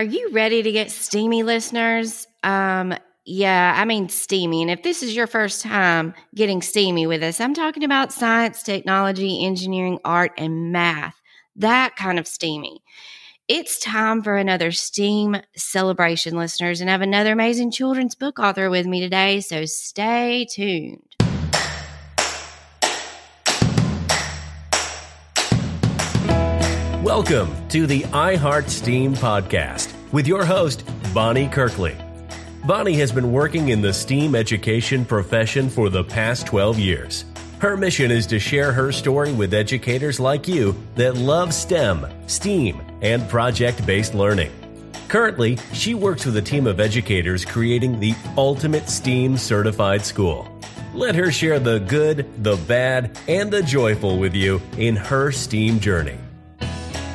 Are 0.00 0.04
you 0.04 0.30
ready 0.32 0.62
to 0.62 0.72
get 0.72 0.90
steamy, 0.90 1.42
listeners? 1.42 2.26
Um, 2.42 2.94
yeah, 3.26 3.74
I 3.76 3.84
mean 3.84 4.08
steamy. 4.08 4.62
And 4.62 4.70
if 4.70 4.82
this 4.82 5.02
is 5.02 5.14
your 5.14 5.26
first 5.26 5.60
time 5.60 6.14
getting 6.34 6.62
steamy 6.62 7.06
with 7.06 7.22
us, 7.22 7.38
I'm 7.38 7.52
talking 7.52 7.84
about 7.84 8.10
science, 8.10 8.62
technology, 8.62 9.44
engineering, 9.44 9.98
art, 10.02 10.32
and 10.38 10.72
math. 10.72 11.20
That 11.56 11.96
kind 11.96 12.18
of 12.18 12.26
steamy. 12.26 12.82
It's 13.46 13.78
time 13.78 14.22
for 14.22 14.38
another 14.38 14.72
STEAM 14.72 15.36
celebration, 15.54 16.34
listeners, 16.34 16.80
and 16.80 16.88
I 16.88 16.92
have 16.92 17.02
another 17.02 17.32
amazing 17.32 17.70
children's 17.70 18.14
book 18.14 18.38
author 18.38 18.70
with 18.70 18.86
me 18.86 19.02
today, 19.02 19.40
so 19.40 19.66
stay 19.66 20.46
tuned. 20.50 21.09
Welcome 27.12 27.68
to 27.70 27.88
the 27.88 28.02
iHeart 28.02 28.68
STEAM 28.68 29.16
podcast 29.16 29.92
with 30.12 30.28
your 30.28 30.44
host, 30.44 30.88
Bonnie 31.12 31.48
Kirkley. 31.48 31.96
Bonnie 32.64 32.94
has 32.98 33.10
been 33.10 33.32
working 33.32 33.70
in 33.70 33.82
the 33.82 33.92
STEAM 33.92 34.36
education 34.36 35.04
profession 35.04 35.68
for 35.68 35.88
the 35.88 36.04
past 36.04 36.46
12 36.46 36.78
years. 36.78 37.24
Her 37.58 37.76
mission 37.76 38.12
is 38.12 38.28
to 38.28 38.38
share 38.38 38.70
her 38.70 38.92
story 38.92 39.32
with 39.32 39.54
educators 39.54 40.20
like 40.20 40.46
you 40.46 40.76
that 40.94 41.16
love 41.16 41.52
STEM, 41.52 42.06
STEAM, 42.28 42.80
and 43.02 43.28
project 43.28 43.84
based 43.84 44.14
learning. 44.14 44.52
Currently, 45.08 45.58
she 45.72 45.94
works 45.94 46.24
with 46.24 46.36
a 46.36 46.42
team 46.42 46.68
of 46.68 46.78
educators 46.78 47.44
creating 47.44 47.98
the 47.98 48.14
ultimate 48.36 48.88
STEAM 48.88 49.36
certified 49.36 50.06
school. 50.06 50.46
Let 50.94 51.16
her 51.16 51.32
share 51.32 51.58
the 51.58 51.80
good, 51.80 52.44
the 52.44 52.54
bad, 52.68 53.18
and 53.26 53.50
the 53.50 53.64
joyful 53.64 54.16
with 54.16 54.36
you 54.36 54.62
in 54.78 54.94
her 54.94 55.32
STEAM 55.32 55.80
journey. 55.80 56.16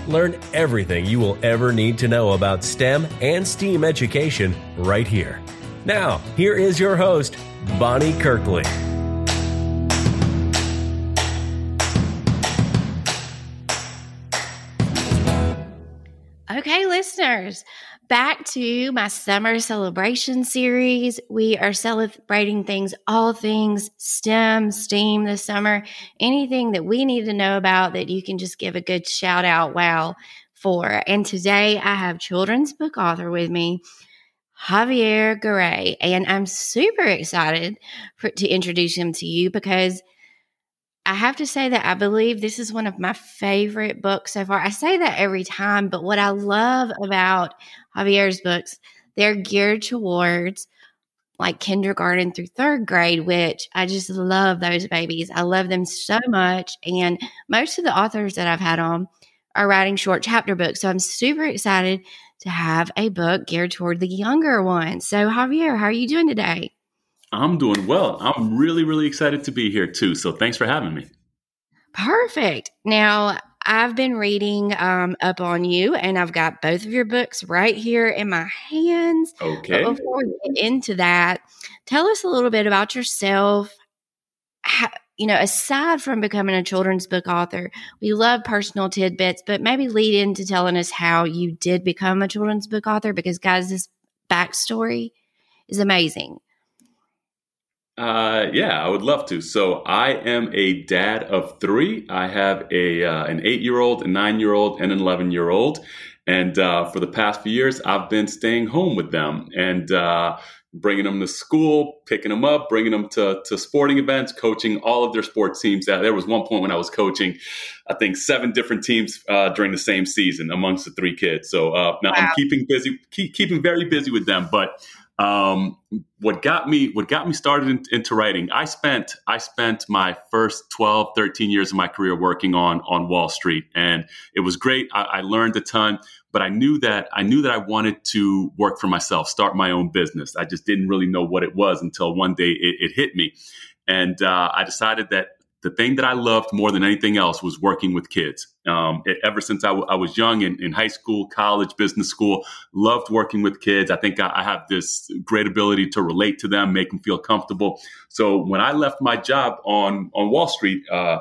Learn 0.07 0.39
everything 0.53 1.05
you 1.05 1.19
will 1.19 1.37
ever 1.43 1.71
need 1.71 1.97
to 1.99 2.07
know 2.07 2.33
about 2.33 2.63
STEM 2.63 3.07
and 3.21 3.47
STEAM 3.47 3.83
education 3.83 4.55
right 4.77 5.07
here. 5.07 5.41
Now, 5.83 6.19
here 6.37 6.55
is 6.55 6.79
your 6.79 6.95
host, 6.95 7.37
Bonnie 7.79 8.13
Kirkley. 8.19 8.63
Okay, 16.51 16.85
listeners, 16.85 17.65
back 18.07 18.45
to 18.45 18.91
my 18.91 19.07
summer 19.07 19.59
celebration 19.59 20.43
series. 20.43 21.19
We 21.29 21.57
are 21.57 21.73
celebrating 21.73 22.63
things, 22.63 22.93
all 23.07 23.33
things 23.33 23.89
STEM, 23.97 24.71
STEAM 24.71 25.25
this 25.25 25.43
summer. 25.43 25.83
Anything 26.19 26.71
that 26.73 26.85
we 26.85 27.05
need 27.05 27.25
to 27.25 27.33
know 27.33 27.57
about 27.57 27.93
that 27.93 28.09
you 28.09 28.21
can 28.21 28.37
just 28.37 28.59
give 28.59 28.75
a 28.75 28.81
good 28.81 29.07
shout 29.07 29.45
out 29.45 29.73
wow 29.73 30.15
for. 30.53 31.01
And 31.07 31.25
today 31.25 31.77
I 31.77 31.95
have 31.95 32.19
children's 32.19 32.73
book 32.73 32.97
author 32.97 33.31
with 33.31 33.49
me, 33.49 33.81
Javier 34.67 35.39
Garay. 35.39 35.95
And 35.99 36.27
I'm 36.27 36.45
super 36.45 37.03
excited 37.03 37.77
for, 38.17 38.29
to 38.29 38.47
introduce 38.47 38.95
him 38.95 39.13
to 39.13 39.25
you 39.25 39.49
because 39.49 40.01
I 41.07 41.13
have 41.13 41.35
to 41.35 41.45
say 41.45 41.69
that 41.69 41.85
I 41.85 41.93
believe 41.93 42.41
this 42.41 42.57
is 42.57 42.73
one 42.73 42.87
of 42.87 42.97
my 42.97 43.13
favorite 43.13 44.01
books 44.01 44.33
so 44.33 44.43
far. 44.43 44.59
I 44.59 44.69
say 44.69 44.97
that 44.97 45.19
every 45.19 45.43
time, 45.43 45.89
but 45.89 46.03
what 46.03 46.17
I 46.17 46.29
love 46.29 46.89
about 46.99 47.53
Javier's 47.95 48.41
books, 48.41 48.79
they're 49.15 49.35
geared 49.35 49.81
towards 49.81 50.67
like 51.37 51.59
kindergarten 51.59 52.31
through 52.31 52.47
third 52.47 52.85
grade, 52.85 53.25
which 53.25 53.67
I 53.73 53.85
just 53.85 54.09
love 54.09 54.59
those 54.59 54.87
babies. 54.87 55.29
I 55.33 55.41
love 55.41 55.69
them 55.69 55.85
so 55.85 56.19
much. 56.27 56.73
And 56.85 57.19
most 57.49 57.77
of 57.77 57.83
the 57.83 57.97
authors 57.97 58.35
that 58.35 58.47
I've 58.47 58.59
had 58.59 58.79
on 58.79 59.07
are 59.55 59.67
writing 59.67 59.95
short 59.95 60.23
chapter 60.23 60.55
books. 60.55 60.81
So 60.81 60.89
I'm 60.89 60.99
super 60.99 61.45
excited 61.45 62.01
to 62.41 62.49
have 62.49 62.91
a 62.95 63.09
book 63.09 63.47
geared 63.47 63.71
toward 63.71 63.99
the 63.99 64.07
younger 64.07 64.61
ones. 64.61 65.07
So, 65.07 65.29
Javier, 65.29 65.77
how 65.77 65.85
are 65.85 65.91
you 65.91 66.07
doing 66.07 66.27
today? 66.27 66.73
I'm 67.31 67.57
doing 67.57 67.87
well. 67.87 68.17
I'm 68.21 68.57
really, 68.57 68.83
really 68.83 69.07
excited 69.07 69.43
to 69.45 69.51
be 69.51 69.71
here 69.71 69.87
too. 69.87 70.15
So 70.15 70.31
thanks 70.31 70.57
for 70.57 70.65
having 70.65 70.93
me. 70.93 71.07
Perfect. 71.93 72.71
Now, 72.83 73.39
I've 73.65 73.95
been 73.95 74.15
reading 74.15 74.73
um, 74.77 75.15
up 75.21 75.41
on 75.41 75.65
you, 75.65 75.95
and 75.95 76.19
I've 76.19 76.31
got 76.31 76.61
both 76.61 76.85
of 76.85 76.91
your 76.91 77.05
books 77.05 77.43
right 77.43 77.75
here 77.75 78.07
in 78.07 78.29
my 78.29 78.47
hands. 78.69 79.33
Okay. 79.41 79.83
But 79.83 79.95
before 79.95 80.17
we 80.17 80.53
get 80.53 80.63
into 80.63 80.95
that, 80.95 81.41
tell 81.85 82.07
us 82.07 82.23
a 82.23 82.27
little 82.27 82.51
bit 82.51 82.67
about 82.67 82.93
yourself. 82.93 83.73
How, 84.61 84.89
you 85.17 85.27
know, 85.27 85.37
aside 85.39 86.01
from 86.01 86.21
becoming 86.21 86.55
a 86.55 86.63
children's 86.63 87.07
book 87.07 87.27
author, 87.27 87.71
we 88.01 88.13
love 88.13 88.43
personal 88.43 88.89
tidbits, 88.89 89.41
but 89.45 89.61
maybe 89.61 89.87
lead 89.87 90.19
into 90.19 90.45
telling 90.45 90.77
us 90.77 90.91
how 90.91 91.23
you 91.23 91.53
did 91.53 91.83
become 91.83 92.21
a 92.21 92.27
children's 92.27 92.67
book 92.67 92.85
author 92.85 93.13
because, 93.13 93.39
guys, 93.39 93.69
this 93.69 93.87
backstory 94.29 95.11
is 95.67 95.79
amazing. 95.79 96.37
Uh, 97.97 98.47
yeah, 98.51 98.83
I 98.83 98.89
would 98.89 99.01
love 99.01 99.25
to. 99.27 99.39
So 99.41 99.81
I 99.83 100.11
am 100.11 100.49
a 100.53 100.83
dad 100.83 101.23
of 101.23 101.59
three. 101.61 102.05
I 102.09 102.27
have 102.27 102.67
a 102.71 103.05
uh, 103.05 103.23
an 103.25 103.41
eight 103.45 103.61
year 103.61 103.79
old, 103.79 104.03
a 104.03 104.07
nine 104.07 104.39
year 104.39 104.53
old, 104.53 104.81
and 104.81 104.91
an 104.91 104.99
eleven 104.99 105.31
year 105.31 105.49
old. 105.49 105.79
And 106.27 106.57
uh, 106.57 106.89
for 106.91 106.99
the 106.99 107.07
past 107.07 107.41
few 107.41 107.51
years, 107.51 107.79
I've 107.81 108.09
been 108.09 108.27
staying 108.27 108.67
home 108.67 108.95
with 108.95 109.11
them 109.11 109.47
and 109.55 109.91
uh, 109.91 110.37
bringing 110.73 111.05
them 111.05 111.19
to 111.19 111.27
school, 111.27 112.01
picking 112.05 112.29
them 112.29 112.43
up, 112.43 112.67
bringing 112.67 112.91
them 112.91 113.07
to, 113.09 113.41
to 113.45 113.57
sporting 113.57 113.97
events, 113.97 114.31
coaching 114.31 114.79
all 114.79 115.03
of 115.03 115.13
their 115.13 115.23
sports 115.23 115.61
teams. 115.61 115.87
Uh, 115.87 115.99
there 115.99 116.13
was 116.13 116.25
one 116.25 116.45
point 116.45 116.61
when 116.61 116.71
I 116.71 116.75
was 116.75 116.89
coaching, 116.89 117.37
I 117.89 117.93
think 117.93 118.17
seven 118.17 118.51
different 118.51 118.83
teams 118.83 119.23
uh, 119.29 119.49
during 119.49 119.71
the 119.71 119.77
same 119.77 120.05
season 120.05 120.51
amongst 120.51 120.85
the 120.85 120.91
three 120.91 121.15
kids. 121.15 121.49
So 121.49 121.73
uh, 121.73 121.97
now 122.03 122.11
wow. 122.11 122.17
I'm 122.17 122.31
keeping 122.35 122.65
busy, 122.67 122.99
keep, 123.11 123.33
keeping 123.35 123.61
very 123.61 123.85
busy 123.85 124.11
with 124.11 124.25
them. 124.25 124.49
But 124.51 124.83
um, 125.17 125.77
what 126.19 126.41
got 126.41 126.67
me 126.67 126.91
what 126.91 127.07
got 127.07 127.25
me 127.25 127.33
started 127.33 127.69
in, 127.69 127.83
into 127.91 128.15
writing 128.15 128.51
i 128.51 128.65
spent 128.65 129.15
i 129.27 129.37
spent 129.37 129.85
my 129.87 130.17
first 130.29 130.65
12 130.75 131.09
13 131.15 131.49
years 131.49 131.71
of 131.71 131.77
my 131.77 131.87
career 131.87 132.19
working 132.19 132.53
on 132.53 132.81
on 132.81 133.07
wall 133.07 133.29
street 133.29 133.63
and 133.75 134.05
it 134.33 134.41
was 134.41 134.57
great. 134.57 134.89
I, 134.93 135.03
I, 135.03 135.21
learned 135.21 135.55
a 135.55 135.61
ton 135.61 135.99
but 136.33 136.41
i 136.41 136.49
knew 136.49 136.79
that 136.79 137.07
i 137.13 137.23
knew 137.23 137.41
that 137.43 137.51
i 137.51 137.57
wanted 137.57 138.03
to 138.11 138.51
work 138.57 138.79
for 138.79 138.87
myself 138.87 139.29
start 139.29 139.55
my 139.55 139.71
own 139.71 139.89
business. 139.89 140.35
I 140.35 140.43
just 140.43 140.65
didn't 140.65 140.89
really 140.89 141.07
know 141.07 141.23
what 141.23 141.43
it 141.43 141.55
was 141.55 141.81
until 141.81 142.13
one 142.13 142.33
day 142.33 142.49
it, 142.49 142.75
it 142.79 142.91
hit 142.93 143.15
me. 143.15 143.33
And 143.87 144.21
uh, 144.21 144.51
i 144.53 144.65
decided 144.65 145.09
that 145.11 145.27
the 145.65 145.71
thing 145.71 145.95
that 145.95 146.05
I 146.05 146.13
loved 146.13 146.53
more 146.53 146.71
than 146.71 146.83
anything 146.83 147.17
else 147.17 147.41
was 147.41 147.59
working 147.59 147.95
with 147.95 148.11
kids. 148.11 148.45
Um, 148.67 149.01
it, 149.05 149.17
ever 149.23 149.41
since 149.41 149.63
I, 149.63 149.69
w- 149.69 149.87
I 149.89 149.95
was 149.95 150.15
young 150.15 150.43
in, 150.43 150.61
in, 150.63 150.71
high 150.71 150.89
school, 150.89 151.27
college, 151.27 151.75
business 151.75 152.07
school, 152.07 152.45
loved 152.71 153.09
working 153.09 153.41
with 153.41 153.61
kids. 153.61 153.89
I 153.89 153.95
think 153.95 154.19
I, 154.19 154.31
I, 154.35 154.43
have 154.43 154.61
this 154.69 155.09
great 155.23 155.47
ability 155.47 155.89
to 155.89 156.03
relate 156.03 156.37
to 156.39 156.47
them, 156.47 156.71
make 156.71 156.91
them 156.91 156.99
feel 156.99 157.17
comfortable. 157.17 157.81
So 158.09 158.37
when 158.37 158.61
I 158.61 158.73
left 158.73 159.01
my 159.01 159.17
job 159.17 159.57
on 159.65 160.11
on 160.13 160.29
Wall 160.29 160.47
Street. 160.47 160.83
Uh, 160.89 161.19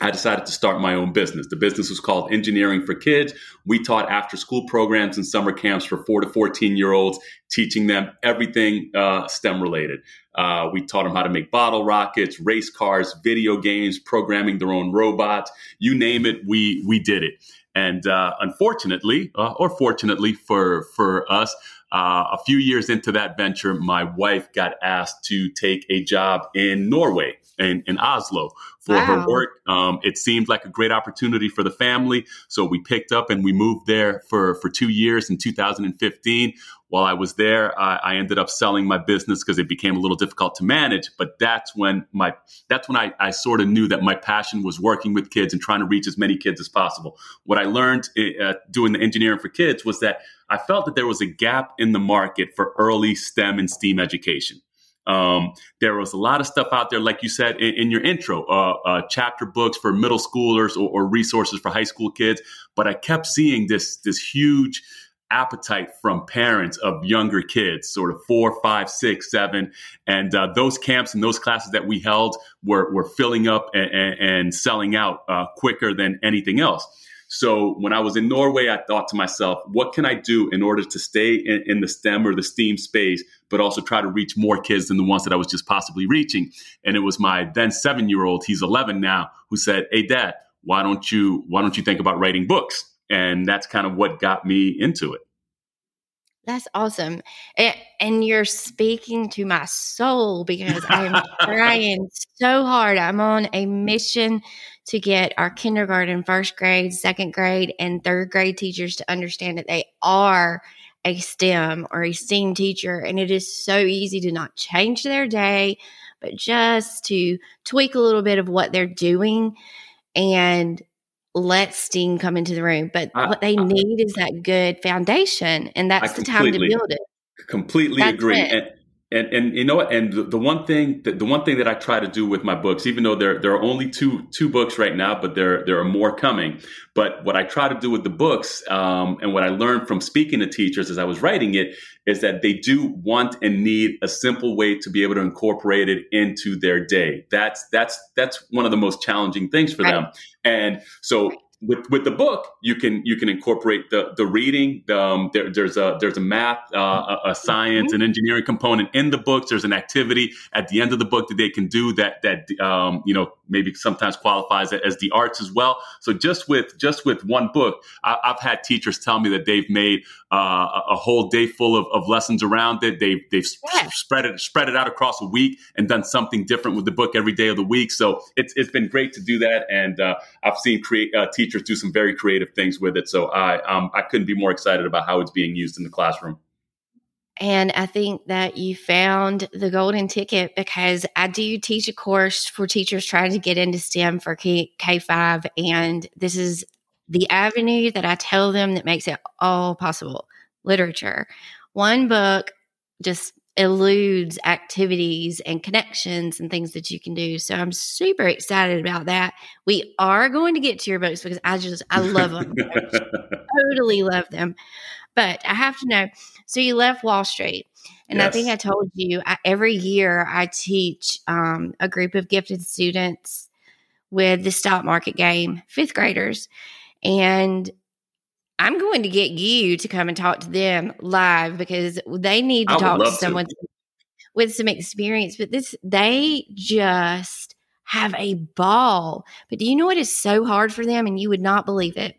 I 0.00 0.12
decided 0.12 0.46
to 0.46 0.52
start 0.52 0.80
my 0.80 0.94
own 0.94 1.12
business. 1.12 1.48
The 1.48 1.56
business 1.56 1.90
was 1.90 1.98
called 1.98 2.32
Engineering 2.32 2.86
for 2.86 2.94
Kids. 2.94 3.32
We 3.66 3.82
taught 3.82 4.08
after 4.08 4.36
school 4.36 4.64
programs 4.66 5.16
and 5.16 5.26
summer 5.26 5.52
camps 5.52 5.84
for 5.84 6.04
four 6.04 6.20
to 6.20 6.28
14 6.28 6.76
year 6.76 6.92
olds, 6.92 7.18
teaching 7.50 7.88
them 7.88 8.12
everything 8.22 8.90
uh, 8.94 9.26
STEM 9.26 9.60
related. 9.60 10.00
Uh, 10.36 10.68
we 10.72 10.86
taught 10.86 11.02
them 11.02 11.16
how 11.16 11.24
to 11.24 11.28
make 11.28 11.50
bottle 11.50 11.84
rockets, 11.84 12.38
race 12.38 12.70
cars, 12.70 13.16
video 13.24 13.56
games, 13.56 13.98
programming 13.98 14.58
their 14.58 14.70
own 14.70 14.92
robots. 14.92 15.50
You 15.80 15.96
name 15.96 16.26
it, 16.26 16.42
we, 16.46 16.84
we 16.86 17.00
did 17.00 17.24
it. 17.24 17.34
And 17.74 18.06
uh, 18.06 18.34
unfortunately, 18.40 19.32
uh, 19.34 19.54
or 19.58 19.68
fortunately 19.68 20.32
for, 20.32 20.84
for 20.94 21.30
us, 21.30 21.54
uh, 21.90 22.24
a 22.32 22.38
few 22.44 22.58
years 22.58 22.90
into 22.90 23.12
that 23.12 23.36
venture, 23.36 23.74
my 23.74 24.04
wife 24.04 24.52
got 24.52 24.74
asked 24.82 25.24
to 25.24 25.48
take 25.50 25.86
a 25.88 26.04
job 26.04 26.42
in 26.54 26.90
Norway, 26.90 27.38
in, 27.58 27.82
in 27.86 27.98
Oslo, 27.98 28.50
for 28.88 28.94
wow. 28.94 29.04
her 29.04 29.26
work. 29.28 29.50
Um, 29.68 30.00
it 30.02 30.16
seemed 30.16 30.48
like 30.48 30.64
a 30.64 30.70
great 30.70 30.90
opportunity 30.90 31.50
for 31.50 31.62
the 31.62 31.70
family. 31.70 32.26
So 32.48 32.64
we 32.64 32.80
picked 32.80 33.12
up 33.12 33.28
and 33.28 33.44
we 33.44 33.52
moved 33.52 33.86
there 33.86 34.22
for, 34.30 34.54
for 34.56 34.70
two 34.70 34.88
years 34.88 35.28
in 35.28 35.36
2015. 35.36 36.54
While 36.88 37.04
I 37.04 37.12
was 37.12 37.34
there, 37.34 37.78
I, 37.78 37.96
I 37.96 38.16
ended 38.16 38.38
up 38.38 38.48
selling 38.48 38.86
my 38.86 38.96
business 38.96 39.44
because 39.44 39.58
it 39.58 39.68
became 39.68 39.94
a 39.94 40.00
little 40.00 40.16
difficult 40.16 40.54
to 40.54 40.64
manage. 40.64 41.10
But 41.18 41.38
that's 41.38 41.76
when 41.76 42.06
my 42.12 42.32
that's 42.70 42.88
when 42.88 42.96
I, 42.96 43.12
I 43.20 43.30
sort 43.30 43.60
of 43.60 43.68
knew 43.68 43.88
that 43.88 44.02
my 44.02 44.14
passion 44.14 44.62
was 44.62 44.80
working 44.80 45.12
with 45.12 45.28
kids 45.28 45.52
and 45.52 45.60
trying 45.60 45.80
to 45.80 45.86
reach 45.86 46.06
as 46.06 46.16
many 46.16 46.38
kids 46.38 46.58
as 46.62 46.68
possible. 46.70 47.18
What 47.44 47.58
I 47.58 47.64
learned 47.64 48.08
uh, 48.16 48.54
doing 48.70 48.94
the 48.94 49.00
engineering 49.00 49.38
for 49.38 49.50
kids 49.50 49.84
was 49.84 50.00
that 50.00 50.20
I 50.48 50.56
felt 50.56 50.86
that 50.86 50.94
there 50.94 51.06
was 51.06 51.20
a 51.20 51.26
gap 51.26 51.74
in 51.76 51.92
the 51.92 51.98
market 51.98 52.56
for 52.56 52.72
early 52.78 53.14
STEM 53.14 53.58
and 53.58 53.70
STEAM 53.70 54.00
education. 54.00 54.62
Um, 55.08 55.54
there 55.80 55.96
was 55.96 56.12
a 56.12 56.18
lot 56.18 56.40
of 56.40 56.46
stuff 56.46 56.68
out 56.70 56.90
there, 56.90 57.00
like 57.00 57.22
you 57.22 57.30
said 57.30 57.56
in, 57.60 57.74
in 57.74 57.90
your 57.90 58.02
intro, 58.02 58.44
uh, 58.44 58.74
uh, 58.84 59.02
chapter 59.08 59.46
books 59.46 59.78
for 59.78 59.92
middle 59.92 60.18
schoolers 60.18 60.76
or, 60.76 60.88
or, 60.88 61.06
resources 61.06 61.60
for 61.60 61.70
high 61.70 61.84
school 61.84 62.10
kids. 62.10 62.42
But 62.76 62.86
I 62.86 62.92
kept 62.92 63.26
seeing 63.26 63.68
this 63.68 63.96
this 63.96 64.18
huge 64.18 64.82
appetite 65.30 65.90
from 66.00 66.26
parents 66.26 66.76
of 66.78 67.04
younger 67.04 67.42
kids, 67.42 67.88
sort 67.88 68.10
of 68.10 68.20
four, 68.26 68.60
five, 68.62 68.88
six, 68.88 69.30
seven, 69.30 69.72
and 70.06 70.34
uh, 70.34 70.48
those 70.54 70.78
camps 70.78 71.14
and 71.14 71.22
those 71.22 71.38
classes 71.38 71.72
that 71.72 71.86
we 71.86 72.00
held 72.00 72.36
were 72.62 72.92
were 72.92 73.04
filling 73.04 73.48
up 73.48 73.70
and, 73.72 73.90
and, 73.90 74.20
and 74.20 74.54
selling 74.54 74.94
out 74.94 75.20
uh, 75.28 75.46
quicker 75.56 75.94
than 75.94 76.20
anything 76.22 76.60
else. 76.60 76.86
So 77.28 77.74
when 77.74 77.92
I 77.92 78.00
was 78.00 78.16
in 78.16 78.26
Norway, 78.26 78.68
I 78.68 78.82
thought 78.86 79.06
to 79.08 79.16
myself, 79.16 79.60
what 79.66 79.92
can 79.92 80.06
I 80.06 80.14
do 80.14 80.48
in 80.48 80.62
order 80.62 80.82
to 80.82 80.98
stay 80.98 81.34
in, 81.34 81.62
in 81.66 81.80
the 81.80 81.88
STEM 81.88 82.26
or 82.26 82.34
the 82.34 82.42
STEAM 82.42 82.78
space, 82.78 83.22
but 83.50 83.60
also 83.60 83.82
try 83.82 84.00
to 84.00 84.08
reach 84.08 84.36
more 84.36 84.58
kids 84.60 84.88
than 84.88 84.96
the 84.96 85.04
ones 85.04 85.24
that 85.24 85.32
I 85.32 85.36
was 85.36 85.46
just 85.46 85.66
possibly 85.66 86.06
reaching? 86.06 86.50
And 86.84 86.96
it 86.96 87.00
was 87.00 87.20
my 87.20 87.44
then 87.54 87.70
seven 87.70 88.08
year 88.08 88.24
old, 88.24 88.44
he's 88.46 88.62
11 88.62 89.00
now, 89.00 89.30
who 89.50 89.58
said, 89.58 89.86
Hey, 89.92 90.06
dad, 90.06 90.34
why 90.62 90.82
don't 90.82 91.12
you, 91.12 91.44
why 91.48 91.60
don't 91.60 91.76
you 91.76 91.82
think 91.82 92.00
about 92.00 92.18
writing 92.18 92.46
books? 92.46 92.84
And 93.10 93.46
that's 93.46 93.66
kind 93.66 93.86
of 93.86 93.94
what 93.94 94.20
got 94.20 94.46
me 94.46 94.68
into 94.68 95.12
it. 95.12 95.20
That's 96.48 96.66
awesome. 96.72 97.20
And 98.00 98.24
you're 98.24 98.46
speaking 98.46 99.28
to 99.30 99.44
my 99.44 99.66
soul 99.66 100.44
because 100.44 100.82
I'm 100.88 101.22
trying 101.42 102.08
so 102.36 102.64
hard. 102.64 102.96
I'm 102.96 103.20
on 103.20 103.48
a 103.52 103.66
mission 103.66 104.40
to 104.88 104.98
get 104.98 105.34
our 105.36 105.50
kindergarten, 105.50 106.24
first 106.24 106.56
grade, 106.56 106.92
second 106.94 107.32
grade, 107.32 107.74
and 107.78 108.02
third 108.02 108.30
grade 108.30 108.56
teachers 108.56 108.96
to 108.96 109.10
understand 109.10 109.58
that 109.58 109.66
they 109.66 109.84
are 110.02 110.62
a 111.04 111.18
STEM 111.18 111.86
or 111.90 112.04
a 112.04 112.12
STEAM 112.12 112.54
teacher. 112.54 112.98
And 112.98 113.20
it 113.20 113.30
is 113.30 113.54
so 113.54 113.78
easy 113.78 114.20
to 114.20 114.32
not 114.32 114.56
change 114.56 115.02
their 115.02 115.26
day, 115.26 115.78
but 116.20 116.36
just 116.36 117.04
to 117.06 117.38
tweak 117.64 117.94
a 117.94 118.00
little 118.00 118.22
bit 118.22 118.38
of 118.38 118.48
what 118.48 118.72
they're 118.72 118.86
doing 118.86 119.56
and 120.14 120.82
let 121.34 121.74
steam 121.74 122.18
come 122.18 122.38
into 122.38 122.54
the 122.54 122.62
room. 122.62 122.90
But 122.92 123.10
I, 123.14 123.28
what 123.28 123.42
they 123.42 123.56
I, 123.58 123.62
need 123.62 124.00
is 124.00 124.14
that 124.14 124.42
good 124.42 124.82
foundation, 124.82 125.68
and 125.68 125.90
that's 125.90 126.14
the 126.14 126.24
time 126.24 126.50
to 126.50 126.58
build 126.58 126.90
it. 126.90 127.00
Completely 127.48 127.98
that's 127.98 128.14
agree. 128.14 128.40
And, 128.40 128.70
and 129.10 129.26
and 129.28 129.56
you 129.56 129.64
know 129.64 129.76
what? 129.76 129.92
And 129.92 130.12
the, 130.12 130.22
the 130.24 130.38
one 130.38 130.66
thing 130.66 131.00
that 131.04 131.18
the 131.18 131.24
one 131.24 131.44
thing 131.44 131.56
that 131.58 131.66
I 131.66 131.74
try 131.74 131.98
to 131.98 132.06
do 132.06 132.26
with 132.26 132.44
my 132.44 132.54
books, 132.54 132.86
even 132.86 133.04
though 133.04 133.14
there 133.14 133.40
there 133.40 133.52
are 133.52 133.62
only 133.62 133.88
two 133.88 134.26
two 134.32 134.50
books 134.50 134.78
right 134.78 134.94
now, 134.94 135.18
but 135.18 135.34
there 135.34 135.64
there 135.64 135.78
are 135.78 135.84
more 135.84 136.14
coming. 136.14 136.60
But 136.94 137.24
what 137.24 137.34
I 137.34 137.44
try 137.44 137.68
to 137.68 137.78
do 137.78 137.90
with 137.90 138.04
the 138.04 138.10
books, 138.10 138.62
um, 138.68 139.18
and 139.22 139.32
what 139.32 139.44
I 139.44 139.48
learned 139.48 139.88
from 139.88 140.02
speaking 140.02 140.40
to 140.40 140.46
teachers 140.46 140.90
as 140.90 140.98
I 140.98 141.04
was 141.04 141.22
writing 141.22 141.54
it, 141.54 141.74
is 142.06 142.20
that 142.20 142.42
they 142.42 142.52
do 142.52 142.88
want 143.02 143.36
and 143.40 143.64
need 143.64 143.96
a 144.02 144.08
simple 144.08 144.56
way 144.56 144.78
to 144.78 144.90
be 144.90 145.02
able 145.02 145.14
to 145.14 145.22
incorporate 145.22 145.88
it 145.88 146.04
into 146.12 146.58
their 146.58 146.84
day. 146.84 147.24
That's 147.30 147.66
that's 147.72 147.98
that's 148.14 148.44
one 148.50 148.66
of 148.66 148.70
the 148.70 148.76
most 148.76 149.00
challenging 149.00 149.48
things 149.48 149.72
for 149.72 149.84
them. 149.84 150.08
And 150.44 150.82
so 151.00 151.32
with 151.60 151.90
with 151.90 152.04
the 152.04 152.10
book, 152.10 152.56
you 152.62 152.74
can 152.76 153.02
you 153.04 153.16
can 153.16 153.28
incorporate 153.28 153.90
the 153.90 154.12
the 154.16 154.26
reading. 154.26 154.84
The, 154.86 154.98
Um, 154.98 155.30
there, 155.32 155.50
there's 155.50 155.76
a 155.76 155.96
there's 156.00 156.16
a 156.16 156.20
math, 156.20 156.58
uh, 156.74 156.78
a, 157.24 157.30
a, 157.30 157.34
science, 157.34 157.92
an 157.92 158.02
engineering 158.02 158.44
component 158.44 158.94
in 158.94 159.10
the 159.10 159.18
books. 159.18 159.50
There's 159.50 159.64
an 159.64 159.72
activity 159.72 160.32
at 160.52 160.68
the 160.68 160.80
end 160.80 160.92
of 160.92 160.98
the 160.98 161.04
book 161.04 161.28
that 161.28 161.36
they 161.36 161.50
can 161.50 161.66
do 161.68 161.92
that 161.94 162.22
that 162.22 162.50
um, 162.60 163.02
you 163.06 163.14
know 163.14 163.32
maybe 163.48 163.74
sometimes 163.74 164.16
qualifies 164.16 164.72
it 164.72 164.82
as 164.84 164.96
the 164.98 165.10
arts 165.10 165.40
as 165.40 165.52
well. 165.52 165.82
So 166.00 166.12
just 166.12 166.48
with 166.48 166.78
just 166.78 167.04
with 167.04 167.24
one 167.24 167.50
book, 167.52 167.82
I, 168.04 168.16
have 168.24 168.40
had 168.40 168.62
teachers 168.64 168.98
tell 168.98 169.20
me 169.20 169.28
that 169.30 169.46
they've 169.46 169.68
made 169.68 170.02
uh, 170.30 170.82
a 170.88 170.96
whole 170.96 171.28
day 171.28 171.46
full 171.46 171.76
of, 171.76 171.86
of 171.92 172.08
lessons 172.08 172.42
around 172.42 172.82
it. 172.82 173.00
They've 173.00 173.22
they've 173.30 173.46
spread 173.46 174.24
it 174.24 174.40
spread 174.40 174.68
it 174.68 174.76
out 174.76 174.86
across 174.86 175.20
a 175.20 175.26
week 175.26 175.58
and 175.76 175.88
done 175.88 176.04
something 176.04 176.44
different 176.44 176.76
with 176.76 176.84
the 176.84 176.92
book 176.92 177.14
every 177.14 177.32
day 177.32 177.48
of 177.48 177.56
the 177.56 177.64
week. 177.64 177.90
So 177.90 178.20
it's 178.36 178.52
it's 178.56 178.70
been 178.70 178.88
great 178.88 179.12
to 179.14 179.20
do 179.20 179.38
that, 179.38 179.66
and 179.70 180.00
uh, 180.00 180.16
I've 180.42 180.58
seen 180.58 180.82
create 180.82 181.14
uh, 181.14 181.26
teachers 181.34 181.62
do 181.62 181.74
some 181.76 181.92
very 181.92 182.14
creative 182.14 182.48
things 182.54 182.80
with 182.80 182.96
it. 182.96 183.08
So 183.08 183.26
I 183.26 183.62
um, 183.62 183.90
I 183.94 184.02
couldn't 184.02 184.26
be 184.26 184.34
more 184.34 184.50
excited 184.50 184.86
about 184.86 185.06
how 185.06 185.20
it's 185.20 185.30
being 185.30 185.56
used 185.56 185.78
in 185.78 185.84
the 185.84 185.90
classroom. 185.90 186.38
And 187.40 187.72
I 187.72 187.86
think 187.86 188.26
that 188.26 188.56
you 188.56 188.74
found 188.74 189.48
the 189.52 189.70
golden 189.70 190.08
ticket 190.08 190.54
because 190.56 191.06
I 191.14 191.28
do 191.28 191.58
teach 191.58 191.88
a 191.88 191.92
course 191.92 192.46
for 192.46 192.66
teachers 192.66 193.06
trying 193.06 193.32
to 193.32 193.38
get 193.38 193.58
into 193.58 193.78
STEM 193.78 194.20
for 194.20 194.34
K 194.34 194.70
5. 194.78 195.46
And 195.56 196.08
this 196.16 196.36
is 196.36 196.64
the 197.08 197.28
avenue 197.30 197.90
that 197.92 198.04
I 198.04 198.16
tell 198.16 198.52
them 198.52 198.74
that 198.74 198.84
makes 198.84 199.08
it 199.08 199.18
all 199.38 199.74
possible 199.74 200.26
literature. 200.64 201.26
One 201.72 202.08
book 202.08 202.52
just 203.02 203.32
eludes 203.58 204.38
activities 204.44 205.40
and 205.40 205.62
connections 205.62 206.40
and 206.40 206.50
things 206.50 206.72
that 206.72 206.90
you 206.90 207.00
can 207.00 207.14
do. 207.14 207.38
So 207.38 207.54
I'm 207.54 207.72
super 207.72 208.26
excited 208.26 208.80
about 208.80 209.06
that. 209.06 209.34
We 209.66 209.94
are 209.98 210.28
going 210.28 210.54
to 210.54 210.60
get 210.60 210.78
to 210.80 210.90
your 210.90 211.00
books 211.00 211.22
because 211.22 211.40
I 211.44 211.58
just, 211.58 211.82
I 211.90 212.00
love 212.00 212.30
them. 212.30 212.54
I 212.58 212.80
totally 213.70 214.02
love 214.02 214.28
them. 214.30 214.54
But 215.14 215.42
I 215.44 215.54
have 215.54 215.78
to 215.80 215.86
know 215.86 216.06
so 216.46 216.60
you 216.60 216.76
left 216.76 217.02
Wall 217.02 217.24
Street. 217.24 217.66
And 218.08 218.20
yes. 218.20 218.28
I 218.28 218.30
think 218.30 218.48
I 218.48 218.56
told 218.56 218.90
you 218.94 219.20
I, 219.26 219.36
every 219.44 219.74
year 219.74 220.26
I 220.30 220.46
teach 220.46 221.18
um, 221.26 221.74
a 221.80 221.88
group 221.88 222.14
of 222.14 222.28
gifted 222.28 222.62
students 222.62 223.50
with 224.10 224.44
the 224.44 224.52
stock 224.52 224.84
market 224.84 225.16
game, 225.16 225.62
fifth 225.66 225.92
graders. 225.92 226.48
And 227.02 227.70
I'm 228.58 228.78
going 228.78 229.02
to 229.04 229.08
get 229.08 229.30
you 229.30 229.76
to 229.76 229.88
come 229.88 230.08
and 230.08 230.16
talk 230.16 230.40
to 230.40 230.50
them 230.50 230.92
live 231.00 231.58
because 231.58 232.00
they 232.06 232.42
need 232.42 232.68
to 232.68 232.76
talk 232.76 232.98
to 232.98 233.10
someone 233.12 233.46
to. 233.46 233.54
with 234.34 234.54
some 234.54 234.68
experience. 234.68 235.36
But 235.36 235.50
this, 235.52 235.74
they 235.82 236.44
just 236.54 237.54
have 237.84 238.14
a 238.16 238.34
ball. 238.34 239.24
But 239.48 239.58
do 239.58 239.64
you 239.64 239.76
know 239.76 239.86
what 239.86 239.96
is 239.96 240.14
so 240.14 240.44
hard 240.44 240.72
for 240.72 240.84
them? 240.84 241.06
And 241.06 241.18
you 241.20 241.28
would 241.28 241.40
not 241.40 241.66
believe 241.66 241.96
it 241.96 242.16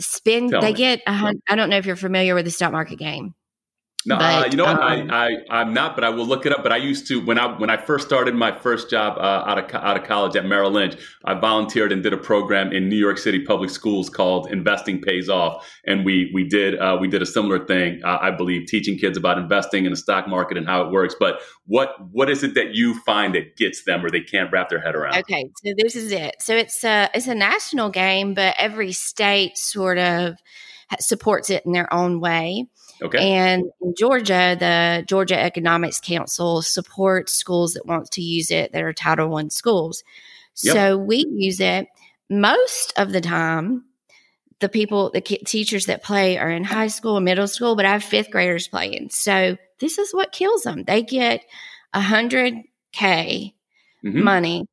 spend 0.00 0.50
Tell 0.50 0.60
they 0.60 0.72
me. 0.72 0.74
get 0.74 1.00
a 1.06 1.12
hundred 1.12 1.42
i 1.48 1.56
don't 1.56 1.70
know 1.70 1.76
if 1.76 1.86
you're 1.86 1.96
familiar 1.96 2.34
with 2.34 2.44
the 2.44 2.50
stock 2.50 2.72
market 2.72 2.98
game 2.98 3.34
no, 4.08 4.14
uh, 4.14 4.18
but, 4.18 4.46
uh, 4.46 4.50
you 4.50 4.56
know 4.56 4.64
what? 4.64 4.82
Um, 4.82 5.10
I, 5.10 5.28
I 5.50 5.60
I'm 5.60 5.74
not, 5.74 5.94
but 5.94 6.02
I 6.02 6.08
will 6.08 6.24
look 6.24 6.46
it 6.46 6.52
up. 6.52 6.62
But 6.62 6.72
I 6.72 6.78
used 6.78 7.06
to 7.08 7.22
when 7.24 7.38
I 7.38 7.46
when 7.58 7.68
I 7.68 7.76
first 7.76 8.06
started 8.06 8.34
my 8.34 8.50
first 8.50 8.88
job 8.88 9.18
uh, 9.18 9.44
out 9.46 9.58
of 9.58 9.74
out 9.74 10.00
of 10.00 10.04
college 10.04 10.34
at 10.34 10.46
Merrill 10.46 10.70
Lynch. 10.70 10.96
I 11.26 11.34
volunteered 11.34 11.92
and 11.92 12.02
did 12.02 12.14
a 12.14 12.16
program 12.16 12.72
in 12.72 12.88
New 12.88 12.96
York 12.96 13.18
City 13.18 13.44
public 13.44 13.68
schools 13.68 14.08
called 14.08 14.50
Investing 14.50 15.02
Pays 15.02 15.28
Off, 15.28 15.70
and 15.86 16.06
we 16.06 16.30
we 16.32 16.48
did 16.48 16.78
uh, 16.78 16.96
we 16.98 17.06
did 17.06 17.20
a 17.20 17.26
similar 17.26 17.66
thing. 17.66 18.00
Uh, 18.02 18.16
I 18.18 18.30
believe 18.30 18.66
teaching 18.66 18.96
kids 18.96 19.18
about 19.18 19.36
investing 19.36 19.84
in 19.84 19.90
the 19.90 19.96
stock 19.96 20.26
market 20.26 20.56
and 20.56 20.66
how 20.66 20.80
it 20.86 20.90
works. 20.90 21.14
But 21.20 21.40
what 21.66 21.90
what 22.10 22.30
is 22.30 22.42
it 22.42 22.54
that 22.54 22.74
you 22.74 22.98
find 23.02 23.34
that 23.34 23.56
gets 23.56 23.84
them 23.84 24.02
or 24.04 24.10
they 24.10 24.22
can't 24.22 24.50
wrap 24.50 24.70
their 24.70 24.80
head 24.80 24.94
around? 24.94 25.18
Okay, 25.18 25.50
so 25.62 25.74
this 25.76 25.94
is 25.94 26.12
it. 26.12 26.36
So 26.40 26.56
it's 26.56 26.82
a 26.82 27.10
it's 27.12 27.26
a 27.26 27.34
national 27.34 27.90
game, 27.90 28.32
but 28.32 28.54
every 28.56 28.92
state 28.92 29.58
sort 29.58 29.98
of 29.98 30.36
supports 30.98 31.50
it 31.50 31.66
in 31.66 31.72
their 31.72 31.92
own 31.92 32.20
way. 32.20 32.66
Okay. 33.00 33.32
And 33.32 33.64
in 33.80 33.94
Georgia, 33.96 34.56
the 34.58 35.04
Georgia 35.06 35.38
Economics 35.38 36.00
Council 36.00 36.62
supports 36.62 37.32
schools 37.32 37.74
that 37.74 37.86
want 37.86 38.10
to 38.12 38.22
use 38.22 38.50
it 38.50 38.72
that 38.72 38.82
are 38.82 38.92
Title 38.92 39.28
One 39.28 39.50
schools. 39.50 40.02
Yep. 40.62 40.74
So 40.74 40.98
we 40.98 41.24
use 41.28 41.60
it 41.60 41.86
most 42.28 42.92
of 42.96 43.12
the 43.12 43.20
time. 43.20 43.84
The 44.60 44.68
people, 44.68 45.10
the 45.10 45.20
teachers 45.20 45.86
that 45.86 46.02
play 46.02 46.36
are 46.36 46.50
in 46.50 46.64
high 46.64 46.88
school, 46.88 47.16
and 47.16 47.24
middle 47.24 47.46
school, 47.46 47.76
but 47.76 47.84
I 47.84 47.92
have 47.92 48.02
fifth 48.02 48.32
graders 48.32 48.66
playing. 48.66 49.10
So 49.10 49.56
this 49.78 49.98
is 49.98 50.12
what 50.12 50.32
kills 50.32 50.62
them. 50.62 50.82
They 50.82 51.02
get 51.02 51.44
a 51.94 52.00
hundred 52.00 52.54
K 52.90 53.54
mm-hmm. 54.04 54.24
money 54.24 54.66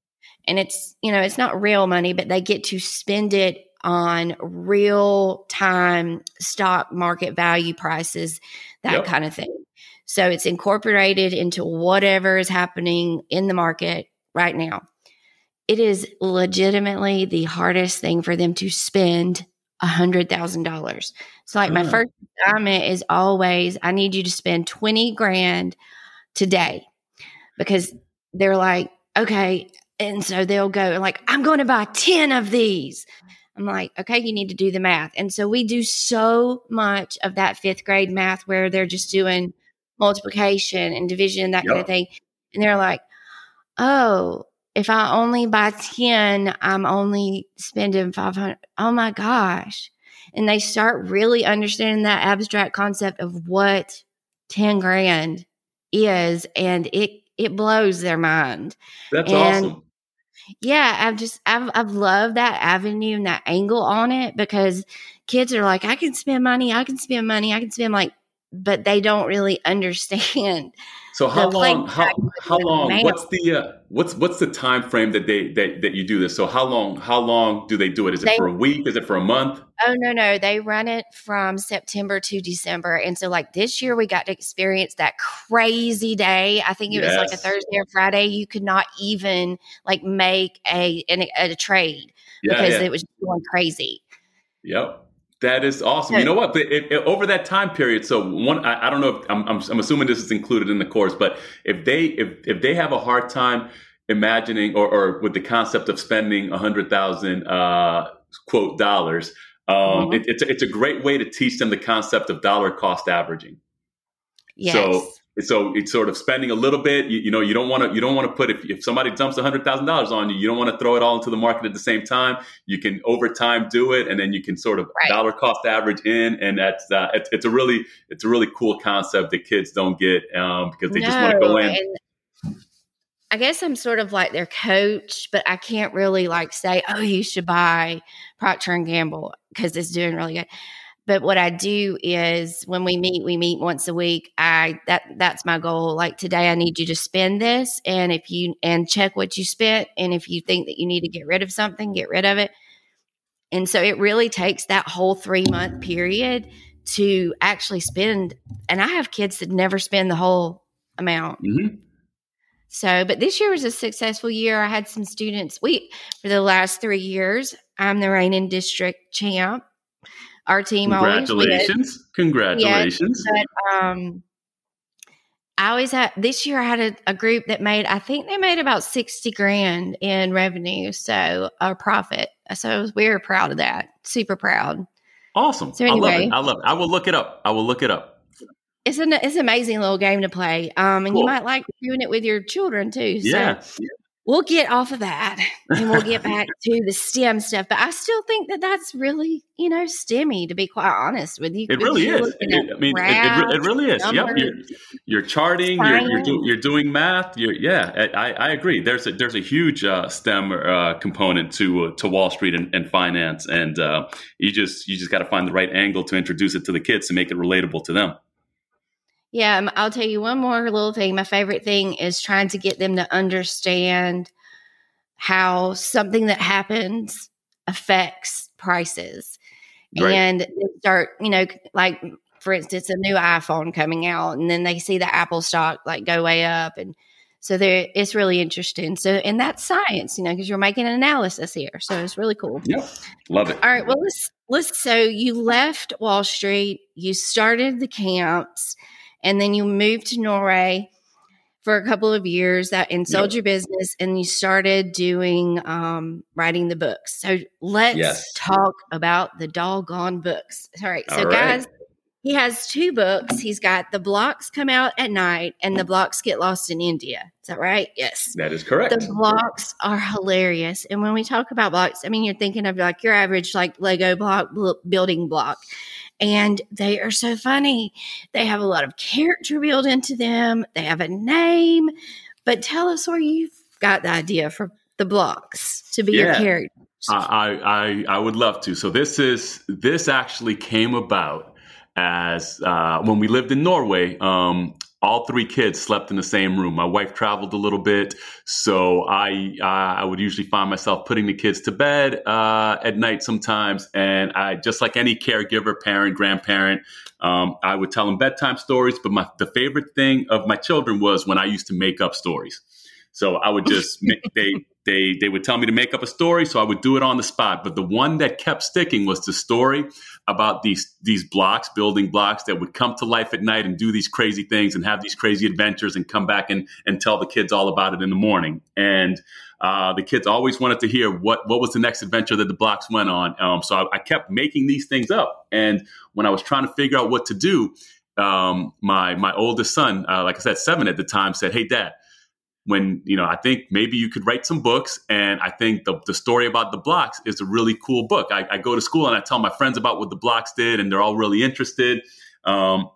and 0.47 0.59
it's, 0.59 0.95
you 1.01 1.11
know, 1.11 1.21
it's 1.21 1.37
not 1.37 1.61
real 1.61 1.87
money, 1.87 2.13
but 2.13 2.27
they 2.27 2.41
get 2.41 2.65
to 2.65 2.79
spend 2.79 3.33
it 3.33 3.65
on 3.85 4.35
real 4.39 5.45
time 5.47 6.23
stock 6.39 6.91
market 6.91 7.35
value 7.35 7.73
prices, 7.73 8.41
that 8.83 8.93
yep. 8.93 9.05
kind 9.05 9.23
of 9.23 9.33
thing. 9.33 9.63
So 10.05 10.29
it's 10.29 10.45
incorporated 10.45 11.33
into 11.33 11.63
whatever 11.63 12.37
is 12.37 12.49
happening 12.49 13.21
in 13.29 13.47
the 13.47 13.53
market 13.53 14.07
right 14.33 14.55
now. 14.55 14.81
It 15.67 15.79
is 15.79 16.07
legitimately 16.19 17.25
the 17.25 17.43
hardest 17.43 17.99
thing 17.99 18.21
for 18.21 18.35
them 18.35 18.55
to 18.55 18.69
spend 18.69 19.45
a 19.81 19.87
hundred 19.87 20.29
thousand 20.29 20.63
dollars. 20.63 21.13
So 21.45 21.59
like 21.59 21.71
my 21.71 21.85
ah. 21.85 21.89
first 21.89 22.11
assignment 22.47 22.85
is 22.85 23.03
always 23.07 23.77
I 23.83 23.91
need 23.91 24.15
you 24.15 24.23
to 24.23 24.31
spend 24.31 24.67
20 24.67 25.13
grand 25.13 25.75
today 26.33 26.85
because 27.57 27.93
they're 28.33 28.57
like, 28.57 28.89
okay. 29.17 29.69
And 29.99 30.23
so 30.23 30.43
they'll 30.43 30.69
go 30.69 30.97
like, 30.99 31.21
I'm 31.27 31.43
going 31.43 31.59
to 31.59 31.65
buy 31.65 31.85
10 31.85 32.31
of 32.31 32.51
these. 32.51 33.05
I'm 33.57 33.65
like, 33.65 33.91
okay, 33.97 34.19
you 34.19 34.33
need 34.33 34.49
to 34.49 34.55
do 34.55 34.71
the 34.71 34.79
math. 34.79 35.13
And 35.15 35.33
so 35.33 35.47
we 35.47 35.63
do 35.63 35.81
so 35.83 36.63
much 36.69 37.17
of 37.23 37.35
that 37.35 37.57
fifth 37.57 37.85
grade 37.85 38.11
math 38.11 38.41
where 38.43 38.69
they're 38.69 38.85
just 38.85 39.11
doing 39.11 39.53
multiplication 39.97 40.93
and 40.93 41.07
division, 41.07 41.51
that 41.51 41.63
yep. 41.63 41.71
kind 41.71 41.81
of 41.81 41.87
thing. 41.87 42.07
And 42.53 42.61
they're 42.61 42.77
like, 42.77 43.01
oh, 43.77 44.43
if 44.73 44.89
I 44.89 45.15
only 45.15 45.45
buy 45.45 45.71
10, 45.71 46.55
I'm 46.61 46.85
only 46.85 47.47
spending 47.55 48.11
500. 48.11 48.57
Oh 48.77 48.91
my 48.91 49.11
gosh. 49.11 49.89
And 50.33 50.49
they 50.49 50.59
start 50.59 51.07
really 51.07 51.45
understanding 51.45 52.03
that 52.03 52.25
abstract 52.25 52.73
concept 52.73 53.21
of 53.21 53.47
what 53.47 54.03
10 54.49 54.79
grand 54.79 55.45
is. 55.93 56.45
And 56.57 56.87
it, 56.91 57.21
it 57.37 57.55
blows 57.55 58.01
their 58.01 58.17
mind. 58.17 58.75
That's 59.13 59.31
and 59.31 59.65
awesome 59.65 59.84
yeah, 60.61 60.97
I've 60.99 61.15
just 61.17 61.41
I've 61.45 61.69
I've 61.73 61.91
loved 61.91 62.35
that 62.35 62.59
avenue 62.61 63.15
and 63.17 63.25
that 63.25 63.43
angle 63.45 63.81
on 63.83 64.11
it 64.11 64.35
because 64.37 64.85
kids 65.27 65.53
are 65.53 65.63
like, 65.63 65.85
I 65.85 65.95
can 65.95 66.13
spend 66.13 66.43
money, 66.43 66.73
I 66.73 66.83
can 66.83 66.97
spend 66.97 67.27
money, 67.27 67.53
I 67.53 67.59
can 67.59 67.71
spend 67.71 67.93
like 67.93 68.13
but 68.63 68.83
they 68.83 69.01
don't 69.01 69.27
really 69.27 69.59
understand. 69.65 70.73
So 71.13 71.29
how 71.29 71.49
long? 71.49 71.87
How, 71.87 72.09
how 72.41 72.57
long? 72.57 73.01
What's 73.01 73.25
the 73.27 73.55
uh, 73.55 73.71
what's 73.87 74.15
what's 74.15 74.37
the 74.37 74.47
time 74.47 74.83
frame 74.89 75.13
that 75.13 75.25
they 75.27 75.53
that, 75.53 75.81
that 75.81 75.93
you 75.93 76.05
do 76.05 76.19
this? 76.19 76.35
So 76.35 76.45
how 76.45 76.65
long? 76.65 76.97
How 76.97 77.19
long 77.19 77.67
do 77.67 77.77
they 77.77 77.87
do 77.87 78.09
it? 78.09 78.13
Is 78.13 78.23
it 78.25 78.35
for 78.35 78.47
a 78.47 78.53
week? 78.53 78.85
Is 78.85 78.97
it 78.97 79.07
for 79.07 79.15
a 79.15 79.21
month? 79.21 79.61
Oh 79.87 79.95
no 79.97 80.11
no, 80.11 80.37
they 80.37 80.59
run 80.59 80.89
it 80.89 81.05
from 81.13 81.57
September 81.57 82.19
to 82.19 82.41
December, 82.41 82.97
and 82.97 83.17
so 83.17 83.29
like 83.29 83.53
this 83.53 83.81
year 83.81 83.95
we 83.95 84.07
got 84.07 84.25
to 84.25 84.33
experience 84.33 84.95
that 84.95 85.17
crazy 85.17 86.17
day. 86.17 86.61
I 86.67 86.73
think 86.73 86.93
it 86.93 87.01
yes. 87.01 87.17
was 87.17 87.31
like 87.31 87.33
a 87.33 87.41
Thursday 87.41 87.77
or 87.77 87.85
Friday. 87.93 88.25
You 88.25 88.45
could 88.45 88.63
not 88.63 88.87
even 88.99 89.57
like 89.85 90.03
make 90.03 90.59
a 90.69 91.01
an, 91.07 91.27
a 91.37 91.55
trade 91.55 92.11
yeah, 92.43 92.55
because 92.55 92.73
yeah. 92.73 92.81
it 92.81 92.91
was 92.91 93.05
going 93.23 93.41
crazy. 93.49 94.01
Yep. 94.65 95.05
That 95.41 95.65
is 95.65 95.81
awesome. 95.81 96.15
You 96.15 96.23
know 96.23 96.33
what? 96.33 96.55
If, 96.55 96.91
if, 96.91 97.05
over 97.05 97.25
that 97.27 97.43
time 97.43 97.69
period, 97.69 98.05
so 98.05 98.29
one, 98.29 98.65
I, 98.65 98.87
I 98.87 98.89
don't 98.89 99.01
know 99.01 99.17
if 99.17 99.25
I'm, 99.29 99.47
I'm, 99.47 99.61
I'm, 99.69 99.79
assuming 99.79 100.07
this 100.07 100.19
is 100.19 100.31
included 100.31 100.69
in 100.69 100.79
the 100.79 100.85
course, 100.85 101.13
but 101.13 101.37
if 101.65 101.83
they 101.83 102.05
if 102.05 102.29
if 102.45 102.61
they 102.61 102.73
have 102.73 102.93
a 102.93 102.99
hard 102.99 103.29
time 103.29 103.69
imagining 104.07 104.75
or, 104.75 104.87
or 104.87 105.19
with 105.19 105.33
the 105.33 105.41
concept 105.41 105.89
of 105.89 105.99
spending 105.99 106.51
a 106.51 106.57
hundred 106.57 106.89
thousand 106.89 107.45
uh, 107.47 108.11
quote 108.47 108.77
dollars, 108.77 109.33
um, 109.67 109.75
mm-hmm. 109.75 110.13
it, 110.13 110.23
it's 110.27 110.41
a, 110.41 110.49
it's 110.49 110.63
a 110.63 110.67
great 110.67 111.03
way 111.03 111.17
to 111.17 111.29
teach 111.29 111.59
them 111.59 111.69
the 111.69 111.77
concept 111.77 112.29
of 112.29 112.41
dollar 112.41 112.71
cost 112.71 113.09
averaging. 113.09 113.57
Yes. 114.55 114.73
So 114.73 115.11
so 115.39 115.75
it's 115.75 115.91
sort 115.91 116.07
of 116.07 116.15
spending 116.15 116.49
a 116.49 116.55
little 116.55 116.81
bit. 116.81 117.07
You, 117.07 117.19
you 117.19 117.31
know, 117.31 117.41
you 117.41 117.53
don't 117.53 117.67
want 117.67 117.83
to 117.83 117.93
you 117.93 117.99
don't 117.99 118.15
want 118.15 118.29
to 118.29 118.33
put 118.33 118.49
if, 118.49 118.63
if 118.69 118.83
somebody 118.83 119.11
dumps 119.11 119.37
hundred 119.37 119.65
thousand 119.65 119.85
dollars 119.85 120.11
on 120.11 120.29
you, 120.29 120.35
you 120.37 120.47
don't 120.47 120.57
want 120.57 120.69
to 120.69 120.77
throw 120.77 120.95
it 120.95 121.03
all 121.03 121.17
into 121.17 121.29
the 121.29 121.37
market 121.37 121.65
at 121.65 121.73
the 121.73 121.79
same 121.79 122.03
time. 122.03 122.37
You 122.65 122.79
can 122.79 123.01
over 123.03 123.27
time 123.27 123.67
do 123.69 123.91
it, 123.91 124.07
and 124.07 124.17
then 124.19 124.31
you 124.31 124.41
can 124.41 124.55
sort 124.55 124.79
of 124.79 124.85
right. 124.87 125.09
dollar 125.09 125.33
cost 125.33 125.65
average 125.65 126.05
in, 126.05 126.35
and 126.35 126.57
that's 126.57 126.89
uh, 126.89 127.09
it's, 127.13 127.27
it's, 127.33 127.45
a 127.45 127.49
really 127.49 127.85
it's 128.09 128.23
a 128.23 128.29
really 128.29 128.47
cool 128.55 128.79
concept 128.79 129.31
that 129.31 129.43
kids 129.43 129.71
don't 129.71 129.99
get 129.99 130.23
um, 130.35 130.71
because 130.71 130.93
they 130.93 131.01
no, 131.01 131.07
just 131.07 131.19
want 131.19 131.33
to 131.33 131.39
go 131.39 131.57
in. 131.57 131.77
I 133.31 133.37
guess 133.37 133.61
I'm 133.61 133.75
sort 133.75 133.99
of 133.99 134.13
like 134.13 134.31
their 134.31 134.45
coach, 134.45 135.27
but 135.33 135.43
I 135.45 135.57
can't 135.57 135.93
really 135.93 136.29
like 136.29 136.53
say, 136.53 136.81
"Oh, 136.87 137.01
you 137.01 137.23
should 137.23 137.45
buy 137.45 138.01
Procter 138.39 138.71
and 138.71 138.85
Gamble 138.85 139.33
because 139.49 139.75
it's 139.75 139.91
doing 139.91 140.15
really 140.15 140.35
good." 140.35 140.47
But 141.07 141.21
what 141.21 141.37
I 141.37 141.51
do 141.51 141.97
is 142.01 142.63
when 142.65 142.83
we 142.83 142.97
meet, 142.97 143.23
we 143.23 143.37
meet 143.37 143.59
once 143.59 143.87
a 143.87 143.93
week. 143.93 144.31
I 144.37 144.79
that 144.87 145.03
that's 145.17 145.45
my 145.45 145.59
goal. 145.59 145.95
Like 145.95 146.17
today, 146.17 146.49
I 146.49 146.55
need 146.55 146.79
you 146.79 146.87
to 146.87 146.95
spend 146.95 147.41
this, 147.41 147.79
and 147.85 148.11
if 148.11 148.31
you 148.31 148.55
and 148.63 148.89
check 148.89 149.15
what 149.15 149.37
you 149.37 149.45
spent, 149.45 149.87
and 149.97 150.13
if 150.13 150.29
you 150.29 150.41
think 150.41 150.65
that 150.67 150.79
you 150.79 150.87
need 150.87 151.01
to 151.01 151.09
get 151.09 151.27
rid 151.27 151.43
of 151.43 151.51
something, 151.51 151.93
get 151.93 152.09
rid 152.09 152.25
of 152.25 152.37
it. 152.37 152.51
And 153.51 153.69
so 153.69 153.81
it 153.81 153.99
really 153.99 154.29
takes 154.29 154.65
that 154.65 154.87
whole 154.87 155.15
three 155.15 155.45
month 155.49 155.81
period 155.81 156.49
to 156.85 157.33
actually 157.39 157.79
spend. 157.81 158.33
And 158.67 158.81
I 158.81 158.87
have 158.87 159.11
kids 159.11 159.39
that 159.39 159.49
never 159.49 159.77
spend 159.77 160.09
the 160.09 160.15
whole 160.15 160.63
amount. 160.97 161.43
Mm-hmm. 161.43 161.75
So, 162.69 163.05
but 163.05 163.19
this 163.19 163.39
year 163.39 163.51
was 163.51 163.63
a 163.63 163.71
successful 163.71 164.29
year. 164.29 164.61
I 164.61 164.67
had 164.67 164.87
some 164.87 165.05
students. 165.05 165.59
We 165.61 165.91
for 166.21 166.29
the 166.29 166.41
last 166.41 166.81
three 166.81 166.99
years, 166.99 167.55
I'm 167.77 167.99
the 167.99 168.09
reigning 168.09 168.49
district 168.49 169.13
champ 169.13 169.63
our 170.47 170.63
team 170.63 170.93
always. 170.93 171.27
Congratulations. 171.27 172.07
Congratulations. 172.15 173.23
But, 173.31 173.75
um, 173.75 174.23
I 175.57 175.69
always 175.69 175.91
had 175.91 176.11
this 176.17 176.45
year 176.45 176.59
I 176.59 176.63
had 176.63 176.79
a, 176.79 176.95
a, 177.07 177.13
group 177.13 177.45
that 177.47 177.61
made 177.61 177.85
I 177.85 177.99
think 177.99 178.27
they 178.27 178.37
made 178.37 178.59
about 178.59 178.83
60 178.83 179.31
grand 179.31 179.97
in 180.01 180.33
revenue, 180.33 180.91
so 180.91 181.49
a 181.61 181.75
profit. 181.75 182.29
So 182.53 182.87
we 182.93 183.07
were 183.07 183.19
proud 183.19 183.51
of 183.51 183.57
that. 183.57 183.87
Super 184.03 184.35
proud. 184.35 184.85
Awesome. 185.33 185.73
So 185.73 185.85
anyway, 185.85 186.09
I 186.09 186.17
love 186.17 186.21
it. 186.21 186.31
I 186.33 186.39
love 186.39 186.57
it. 186.57 186.63
I 186.65 186.73
will 186.73 186.89
look 186.89 187.07
it 187.07 187.15
up. 187.15 187.41
I 187.45 187.51
will 187.51 187.65
look 187.65 187.83
it 187.83 187.91
up. 187.91 188.23
It's 188.83 188.99
an 188.99 189.13
it's 189.13 189.35
an 189.35 189.41
amazing 189.41 189.79
little 189.79 189.97
game 189.97 190.21
to 190.21 190.29
play. 190.29 190.71
Um 190.75 191.05
and 191.05 191.13
cool. 191.13 191.21
you 191.21 191.25
might 191.25 191.45
like 191.45 191.65
doing 191.81 192.01
it 192.01 192.09
with 192.09 192.25
your 192.25 192.43
children 192.43 192.91
too. 192.91 193.21
So. 193.21 193.27
Yeah 193.27 193.61
we'll 194.25 194.41
get 194.41 194.71
off 194.71 194.91
of 194.91 194.99
that 194.99 195.39
and 195.69 195.89
we'll 195.89 196.01
get 196.01 196.23
back 196.23 196.47
to 196.63 196.81
the 196.85 196.91
STEM 196.91 197.39
stuff. 197.39 197.67
But 197.69 197.79
I 197.79 197.91
still 197.91 198.21
think 198.23 198.49
that 198.49 198.61
that's 198.61 198.95
really, 198.95 199.43
you 199.57 199.69
know, 199.69 199.85
STEMmy, 199.85 200.47
to 200.47 200.55
be 200.55 200.67
quite 200.67 200.91
honest 200.91 201.39
with 201.39 201.53
you. 201.53 201.67
It 201.69 201.79
really 201.79 202.07
is. 202.07 202.35
It, 202.39 202.75
I 202.75 202.79
mean, 202.79 202.93
it, 202.97 203.55
it, 203.55 203.61
really 203.61 203.91
is. 203.91 204.01
Numbers, 204.01 204.15
yep. 204.15 204.37
You're, 204.37 204.77
you're 205.05 205.21
charting, 205.21 205.77
you're, 205.77 205.99
you're, 205.99 206.23
do, 206.23 206.41
you're, 206.43 206.57
doing 206.57 206.91
math. 206.91 207.37
You're, 207.37 207.53
yeah, 207.53 208.07
I, 208.13 208.33
I 208.33 208.49
agree. 208.49 208.81
There's 208.81 209.07
a, 209.07 209.11
there's 209.11 209.35
a 209.35 209.41
huge 209.41 209.83
uh, 209.83 210.09
STEM 210.09 210.51
uh, 210.51 210.95
component 210.95 211.51
to, 211.53 211.85
uh, 211.85 211.91
to 211.97 212.07
Wall 212.07 212.29
Street 212.29 212.55
and, 212.55 212.73
and 212.73 212.89
finance. 212.89 213.47
And 213.47 213.77
uh, 213.79 214.07
you 214.39 214.51
just, 214.51 214.87
you 214.87 214.97
just 214.97 215.11
got 215.11 215.19
to 215.19 215.25
find 215.25 215.47
the 215.47 215.53
right 215.53 215.69
angle 215.73 216.03
to 216.05 216.17
introduce 216.17 216.55
it 216.55 216.65
to 216.65 216.71
the 216.71 216.79
kids 216.79 217.07
to 217.07 217.13
make 217.13 217.31
it 217.31 217.37
relatable 217.37 217.83
to 217.85 217.93
them. 217.93 218.15
Yeah, 219.31 219.57
um, 219.57 219.69
I'll 219.75 219.91
tell 219.91 220.05
you 220.05 220.21
one 220.21 220.37
more 220.37 220.63
little 220.63 220.93
thing. 220.93 221.15
My 221.15 221.23
favorite 221.23 221.63
thing 221.63 221.95
is 221.95 222.21
trying 222.21 222.47
to 222.49 222.57
get 222.57 222.79
them 222.79 222.95
to 222.95 223.13
understand 223.13 224.31
how 225.17 225.73
something 225.73 226.27
that 226.27 226.39
happens 226.39 227.29
affects 227.67 228.49
prices. 228.57 229.37
Right. 229.99 230.13
And 230.13 230.47
start, 230.79 231.09
you 231.19 231.29
know, 231.29 231.45
like 231.73 232.01
for 232.45 232.53
instance, 232.53 232.91
a 232.91 232.95
new 232.97 233.15
iPhone 233.15 233.73
coming 233.73 234.05
out, 234.05 234.37
and 234.37 234.51
then 234.51 234.61
they 234.61 234.77
see 234.77 234.99
the 234.99 235.13
Apple 235.13 235.41
stock 235.41 235.79
like 235.83 236.05
go 236.05 236.23
way 236.23 236.45
up, 236.45 236.77
and 236.77 236.95
so 237.39 237.57
there, 237.57 237.87
it's 237.95 238.13
really 238.13 238.39
interesting. 238.39 238.95
So, 238.95 239.13
and 239.13 239.39
that's 239.39 239.63
science, 239.63 240.19
you 240.19 240.23
know, 240.23 240.29
because 240.29 240.47
you're 240.47 240.59
making 240.59 240.85
an 240.85 240.93
analysis 240.93 241.55
here, 241.55 241.79
so 241.79 241.97
it's 241.97 242.19
really 242.19 242.35
cool. 242.35 242.61
Yeah, 242.65 242.87
love 243.29 243.49
it. 243.49 243.57
All 243.63 243.69
right, 243.71 243.85
well, 243.85 243.99
let's 243.99 244.31
let's. 244.47 244.79
So 244.79 244.95
you 244.95 245.41
left 245.41 245.93
Wall 245.99 246.23
Street, 246.23 246.81
you 246.93 247.15
started 247.15 247.79
the 247.79 247.87
camps 247.87 248.75
and 249.25 249.41
then 249.41 249.53
you 249.53 249.65
moved 249.65 250.07
to 250.07 250.21
Norway 250.21 250.89
for 251.63 251.77
a 251.77 251.83
couple 251.83 252.13
of 252.13 252.27
years 252.27 252.69
that 252.69 252.91
and 252.91 253.07
sold 253.07 253.31
yep. 253.31 253.37
your 253.37 253.43
business 253.43 253.95
and 253.99 254.19
you 254.19 254.23
started 254.23 254.91
doing 254.91 255.59
um, 255.65 256.23
writing 256.35 256.67
the 256.67 256.75
books. 256.75 257.19
So 257.19 257.39
let's 257.59 257.97
yes. 257.97 258.31
talk 258.35 258.75
about 258.91 259.39
the 259.39 259.47
doggone 259.47 260.21
books. 260.21 260.69
All 260.83 260.91
right. 260.91 261.09
So 261.09 261.17
All 261.17 261.23
right. 261.25 261.31
guys, 261.31 261.67
he 262.21 262.35
has 262.35 262.67
two 262.67 262.93
books. 262.93 263.39
He's 263.39 263.59
got 263.59 263.91
the 263.91 263.99
blocks 263.99 264.51
come 264.51 264.69
out 264.69 264.93
at 264.99 265.09
night 265.09 265.55
and 265.61 265.75
the 265.75 265.83
blocks 265.83 266.21
get 266.21 266.39
lost 266.39 266.69
in 266.69 266.81
India. 266.81 267.31
Is 267.41 267.47
that 267.47 267.59
right? 267.59 267.89
Yes. 267.97 268.33
That 268.35 268.51
is 268.51 268.63
correct. 268.63 268.99
The 268.99 269.07
blocks 269.07 269.73
are 269.81 269.99
hilarious. 269.99 270.85
And 270.85 271.01
when 271.01 271.13
we 271.13 271.23
talk 271.23 271.49
about 271.49 271.71
blocks, 271.71 272.01
I 272.05 272.09
mean, 272.09 272.23
you're 272.23 272.35
thinking 272.35 272.67
of 272.67 272.77
like 272.77 273.01
your 273.01 273.13
average 273.13 273.55
like 273.55 273.79
Lego 273.79 274.15
block 274.15 274.49
building 274.87 275.27
block 275.27 275.57
and 276.19 276.61
they 276.71 276.99
are 276.99 277.11
so 277.11 277.35
funny. 277.35 277.93
They 278.33 278.45
have 278.45 278.61
a 278.61 278.65
lot 278.65 278.83
of 278.83 278.97
character 278.97 279.59
built 279.59 279.85
into 279.85 280.15
them, 280.15 280.65
they 280.73 280.83
have 280.83 281.01
a 281.01 281.07
name. 281.07 281.89
But 282.45 282.61
tell 282.61 282.89
us 282.89 283.07
where 283.07 283.19
you 283.19 283.49
got 283.79 284.03
the 284.03 284.09
idea 284.09 284.49
for 284.49 284.71
the 284.97 285.05
blocks 285.05 285.89
to 285.93 286.03
be 286.03 286.13
yeah. 286.13 286.25
your 286.25 286.35
characters. 286.35 286.71
I, 287.09 288.05
I 288.09 288.15
I 288.15 288.19
would 288.19 288.35
love 288.35 288.61
to. 288.61 288.75
So 288.75 288.89
this 288.89 289.19
is 289.19 289.63
this 289.67 290.07
actually 290.07 290.55
came 290.55 290.95
about 290.95 291.55
as 291.95 292.61
uh, 292.65 293.01
when 293.03 293.19
we 293.19 293.27
lived 293.27 293.51
in 293.51 293.63
Norway. 293.63 294.17
Um, 294.19 294.73
all 295.05 295.25
three 295.25 295.45
kids 295.45 295.79
slept 295.79 296.09
in 296.09 296.17
the 296.17 296.23
same 296.23 296.59
room. 296.59 296.73
My 296.73 296.85
wife 296.85 297.13
traveled 297.13 297.53
a 297.53 297.57
little 297.57 297.79
bit, 297.79 298.15
so 298.45 299.03
I 299.03 299.55
uh, 299.61 300.01
I 300.01 300.03
would 300.03 300.19
usually 300.19 300.47
find 300.47 300.69
myself 300.69 301.05
putting 301.05 301.27
the 301.27 301.33
kids 301.33 301.61
to 301.61 301.71
bed 301.71 302.21
uh, 302.25 302.77
at 302.83 302.97
night 302.97 303.23
sometimes, 303.23 303.87
and 303.93 304.31
I 304.33 304.55
just 304.55 304.81
like 304.81 304.97
any 304.97 305.15
caregiver, 305.15 305.75
parent, 305.81 306.15
grandparent, 306.15 306.81
um, 307.21 307.55
I 307.63 307.75
would 307.75 307.91
tell 307.91 308.05
them 308.05 308.17
bedtime 308.17 308.57
stories. 308.57 308.97
But 309.01 309.11
my 309.11 309.27
the 309.37 309.47
favorite 309.47 309.93
thing 309.95 310.25
of 310.29 310.47
my 310.47 310.55
children 310.55 310.99
was 310.99 311.27
when 311.27 311.37
I 311.37 311.45
used 311.45 311.67
to 311.67 311.73
make 311.73 312.01
up 312.01 312.15
stories. 312.15 312.61
So 313.11 313.37
I 313.37 313.49
would 313.49 313.65
just 313.65 313.99
make, 314.01 314.19
they 314.35 314.51
they 314.85 315.17
they 315.19 315.29
would 315.29 315.43
tell 315.43 315.57
me 315.57 315.65
to 315.65 315.71
make 315.71 315.93
up 315.93 316.03
a 316.03 316.07
story, 316.07 316.45
so 316.45 316.59
I 316.59 316.63
would 316.63 316.81
do 316.81 316.95
it 316.95 317.03
on 317.03 317.17
the 317.17 317.23
spot. 317.23 317.63
But 317.63 317.75
the 317.75 317.83
one 317.83 318.19
that 318.19 318.37
kept 318.37 318.63
sticking 318.63 319.05
was 319.05 319.25
the 319.25 319.33
story 319.33 319.85
about 320.27 320.63
these 320.63 320.93
these 321.01 321.23
blocks, 321.23 321.69
building 321.69 322.11
blocks 322.11 322.43
that 322.43 322.59
would 322.59 322.73
come 322.73 322.95
to 322.99 323.05
life 323.05 323.33
at 323.33 323.41
night 323.41 323.65
and 323.65 323.77
do 323.77 323.91
these 323.91 324.07
crazy 324.07 324.43
things 324.43 324.75
and 324.75 324.85
have 324.85 325.01
these 325.01 325.15
crazy 325.15 325.45
adventures 325.45 325.95
and 325.95 326.07
come 326.07 326.27
back 326.27 326.49
and 326.49 326.67
and 326.85 327.01
tell 327.01 327.19
the 327.19 327.25
kids 327.25 327.51
all 327.51 327.67
about 327.67 327.93
it 327.93 328.01
in 328.01 328.09
the 328.09 328.15
morning. 328.15 328.61
And 328.77 329.19
uh, 329.61 329.93
the 329.93 330.03
kids 330.03 330.27
always 330.27 330.59
wanted 330.59 330.79
to 330.81 330.87
hear 330.87 331.09
what 331.09 331.47
what 331.47 331.59
was 331.59 331.71
the 331.71 331.79
next 331.79 332.01
adventure 332.01 332.35
that 332.35 332.47
the 332.47 332.53
blocks 332.53 332.89
went 332.89 333.09
on. 333.09 333.35
Um, 333.41 333.63
so 333.63 333.75
I, 333.75 333.95
I, 333.95 333.99
kept 333.99 334.29
making 334.29 334.67
these 334.67 334.85
things 334.85 335.09
up. 335.09 335.47
And 335.51 335.87
when 336.13 336.25
I 336.25 336.29
was 336.29 336.41
trying 336.41 336.67
to 336.67 336.73
figure 336.73 336.97
out 336.97 337.09
what 337.09 337.25
to 337.27 337.33
do, 337.33 337.73
um, 338.17 338.73
my 338.81 339.15
my 339.15 339.33
oldest 339.33 339.73
son, 339.73 340.05
uh, 340.07 340.23
like 340.23 340.35
I 340.35 340.39
said, 340.39 340.57
seven 340.57 340.87
at 340.87 340.97
the 340.97 341.03
time, 341.03 341.33
said, 341.33 341.53
"Hey, 341.53 341.67
Dad." 341.67 341.93
When 342.65 343.01
you 343.05 343.15
know 343.15 343.25
i 343.25 343.35
think 343.35 343.63
maybe 343.71 343.97
you 343.97 344.09
could 344.09 344.25
write 344.25 344.45
some 344.45 344.61
books 344.61 344.99
and 345.09 345.39
i 345.41 345.49
think 345.49 345.85
the, 345.85 345.99
the 346.05 346.13
story 346.13 346.45
about 346.45 346.71
the 346.71 346.77
blocks 346.77 347.21
is 347.25 347.39
a 347.41 347.45
really 347.45 347.75
cool 347.85 348.07
book. 348.07 348.27
I, 348.31 348.45
I 348.51 348.57
go 348.57 348.75
to 348.75 348.81
school 348.81 349.07
and 349.07 349.15
i 349.15 349.19
tell 349.19 349.39
my 349.39 349.49
friends 349.49 349.77
about 349.77 349.99
what 349.99 350.09
the 350.09 350.15
blocks 350.15 350.53
did 350.53 350.79
and 350.79 350.91
they're 350.91 351.01
all 351.01 351.15
really 351.15 351.43
interested. 351.43 352.01
Um, 352.43 352.89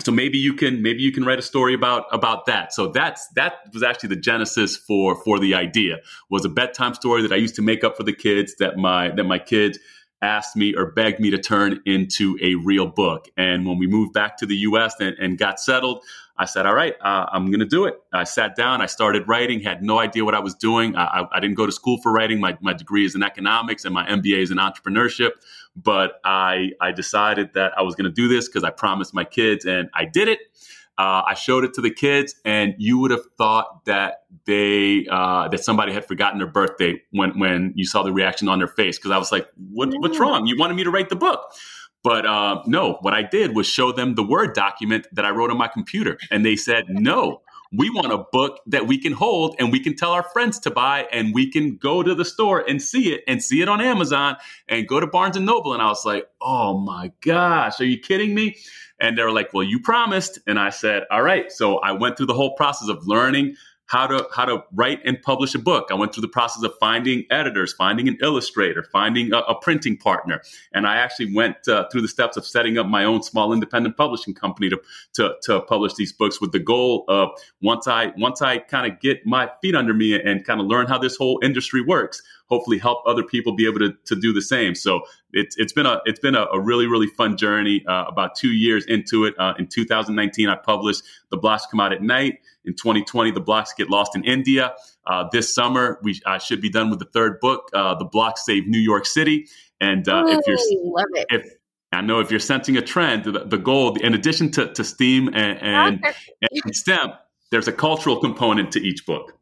so 0.00 0.12
maybe 0.12 0.36
you 0.36 0.52
can 0.54 0.82
maybe 0.82 1.00
you 1.00 1.10
can 1.10 1.24
write 1.24 1.38
a 1.38 1.42
story 1.42 1.74
about 1.74 2.04
about 2.12 2.46
that. 2.46 2.72
So 2.72 2.88
that's 2.88 3.26
that 3.28 3.54
was 3.72 3.82
actually 3.82 4.10
the 4.10 4.20
genesis 4.20 4.76
for 4.76 5.16
for 5.24 5.38
the 5.38 5.54
idea. 5.54 5.98
Was 6.30 6.44
a 6.44 6.50
bedtime 6.50 6.94
story 6.94 7.22
that 7.22 7.32
i 7.32 7.36
used 7.36 7.56
to 7.56 7.62
make 7.62 7.82
up 7.82 7.96
for 7.96 8.02
the 8.02 8.12
kids 8.12 8.54
that 8.58 8.76
my 8.76 9.10
that 9.10 9.24
my 9.24 9.38
kids 9.38 9.78
asked 10.22 10.56
me 10.56 10.74
or 10.74 10.92
begged 10.92 11.20
me 11.20 11.30
to 11.30 11.38
turn 11.38 11.80
into 11.86 12.38
a 12.42 12.54
real 12.56 12.86
book. 12.86 13.28
And 13.36 13.66
when 13.66 13.78
we 13.78 13.86
moved 13.86 14.12
back 14.12 14.38
to 14.38 14.46
the 14.46 14.56
US 14.56 14.94
and, 15.00 15.16
and 15.18 15.38
got 15.38 15.60
settled, 15.60 16.02
I 16.38 16.44
said, 16.44 16.66
all 16.66 16.74
right, 16.74 16.94
uh, 17.00 17.26
I'm 17.32 17.46
going 17.46 17.60
to 17.60 17.66
do 17.66 17.86
it. 17.86 17.94
I 18.12 18.24
sat 18.24 18.56
down, 18.56 18.82
I 18.82 18.86
started 18.86 19.26
writing, 19.26 19.60
had 19.60 19.82
no 19.82 19.98
idea 19.98 20.24
what 20.24 20.34
I 20.34 20.40
was 20.40 20.54
doing. 20.54 20.94
I, 20.94 21.04
I, 21.04 21.36
I, 21.36 21.40
didn't 21.40 21.56
go 21.56 21.64
to 21.64 21.72
school 21.72 21.98
for 22.02 22.12
writing. 22.12 22.40
My, 22.40 22.58
my 22.60 22.74
degree 22.74 23.06
is 23.06 23.14
in 23.14 23.22
economics 23.22 23.84
and 23.84 23.94
my 23.94 24.06
MBA 24.06 24.42
is 24.42 24.50
in 24.50 24.58
entrepreneurship. 24.58 25.30
But 25.74 26.20
I, 26.24 26.72
I 26.80 26.92
decided 26.92 27.54
that 27.54 27.72
I 27.78 27.82
was 27.82 27.94
going 27.94 28.04
to 28.04 28.10
do 28.10 28.28
this 28.28 28.48
because 28.48 28.64
I 28.64 28.70
promised 28.70 29.14
my 29.14 29.24
kids 29.24 29.64
and 29.64 29.88
I 29.94 30.04
did 30.04 30.28
it. 30.28 30.40
Uh, 30.98 31.22
I 31.26 31.34
showed 31.34 31.64
it 31.64 31.74
to 31.74 31.82
the 31.82 31.90
kids, 31.90 32.36
and 32.46 32.74
you 32.78 32.98
would 32.98 33.10
have 33.10 33.20
thought 33.36 33.84
that 33.84 34.24
they 34.46 35.06
uh, 35.10 35.46
that 35.48 35.62
somebody 35.62 35.92
had 35.92 36.06
forgotten 36.06 36.38
their 36.38 36.46
birthday 36.46 37.02
when 37.10 37.38
when 37.38 37.74
you 37.76 37.84
saw 37.84 38.02
the 38.02 38.12
reaction 38.12 38.48
on 38.48 38.58
their 38.58 38.66
face. 38.66 38.96
Because 38.96 39.10
I 39.10 39.18
was 39.18 39.30
like, 39.30 39.46
what, 39.56 39.90
"What's 39.98 40.18
wrong? 40.18 40.46
You 40.46 40.56
wanted 40.56 40.72
me 40.72 40.84
to 40.84 40.90
write 40.90 41.10
the 41.10 41.16
book?" 41.16 41.52
But 42.06 42.24
uh, 42.24 42.62
no, 42.66 42.98
what 43.00 43.14
I 43.14 43.24
did 43.24 43.56
was 43.56 43.66
show 43.66 43.90
them 43.90 44.14
the 44.14 44.22
Word 44.22 44.54
document 44.54 45.08
that 45.10 45.24
I 45.24 45.30
wrote 45.30 45.50
on 45.50 45.58
my 45.58 45.66
computer, 45.66 46.18
and 46.30 46.46
they 46.46 46.54
said, 46.54 46.84
"No, 46.88 47.42
we 47.72 47.90
want 47.90 48.12
a 48.12 48.24
book 48.30 48.60
that 48.66 48.86
we 48.86 48.96
can 48.96 49.10
hold 49.10 49.56
and 49.58 49.72
we 49.72 49.80
can 49.80 49.96
tell 49.96 50.12
our 50.12 50.22
friends 50.22 50.60
to 50.60 50.70
buy, 50.70 51.08
and 51.10 51.34
we 51.34 51.50
can 51.50 51.74
go 51.74 52.04
to 52.04 52.14
the 52.14 52.24
store 52.24 52.60
and 52.60 52.80
see 52.80 53.12
it, 53.12 53.24
and 53.26 53.42
see 53.42 53.60
it 53.60 53.68
on 53.68 53.80
Amazon, 53.80 54.36
and 54.68 54.86
go 54.86 55.00
to 55.00 55.08
Barnes 55.08 55.36
and 55.36 55.46
Noble." 55.46 55.72
And 55.72 55.82
I 55.82 55.88
was 55.88 56.04
like, 56.04 56.28
"Oh 56.40 56.78
my 56.78 57.10
gosh, 57.22 57.80
are 57.80 57.84
you 57.84 57.98
kidding 57.98 58.36
me?" 58.36 58.56
And 59.00 59.18
they 59.18 59.22
were 59.24 59.32
like, 59.32 59.52
well, 59.52 59.64
you 59.64 59.80
promised. 59.80 60.38
And 60.46 60.58
I 60.58 60.70
said, 60.70 61.02
all 61.10 61.22
right. 61.22 61.52
So 61.52 61.80
I 61.80 61.92
went 61.92 62.16
through 62.16 62.26
the 62.26 62.34
whole 62.34 62.54
process 62.54 62.88
of 62.88 63.06
learning 63.06 63.56
how 63.86 64.06
to 64.06 64.26
how 64.34 64.44
to 64.44 64.64
write 64.72 65.00
and 65.04 65.20
publish 65.22 65.54
a 65.54 65.58
book. 65.58 65.88
I 65.90 65.94
went 65.94 66.14
through 66.14 66.22
the 66.22 66.28
process 66.28 66.62
of 66.62 66.72
finding 66.80 67.24
editors, 67.30 67.72
finding 67.72 68.08
an 68.08 68.18
illustrator, 68.20 68.84
finding 68.92 69.32
a, 69.32 69.38
a 69.38 69.54
printing 69.60 69.96
partner, 69.96 70.42
and 70.72 70.86
I 70.86 70.96
actually 70.96 71.34
went 71.34 71.68
uh, 71.68 71.88
through 71.90 72.02
the 72.02 72.08
steps 72.08 72.36
of 72.36 72.44
setting 72.44 72.78
up 72.78 72.86
my 72.86 73.04
own 73.04 73.22
small 73.22 73.52
independent 73.52 73.96
publishing 73.96 74.34
company 74.34 74.68
to 74.70 74.80
to, 75.14 75.34
to 75.44 75.60
publish 75.62 75.94
these 75.94 76.12
books 76.12 76.40
with 76.40 76.52
the 76.52 76.58
goal 76.58 77.04
of 77.08 77.30
once 77.62 77.86
I 77.86 78.12
once 78.16 78.42
I 78.42 78.58
kind 78.58 78.90
of 78.90 79.00
get 79.00 79.24
my 79.24 79.50
feet 79.62 79.74
under 79.74 79.94
me 79.94 80.20
and 80.20 80.44
kind 80.44 80.60
of 80.60 80.66
learn 80.66 80.86
how 80.86 80.98
this 80.98 81.16
whole 81.16 81.40
industry 81.42 81.82
works, 81.82 82.22
hopefully 82.48 82.78
help 82.78 83.02
other 83.06 83.22
people 83.22 83.54
be 83.54 83.66
able 83.66 83.80
to, 83.80 83.92
to 84.04 84.16
do 84.16 84.32
the 84.32 84.42
same. 84.42 84.74
So 84.74 85.00
it's 85.32 85.56
it's 85.56 85.72
been 85.72 85.86
a 85.86 86.00
it's 86.04 86.20
been 86.20 86.34
a, 86.34 86.46
a 86.52 86.60
really 86.60 86.86
really 86.86 87.06
fun 87.06 87.36
journey. 87.36 87.84
Uh, 87.86 88.04
about 88.08 88.34
two 88.34 88.52
years 88.52 88.84
into 88.86 89.24
it, 89.24 89.34
uh, 89.38 89.54
in 89.58 89.66
2019, 89.66 90.48
I 90.48 90.56
published 90.56 91.02
"The 91.30 91.36
Blocks 91.36 91.66
Come 91.70 91.80
Out 91.80 91.92
at 91.92 92.02
Night." 92.02 92.40
In 92.64 92.74
2020, 92.74 93.30
"The 93.32 93.40
Blocks 93.40 93.72
Get 93.74 93.90
Lost 93.90 94.16
in 94.16 94.24
India." 94.24 94.74
Uh, 95.06 95.24
this 95.30 95.54
summer, 95.54 95.98
we 96.02 96.20
I 96.26 96.38
should 96.38 96.60
be 96.60 96.70
done 96.70 96.90
with 96.90 96.98
the 96.98 97.08
third 97.12 97.40
book, 97.40 97.70
uh, 97.72 97.94
"The 97.96 98.06
Blocks 98.06 98.44
Save 98.44 98.66
New 98.66 98.78
York 98.78 99.06
City." 99.06 99.46
And 99.80 100.08
uh, 100.08 100.24
if 100.26 100.46
you're 100.46 100.58
if 101.30 101.52
I 101.92 102.00
know 102.00 102.20
if 102.20 102.30
you're 102.30 102.40
sensing 102.40 102.76
a 102.76 102.82
trend, 102.82 103.24
the, 103.24 103.44
the 103.44 103.58
goal, 103.58 103.96
in 103.96 104.14
addition 104.14 104.50
to, 104.52 104.72
to 104.72 104.84
STEAM 104.84 105.28
and, 105.28 105.58
and, 105.62 106.04
and 106.42 106.76
STEM, 106.76 107.12
there's 107.50 107.68
a 107.68 107.72
cultural 107.72 108.20
component 108.20 108.72
to 108.72 108.80
each 108.80 109.06
book. 109.06 109.38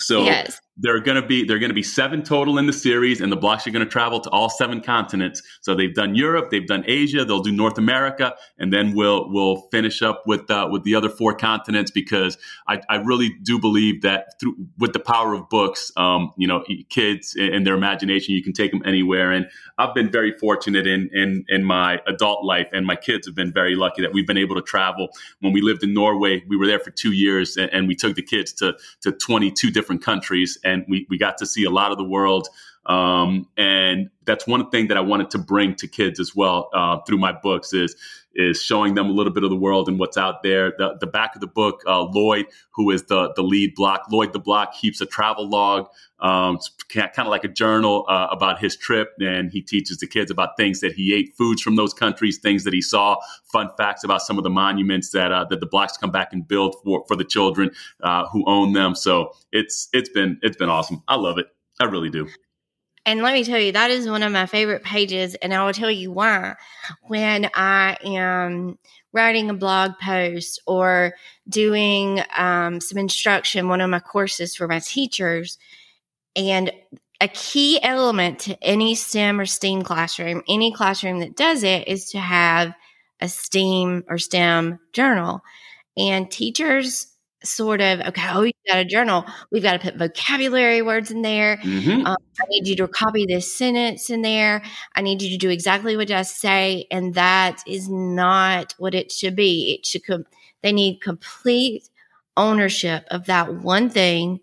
So 0.00 0.24
yes. 0.24 0.58
There 0.82 0.96
are 0.96 1.00
going 1.00 1.20
to 1.20 1.26
be 1.26 1.44
there 1.44 1.56
are 1.56 1.60
going 1.60 1.70
to 1.70 1.74
be 1.74 1.82
seven 1.82 2.22
total 2.22 2.58
in 2.58 2.66
the 2.66 2.72
series, 2.72 3.20
and 3.20 3.30
the 3.30 3.36
blocks 3.36 3.66
are 3.66 3.70
going 3.70 3.84
to 3.84 3.90
travel 3.90 4.20
to 4.20 4.30
all 4.30 4.50
seven 4.50 4.80
continents. 4.80 5.40
So 5.60 5.74
they've 5.74 5.94
done 5.94 6.16
Europe, 6.16 6.50
they've 6.50 6.66
done 6.66 6.84
Asia, 6.86 7.24
they'll 7.24 7.40
do 7.40 7.52
North 7.52 7.78
America, 7.78 8.34
and 8.58 8.72
then 8.72 8.92
we'll 8.94 9.30
we'll 9.30 9.68
finish 9.70 10.02
up 10.02 10.24
with 10.26 10.50
uh, 10.50 10.68
with 10.70 10.82
the 10.82 10.96
other 10.96 11.08
four 11.08 11.34
continents 11.34 11.92
because 11.92 12.36
I, 12.66 12.80
I 12.88 12.96
really 12.96 13.30
do 13.42 13.60
believe 13.60 14.02
that 14.02 14.40
through 14.40 14.56
with 14.76 14.92
the 14.92 14.98
power 14.98 15.34
of 15.34 15.48
books, 15.48 15.92
um, 15.96 16.32
you 16.36 16.48
know, 16.48 16.64
kids 16.88 17.36
and 17.38 17.64
their 17.64 17.74
imagination, 17.74 18.34
you 18.34 18.42
can 18.42 18.52
take 18.52 18.72
them 18.72 18.82
anywhere. 18.84 19.30
And 19.30 19.46
I've 19.78 19.94
been 19.94 20.10
very 20.10 20.32
fortunate 20.32 20.88
in 20.88 21.08
in 21.12 21.44
in 21.48 21.62
my 21.62 22.00
adult 22.08 22.44
life, 22.44 22.68
and 22.72 22.84
my 22.84 22.96
kids 22.96 23.26
have 23.28 23.36
been 23.36 23.52
very 23.52 23.76
lucky 23.76 24.02
that 24.02 24.12
we've 24.12 24.26
been 24.26 24.38
able 24.38 24.56
to 24.56 24.62
travel. 24.62 25.10
When 25.38 25.52
we 25.52 25.60
lived 25.60 25.84
in 25.84 25.94
Norway, 25.94 26.42
we 26.48 26.56
were 26.56 26.66
there 26.66 26.80
for 26.80 26.90
two 26.90 27.12
years, 27.12 27.56
and, 27.56 27.72
and 27.72 27.86
we 27.86 27.94
took 27.94 28.16
the 28.16 28.22
kids 28.22 28.52
to 28.54 28.76
to 29.02 29.12
22 29.12 29.70
different 29.70 30.02
countries, 30.02 30.58
and 30.64 30.71
we 30.88 31.06
we 31.08 31.18
got 31.18 31.38
to 31.38 31.46
see 31.46 31.64
a 31.64 31.70
lot 31.70 31.92
of 31.92 31.98
the 31.98 32.04
world. 32.04 32.48
Um, 32.86 33.48
and 33.56 34.10
that's 34.24 34.46
one 34.46 34.68
thing 34.70 34.88
that 34.88 34.96
I 34.96 35.00
wanted 35.00 35.30
to 35.30 35.38
bring 35.38 35.76
to 35.76 35.86
kids 35.86 36.18
as 36.18 36.34
well 36.34 36.68
uh, 36.74 36.98
through 37.06 37.18
my 37.18 37.32
books 37.32 37.72
is 37.72 37.94
is 38.34 38.62
showing 38.62 38.94
them 38.94 39.06
a 39.06 39.12
little 39.12 39.32
bit 39.32 39.44
of 39.44 39.50
the 39.50 39.56
world 39.56 39.88
and 39.88 39.98
what's 39.98 40.16
out 40.16 40.42
there. 40.42 40.72
The, 40.78 40.96
the 41.00 41.06
back 41.06 41.34
of 41.34 41.40
the 41.40 41.46
book, 41.46 41.82
uh, 41.86 42.02
Lloyd, 42.04 42.46
who 42.70 42.90
is 42.90 43.04
the 43.04 43.32
the 43.34 43.42
lead 43.42 43.74
block, 43.74 44.06
Lloyd 44.10 44.32
the 44.32 44.38
block 44.38 44.74
keeps 44.74 45.00
a 45.00 45.06
travel 45.06 45.48
log. 45.48 45.88
Um, 46.20 46.60
kind 46.88 47.10
of 47.18 47.26
like 47.26 47.42
a 47.42 47.48
journal 47.48 48.04
uh, 48.08 48.28
about 48.30 48.60
his 48.60 48.76
trip, 48.76 49.12
and 49.18 49.50
he 49.50 49.60
teaches 49.60 49.98
the 49.98 50.06
kids 50.06 50.30
about 50.30 50.56
things 50.56 50.78
that 50.78 50.92
he 50.92 51.12
ate, 51.12 51.34
foods 51.36 51.60
from 51.60 51.74
those 51.74 51.92
countries, 51.92 52.38
things 52.38 52.62
that 52.62 52.72
he 52.72 52.80
saw, 52.80 53.16
fun 53.44 53.70
facts 53.76 54.04
about 54.04 54.22
some 54.22 54.38
of 54.38 54.44
the 54.44 54.50
monuments 54.50 55.10
that 55.10 55.32
uh, 55.32 55.44
that 55.50 55.60
the 55.60 55.66
blocks 55.66 55.96
come 55.96 56.12
back 56.12 56.32
and 56.32 56.46
build 56.46 56.76
for 56.84 57.04
for 57.08 57.16
the 57.16 57.24
children 57.24 57.70
uh, 58.02 58.26
who 58.28 58.44
own 58.46 58.72
them. 58.72 58.94
So 58.94 59.32
it's 59.50 59.88
it's 59.92 60.10
been 60.10 60.38
it's 60.42 60.56
been 60.56 60.68
awesome. 60.68 61.02
I 61.08 61.16
love 61.16 61.38
it. 61.38 61.46
I 61.80 61.84
really 61.84 62.10
do. 62.10 62.28
And 63.04 63.22
let 63.22 63.34
me 63.34 63.44
tell 63.44 63.58
you, 63.58 63.72
that 63.72 63.90
is 63.90 64.08
one 64.08 64.22
of 64.22 64.32
my 64.32 64.46
favorite 64.46 64.84
pages. 64.84 65.34
And 65.36 65.52
I 65.52 65.64
will 65.64 65.72
tell 65.72 65.90
you 65.90 66.12
why. 66.12 66.54
When 67.02 67.50
I 67.54 67.96
am 68.04 68.78
writing 69.12 69.50
a 69.50 69.54
blog 69.54 69.92
post 70.00 70.60
or 70.66 71.14
doing 71.48 72.22
um, 72.36 72.80
some 72.80 72.98
instruction, 72.98 73.68
one 73.68 73.80
of 73.80 73.90
my 73.90 73.98
courses 73.98 74.54
for 74.54 74.68
my 74.68 74.78
teachers, 74.78 75.58
and 76.36 76.72
a 77.20 77.28
key 77.28 77.80
element 77.82 78.38
to 78.40 78.56
any 78.62 78.94
STEM 78.94 79.38
or 79.38 79.46
STEAM 79.46 79.82
classroom, 79.82 80.42
any 80.48 80.72
classroom 80.72 81.20
that 81.20 81.36
does 81.36 81.62
it, 81.62 81.86
is 81.86 82.10
to 82.10 82.18
have 82.18 82.74
a 83.20 83.28
STEAM 83.28 84.04
or 84.08 84.18
STEM 84.18 84.80
journal. 84.92 85.42
And 85.96 86.30
teachers 86.30 87.11
sort 87.44 87.80
of 87.80 88.00
okay 88.00 88.28
oh 88.30 88.42
you 88.42 88.52
got 88.66 88.78
a 88.78 88.84
journal. 88.84 89.24
We've 89.50 89.62
got 89.62 89.72
to 89.72 89.78
put 89.78 89.96
vocabulary 89.96 90.82
words 90.82 91.10
in 91.10 91.22
there. 91.22 91.56
Mm-hmm. 91.58 92.06
um, 92.06 92.16
i 92.40 92.44
need 92.48 92.66
you 92.66 92.76
to 92.76 92.88
copy 92.88 93.26
this 93.26 93.56
sentence 93.56 94.10
in 94.10 94.22
there. 94.22 94.62
I 94.94 95.02
need 95.02 95.22
you 95.22 95.30
to 95.30 95.38
do 95.38 95.50
exactly 95.50 95.96
what 95.96 96.10
i 96.10 96.22
say 96.22 96.86
and 96.90 97.14
that 97.14 97.62
is 97.66 97.88
not 97.88 98.74
what 98.78 98.94
it 98.94 99.12
should 99.12 99.36
be. 99.36 99.74
It 99.78 99.86
should 99.86 100.04
come 100.04 100.24
they 100.62 100.72
need 100.72 101.00
complete 101.00 101.88
ownership 102.36 103.04
of 103.10 103.26
that 103.26 103.54
one 103.54 103.90
thing 103.90 104.40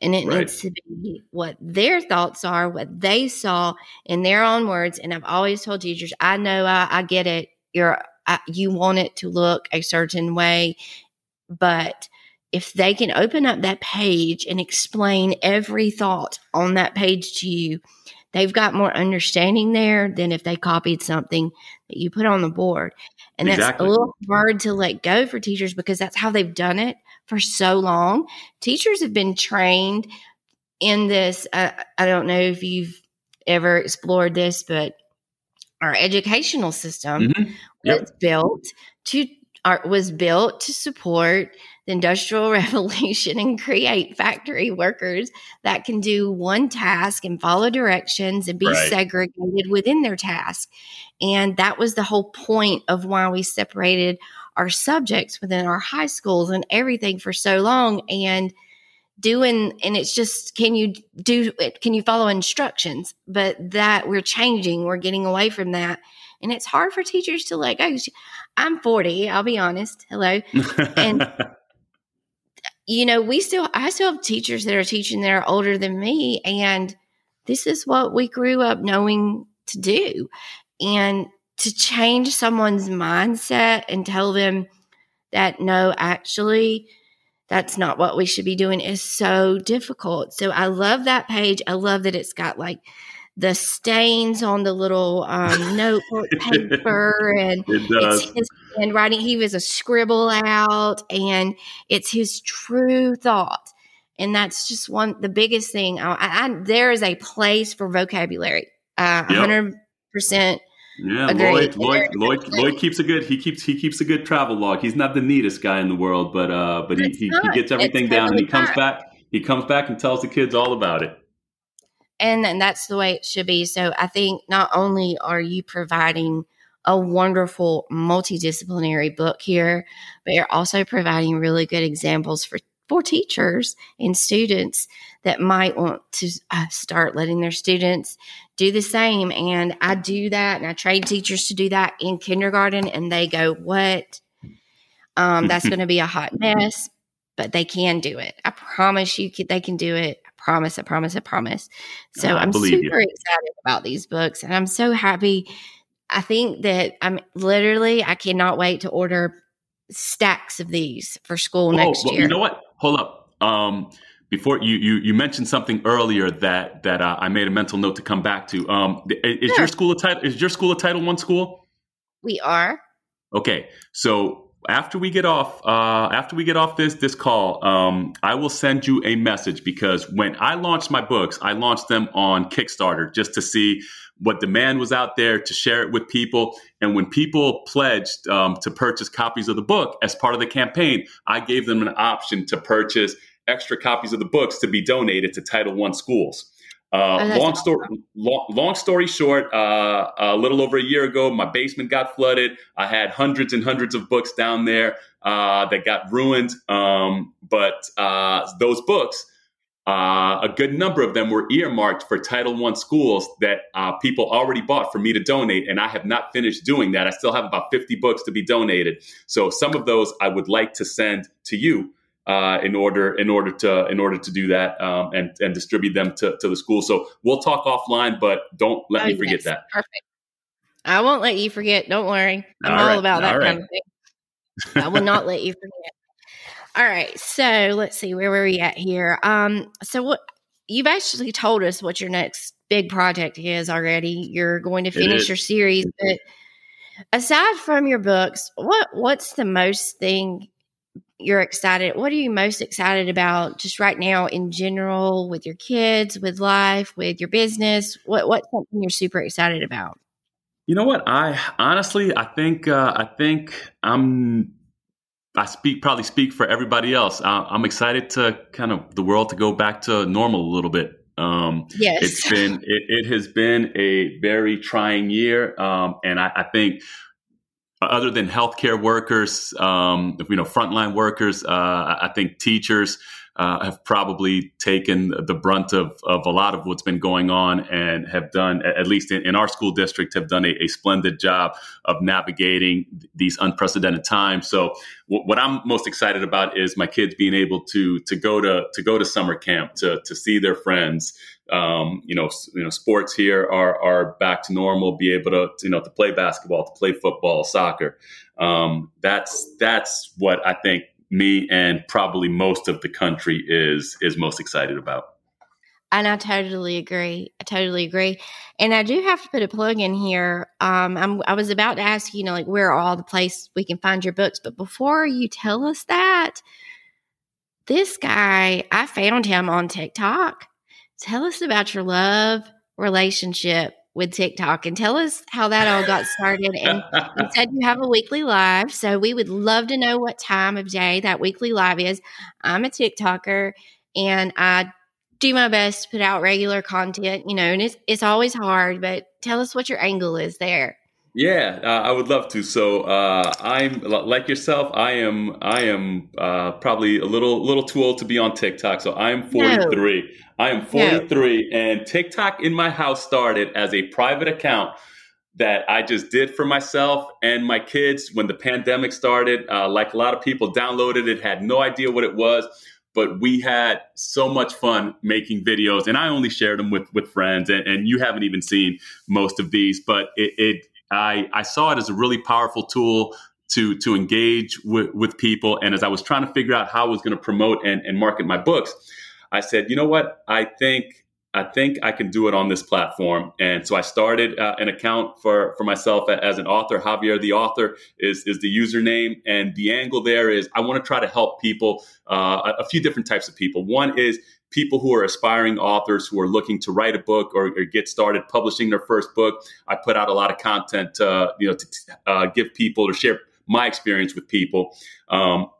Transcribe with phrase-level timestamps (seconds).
[0.00, 0.38] and it right.
[0.38, 3.74] needs to be what their thoughts are what they saw
[4.06, 7.50] in their own words and i've always told teachers i know i, I get it.
[7.72, 10.76] You're I, you want it to look a certain way
[11.48, 12.08] but
[12.52, 17.48] if they can open up that page and explain every thought on that page to
[17.48, 17.80] you,
[18.32, 21.50] they've got more understanding there than if they copied something
[21.88, 22.94] that you put on the board.
[23.38, 23.66] And exactly.
[23.66, 26.96] that's a little hard to let go for teachers because that's how they've done it
[27.26, 28.26] for so long.
[28.60, 30.06] Teachers have been trained
[30.80, 31.46] in this.
[31.52, 33.00] Uh, I don't know if you've
[33.46, 34.94] ever explored this, but
[35.80, 37.52] our educational system mm-hmm.
[37.84, 38.00] yep.
[38.00, 38.64] was built
[39.06, 39.26] to
[39.84, 41.54] was built to support
[41.86, 45.30] the industrial revolution and create factory workers
[45.64, 48.88] that can do one task and follow directions and be right.
[48.88, 50.68] segregated within their task.
[51.20, 54.18] And that was the whole point of why we separated
[54.56, 58.02] our subjects within our high schools and everything for so long.
[58.10, 58.52] And
[59.20, 64.20] doing and it's just can you do it can you follow instructions but that we're
[64.20, 65.98] changing we're getting away from that
[66.42, 67.96] and it's hard for teachers to let go.
[68.56, 70.06] I'm 40, I'll be honest.
[70.08, 70.40] Hello.
[70.96, 71.30] And
[72.86, 75.98] you know, we still I still have teachers that are teaching that are older than
[75.98, 76.96] me and
[77.48, 80.28] this is what we grew up knowing to do.
[80.80, 81.26] And
[81.58, 84.66] to change someone's mindset and tell them
[85.32, 86.86] that no, actually,
[87.48, 90.34] that's not what we should be doing is so difficult.
[90.34, 91.62] So I love that page.
[91.66, 92.80] I love that it's got like
[93.38, 98.24] the stains on the little um, notebook paper and it does.
[98.24, 99.20] it's his handwriting.
[99.20, 101.54] He was a scribble out, and
[101.88, 103.70] it's his true thought.
[104.18, 106.00] And that's just one the biggest thing.
[106.00, 108.66] I, I, there is a place for vocabulary.
[108.98, 109.74] Uh, Hundred
[110.12, 110.60] percent.
[111.00, 111.26] Yeah.
[111.26, 113.22] Lloyd, Lloyd, Lloyd, Lloyd keeps a good.
[113.22, 114.80] He keeps he keeps a good travel log.
[114.80, 117.70] He's not the neatest guy in the world, but uh, but he, he, he gets
[117.70, 119.04] everything It's down, and he comes back.
[119.30, 121.16] He comes back and tells the kids all about it.
[122.20, 123.64] And and that's the way it should be.
[123.64, 126.44] So i think not only are you providing
[126.84, 129.86] a wonderful multidisciplinary book here
[130.24, 134.88] but you're also providing really good examples for for teachers and students
[135.22, 138.16] that might want to uh, start letting their students
[138.56, 139.30] do the same.
[139.30, 143.26] And i do that and i train teachers to do that in kindergarten and they
[143.26, 144.20] go what?
[145.16, 146.88] Um, that's going to be a hot mess
[147.36, 148.34] but they can do it.
[148.44, 151.68] I promise you they can do it promise i promise i promise
[152.16, 152.80] so I i'm believe you.
[152.90, 155.46] super excited about these books and i'm so happy
[156.08, 159.34] i think that i'm literally i cannot wait to order
[159.90, 162.62] stacks of these for school Oh, next well, year you know what?
[162.78, 163.30] Hold up.
[163.42, 163.90] Um,
[164.30, 167.96] before you, you you mentioned something earlier that that uh, I made a mental note
[167.96, 168.68] to come back to.
[168.68, 169.58] Um, is Sure.
[169.60, 170.22] your school a title?
[170.22, 171.66] Is your school a Title One school?
[172.22, 172.80] we are
[173.34, 178.12] Okay, so after we get off, uh, after we get off this this call, um,
[178.22, 182.08] I will send you a message because when I launched my books, I launched them
[182.14, 183.82] on Kickstarter just to see
[184.20, 186.58] what demand was out there to share it with people.
[186.80, 190.46] And when people pledged um, to purchase copies of the book as part of the
[190.46, 193.14] campaign, I gave them an option to purchase
[193.46, 196.52] extra copies of the books to be donated to Title One schools.
[196.90, 201.44] Uh, long story, long, long story short, uh, a little over a year ago, my
[201.44, 202.52] basement got flooded.
[202.78, 206.52] I had hundreds and hundreds of books down there uh, that got ruined.
[206.68, 209.26] Um, but uh, those books,
[209.86, 214.30] uh, a good number of them were earmarked for Title One schools that uh, people
[214.30, 217.06] already bought for me to donate, and I have not finished doing that.
[217.06, 219.02] I still have about 50 books to be donated.
[219.26, 221.94] So some of those I would like to send to you
[222.28, 225.94] uh, in order in order to in order to do that um, and and distribute
[225.94, 226.82] them to, to the school.
[226.82, 229.44] So we'll talk offline, but don't let Oh, me forget yes.
[229.44, 229.68] that.
[229.72, 230.02] Perfect.
[230.84, 231.88] I won't let you forget.
[231.88, 232.46] Don't worry.
[232.64, 234.84] I'm All all, right, about that all kind of thing.
[234.84, 235.92] I will not let you forget.
[236.76, 237.18] All right.
[237.18, 239.18] So let's see where were we at here.
[239.22, 240.20] Um, so what
[240.68, 244.28] you've actually told us what your next big project is already.
[244.30, 246.18] You're going to finish your series, but
[247.12, 250.48] aside from your books, what what's the most thing
[251.18, 251.96] you're excited?
[251.96, 256.38] What are you most excited about just right now in general with your kids, with
[256.38, 257.98] life, with your business?
[258.06, 259.98] What what's something you're super excited about?
[260.66, 261.02] You know what?
[261.06, 264.52] I honestly, I think, uh, I think I'm.
[265.36, 267.20] I speak probably speak for everybody else.
[267.20, 270.70] Uh, I'm excited to kind of the world to go back to normal a little
[270.70, 271.04] bit.
[271.16, 272.02] Um, Yes.
[272.02, 276.82] it's been it, it has been a very trying year, um, and I, I think
[277.80, 282.98] other than healthcare workers, um, you know, frontline workers, uh, I I think teachers
[283.38, 287.60] uh, have probably taken the brunt of, of a lot of what's been going on
[287.68, 291.20] and have done, at least in, in our school district, have done a, a splendid
[291.20, 291.52] job
[291.84, 294.48] of navigating these unprecedented times.
[294.48, 294.74] So,
[295.08, 298.64] w- what I'm most excited about is my kids being able to to go to
[298.74, 301.16] to go to summer camp to to see their friends.
[301.50, 304.96] Um, you know, you know, sports here are are back to normal.
[304.96, 307.98] Be able to you know to play basketball, to play football, soccer.
[308.36, 314.16] Um, that's that's what I think me and probably most of the country is is
[314.16, 315.04] most excited about.
[315.90, 317.32] And I totally agree.
[317.40, 318.20] I totally agree.
[318.58, 320.48] And I do have to put a plug in here.
[320.60, 323.64] Um, I'm, I was about to ask you, know, like where all the places we
[323.64, 324.38] can find your books?
[324.42, 326.42] But before you tell us that,
[327.66, 330.46] this guy, I found him on TikTok.
[331.00, 332.42] Tell us about your love
[332.76, 336.54] relationship with TikTok and tell us how that all got started.
[336.54, 336.84] And
[337.18, 338.72] you said you have a weekly live.
[338.72, 342.00] So we would love to know what time of day that weekly live is.
[342.42, 343.52] I'm a TikToker
[343.96, 344.70] and I
[345.18, 348.80] do my best to put out regular content, you know, and it's it's always hard,
[348.80, 350.77] but tell us what your angle is there.
[351.14, 352.42] Yeah, uh, I would love to.
[352.42, 354.70] So uh, I'm like yourself.
[354.74, 355.36] I am.
[355.42, 358.80] I am uh, probably a little little too old to be on TikTok.
[358.80, 360.14] So I am 43.
[360.38, 364.76] I am 43, and TikTok in my house started as a private account
[365.34, 369.48] that I just did for myself and my kids when the pandemic started.
[369.50, 372.46] Uh, like a lot of people, downloaded it, had no idea what it was.
[372.94, 377.08] But we had so much fun making videos, and I only shared them with with
[377.08, 377.50] friends.
[377.50, 381.72] And, and you haven't even seen most of these, but it, it I, I saw
[381.72, 383.14] it as a really powerful tool
[383.52, 385.58] to to engage with, with people.
[385.62, 387.80] And as I was trying to figure out how I was going to promote and,
[387.82, 388.74] and market my books,
[389.32, 390.22] I said, you know what?
[390.28, 393.32] I think I think I can do it on this platform.
[393.38, 396.78] And so I started uh, an account for, for myself as an author.
[396.78, 399.16] Javier the author is, is the username.
[399.26, 402.64] And the angle there is I want to try to help people, uh, a, a
[402.68, 403.66] few different types of people.
[403.66, 404.18] One is
[404.50, 407.88] people who are aspiring authors who are looking to write a book or, or, get
[407.88, 409.42] started publishing their first book.
[409.66, 411.66] I put out a lot of content, uh, you know, to
[412.06, 414.74] uh, give people or share my experience with people.
[415.08, 415.50] Um,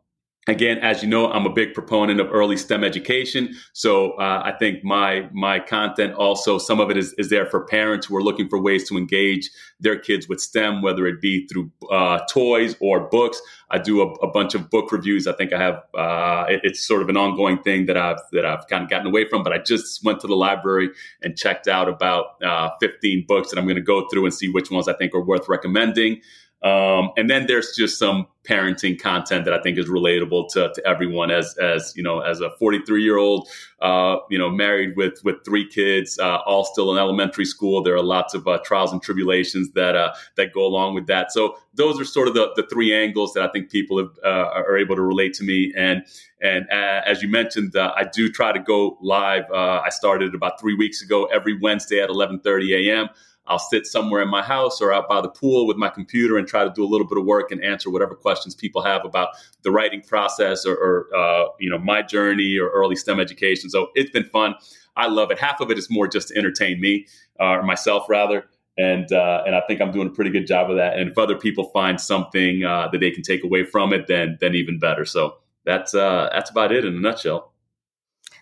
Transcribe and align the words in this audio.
again, 0.49 0.79
as 0.79 1.03
you 1.03 1.09
know, 1.09 1.31
I'm 1.31 1.47
a 1.47 1.53
big 1.53 1.75
proponent 1.75 2.21
of 2.21 2.29
early 2.33 2.57
STEM 2.57 2.83
education. 2.83 3.55
So 3.75 4.13
uh, 4.13 4.43
I 4.45 4.53
think 4.59 4.83
my 4.83 5.29
my 5.33 5.61
content 5.61 6.15
also 6.15 6.59
some 6.59 6.81
of 6.81 6.91
it 6.91 6.97
is, 6.97 7.15
is 7.19 7.31
there 7.31 7.47
for 7.47 7.65
parents 7.67 8.07
who 8.07 8.17
are 8.17 8.23
looking 8.23 8.49
for 8.49 8.61
ways 8.61 8.89
to 8.89 8.97
engage 8.97 9.51
their 9.79 9.99
kids 9.99 10.29
with 10.29 10.41
STEM, 10.41 10.83
whether 10.83 11.07
it 11.07 11.21
be 11.21 11.47
through 11.47 11.71
uh, 11.91 12.21
toys 12.31 12.75
or 12.81 13.09
books. 13.09 13.41
I 13.71 13.79
do 13.79 14.01
a, 14.01 14.07
a, 14.27 14.31
bunch 14.31 14.55
of 14.55 14.71
book 14.71 14.91
reviews. 14.91 15.27
I 15.27 15.33
think 15.33 15.53
I 15.53 15.59
have 15.59 15.83
uh, 15.95 16.47
it, 16.49 16.61
it's 16.65 16.87
sort 16.87 17.03
of 17.03 17.11
an 17.11 17.17
ongoing 17.17 17.63
thing 17.63 17.87
that 17.87 17.97
I've 17.97 18.21
that 18.33 18.47
I've 18.47 18.67
kind 18.69 18.83
of 18.83 18.91
gotten 18.91 19.07
away 19.07 19.29
from. 19.29 19.43
But 19.43 19.53
I 19.53 19.59
just 19.59 20.05
went 20.05 20.21
to 20.21 20.27
the 20.27 20.35
library 20.35 20.89
and 21.23 21.37
checked 21.37 21.69
out 21.69 21.89
about 21.89 22.43
uh, 22.43 22.71
15 22.81 23.27
books 23.29 23.51
that 23.51 23.59
I'm 23.59 23.67
going 23.67 23.77
to 23.77 23.83
go 23.83 24.09
through 24.09 24.25
and 24.25 24.35
see 24.35 24.49
which 24.49 24.71
ones 24.71 24.89
I 24.89 24.95
think 24.95 25.15
are 25.15 25.23
worth 25.23 25.49
recommending. 25.49 26.23
Um, 26.63 27.11
and 27.17 27.31
then 27.31 27.47
there's 27.47 27.77
just 27.77 27.99
some 27.99 28.27
parenting 28.43 28.99
content 29.01 29.45
that 29.45 29.53
I 29.53 29.61
think 29.61 29.79
is 29.79 29.89
relatable 29.89 30.49
to, 30.55 30.73
to 30.75 30.87
everyone. 30.87 31.31
As 31.31 31.57
as 31.59 31.93
you 31.95 32.03
know, 32.03 32.21
as 32.21 32.41
a 32.41 32.51
43 32.59 33.03
year 33.03 33.17
old, 33.17 33.49
uh, 33.81 34.17
you 34.29 34.39
know, 34.39 34.51
married 34.51 34.97
with 34.97 35.23
with 35.23 35.37
three 35.45 35.69
kids, 35.69 36.19
uh, 36.19 36.39
all 36.47 36.65
still 36.65 36.91
in 36.91 36.99
elementary 36.99 37.45
school. 37.45 37.83
There 37.83 37.95
are 37.95 38.03
lots 38.03 38.35
of 38.35 38.49
uh, 38.49 38.59
trials 38.65 38.93
and 38.93 39.01
tribulations 39.01 39.71
that 39.73 39.95
uh, 39.95 40.15
that 40.37 40.53
go 40.53 40.67
along 40.67 40.95
with 40.95 41.07
that. 41.07 41.31
So 41.31 41.59
those 41.75 42.01
are 42.01 42.05
sort 42.05 42.27
of 42.27 42.35
the, 42.35 42.51
the 42.57 42.65
three 42.65 42.93
angles 42.93 43.35
that 43.35 43.45
I 43.45 43.53
think 43.53 43.71
people 43.71 43.99
have, 43.99 44.19
uh, 44.25 44.51
are 44.67 44.77
able 44.77 44.97
to 44.97 45.03
relate 45.03 45.35
to 45.35 45.45
me. 45.45 45.73
And 45.77 46.03
and 46.41 46.67
uh, 46.73 47.03
as 47.07 47.23
you 47.23 47.29
mentioned, 47.29 47.77
I 47.77 48.05
do 48.13 48.31
try 48.31 48.51
to 48.51 48.61
go 48.61 48.99
live. 49.01 49.45
I 49.53 49.91
started 49.91 50.35
about 50.35 50.59
three 50.61 50.75
weeks 50.75 51.03
ago 51.03 51.27
every 51.27 51.57
Wednesday 51.57 52.01
at 52.03 52.11
11:30 52.11 52.89
a.m. 52.89 53.11
I'll 53.49 53.59
sit 53.59 53.87
somewhere 53.87 54.23
in 54.23 54.29
my 54.29 54.43
house 54.43 54.81
or 54.81 54.93
out 54.93 55.09
by 55.09 55.21
the 55.21 55.29
pool 55.29 55.67
with 55.67 55.77
my 55.77 55.89
computer 55.89 56.37
and 56.37 56.47
try 56.47 56.65
to 56.65 56.71
do 56.71 56.85
a 56.85 56.87
little 56.87 57.07
bit 57.07 57.19
of 57.19 57.25
work 57.25 57.51
and 57.51 57.63
answer 57.65 57.91
whatever 57.91 58.15
questions 58.15 58.55
people 58.55 58.83
have 58.83 59.05
about 59.05 59.31
the 59.63 59.71
writing 59.71 60.03
process 60.03 60.67
or, 60.67 60.75
or 60.75 61.17
uh, 61.17 61.47
you 61.59 61.71
know 61.71 61.79
my 61.79 62.03
journey 62.03 62.59
or 62.59 62.69
early 62.69 62.97
STEM 62.97 63.19
education. 63.21 63.71
So 63.71 63.89
it's 63.95 64.11
been 64.11 64.25
fun. 64.25 64.55
I 64.97 65.07
love 65.07 65.31
it. 65.31 65.39
Half 65.39 65.61
of 65.61 65.71
it 65.71 65.79
is 65.79 65.89
more 65.91 66.09
just 66.09 66.29
to 66.29 66.37
entertain 66.37 66.81
me 66.81 67.07
uh, 67.41 67.45
or 67.45 67.63
myself 67.63 68.07
rather. 68.09 68.47
And 68.77 69.11
uh, 69.13 69.43
and 69.47 69.57
I 69.57 69.63
think 69.67 69.81
I'm 69.81 69.91
doing 69.91 70.09
a 70.09 70.13
pretty 70.13 70.31
good 70.31 70.47
job 70.47 70.71
of 70.71 70.77
that. 70.77 70.99
And 70.99 71.11
if 71.11 71.19
other 71.19 71.37
people 71.37 71.65
find 71.71 72.01
something 72.01 72.65
uh, 72.65 72.89
that 72.93 72.99
they 72.99 73.11
can 73.11 73.23
take 73.23 73.43
away 73.43 73.65
from 73.65 73.93
it, 73.93 74.07
then 74.07 74.39
then 74.41 74.55
even 74.55 74.79
better. 74.79 75.05
So 75.05 75.39
that's 75.65 75.95
uh, 75.95 76.29
that's 76.33 76.51
about 76.51 76.71
it 76.73 76.85
in 76.85 76.95
a 76.95 77.01
nutshell. 77.01 77.53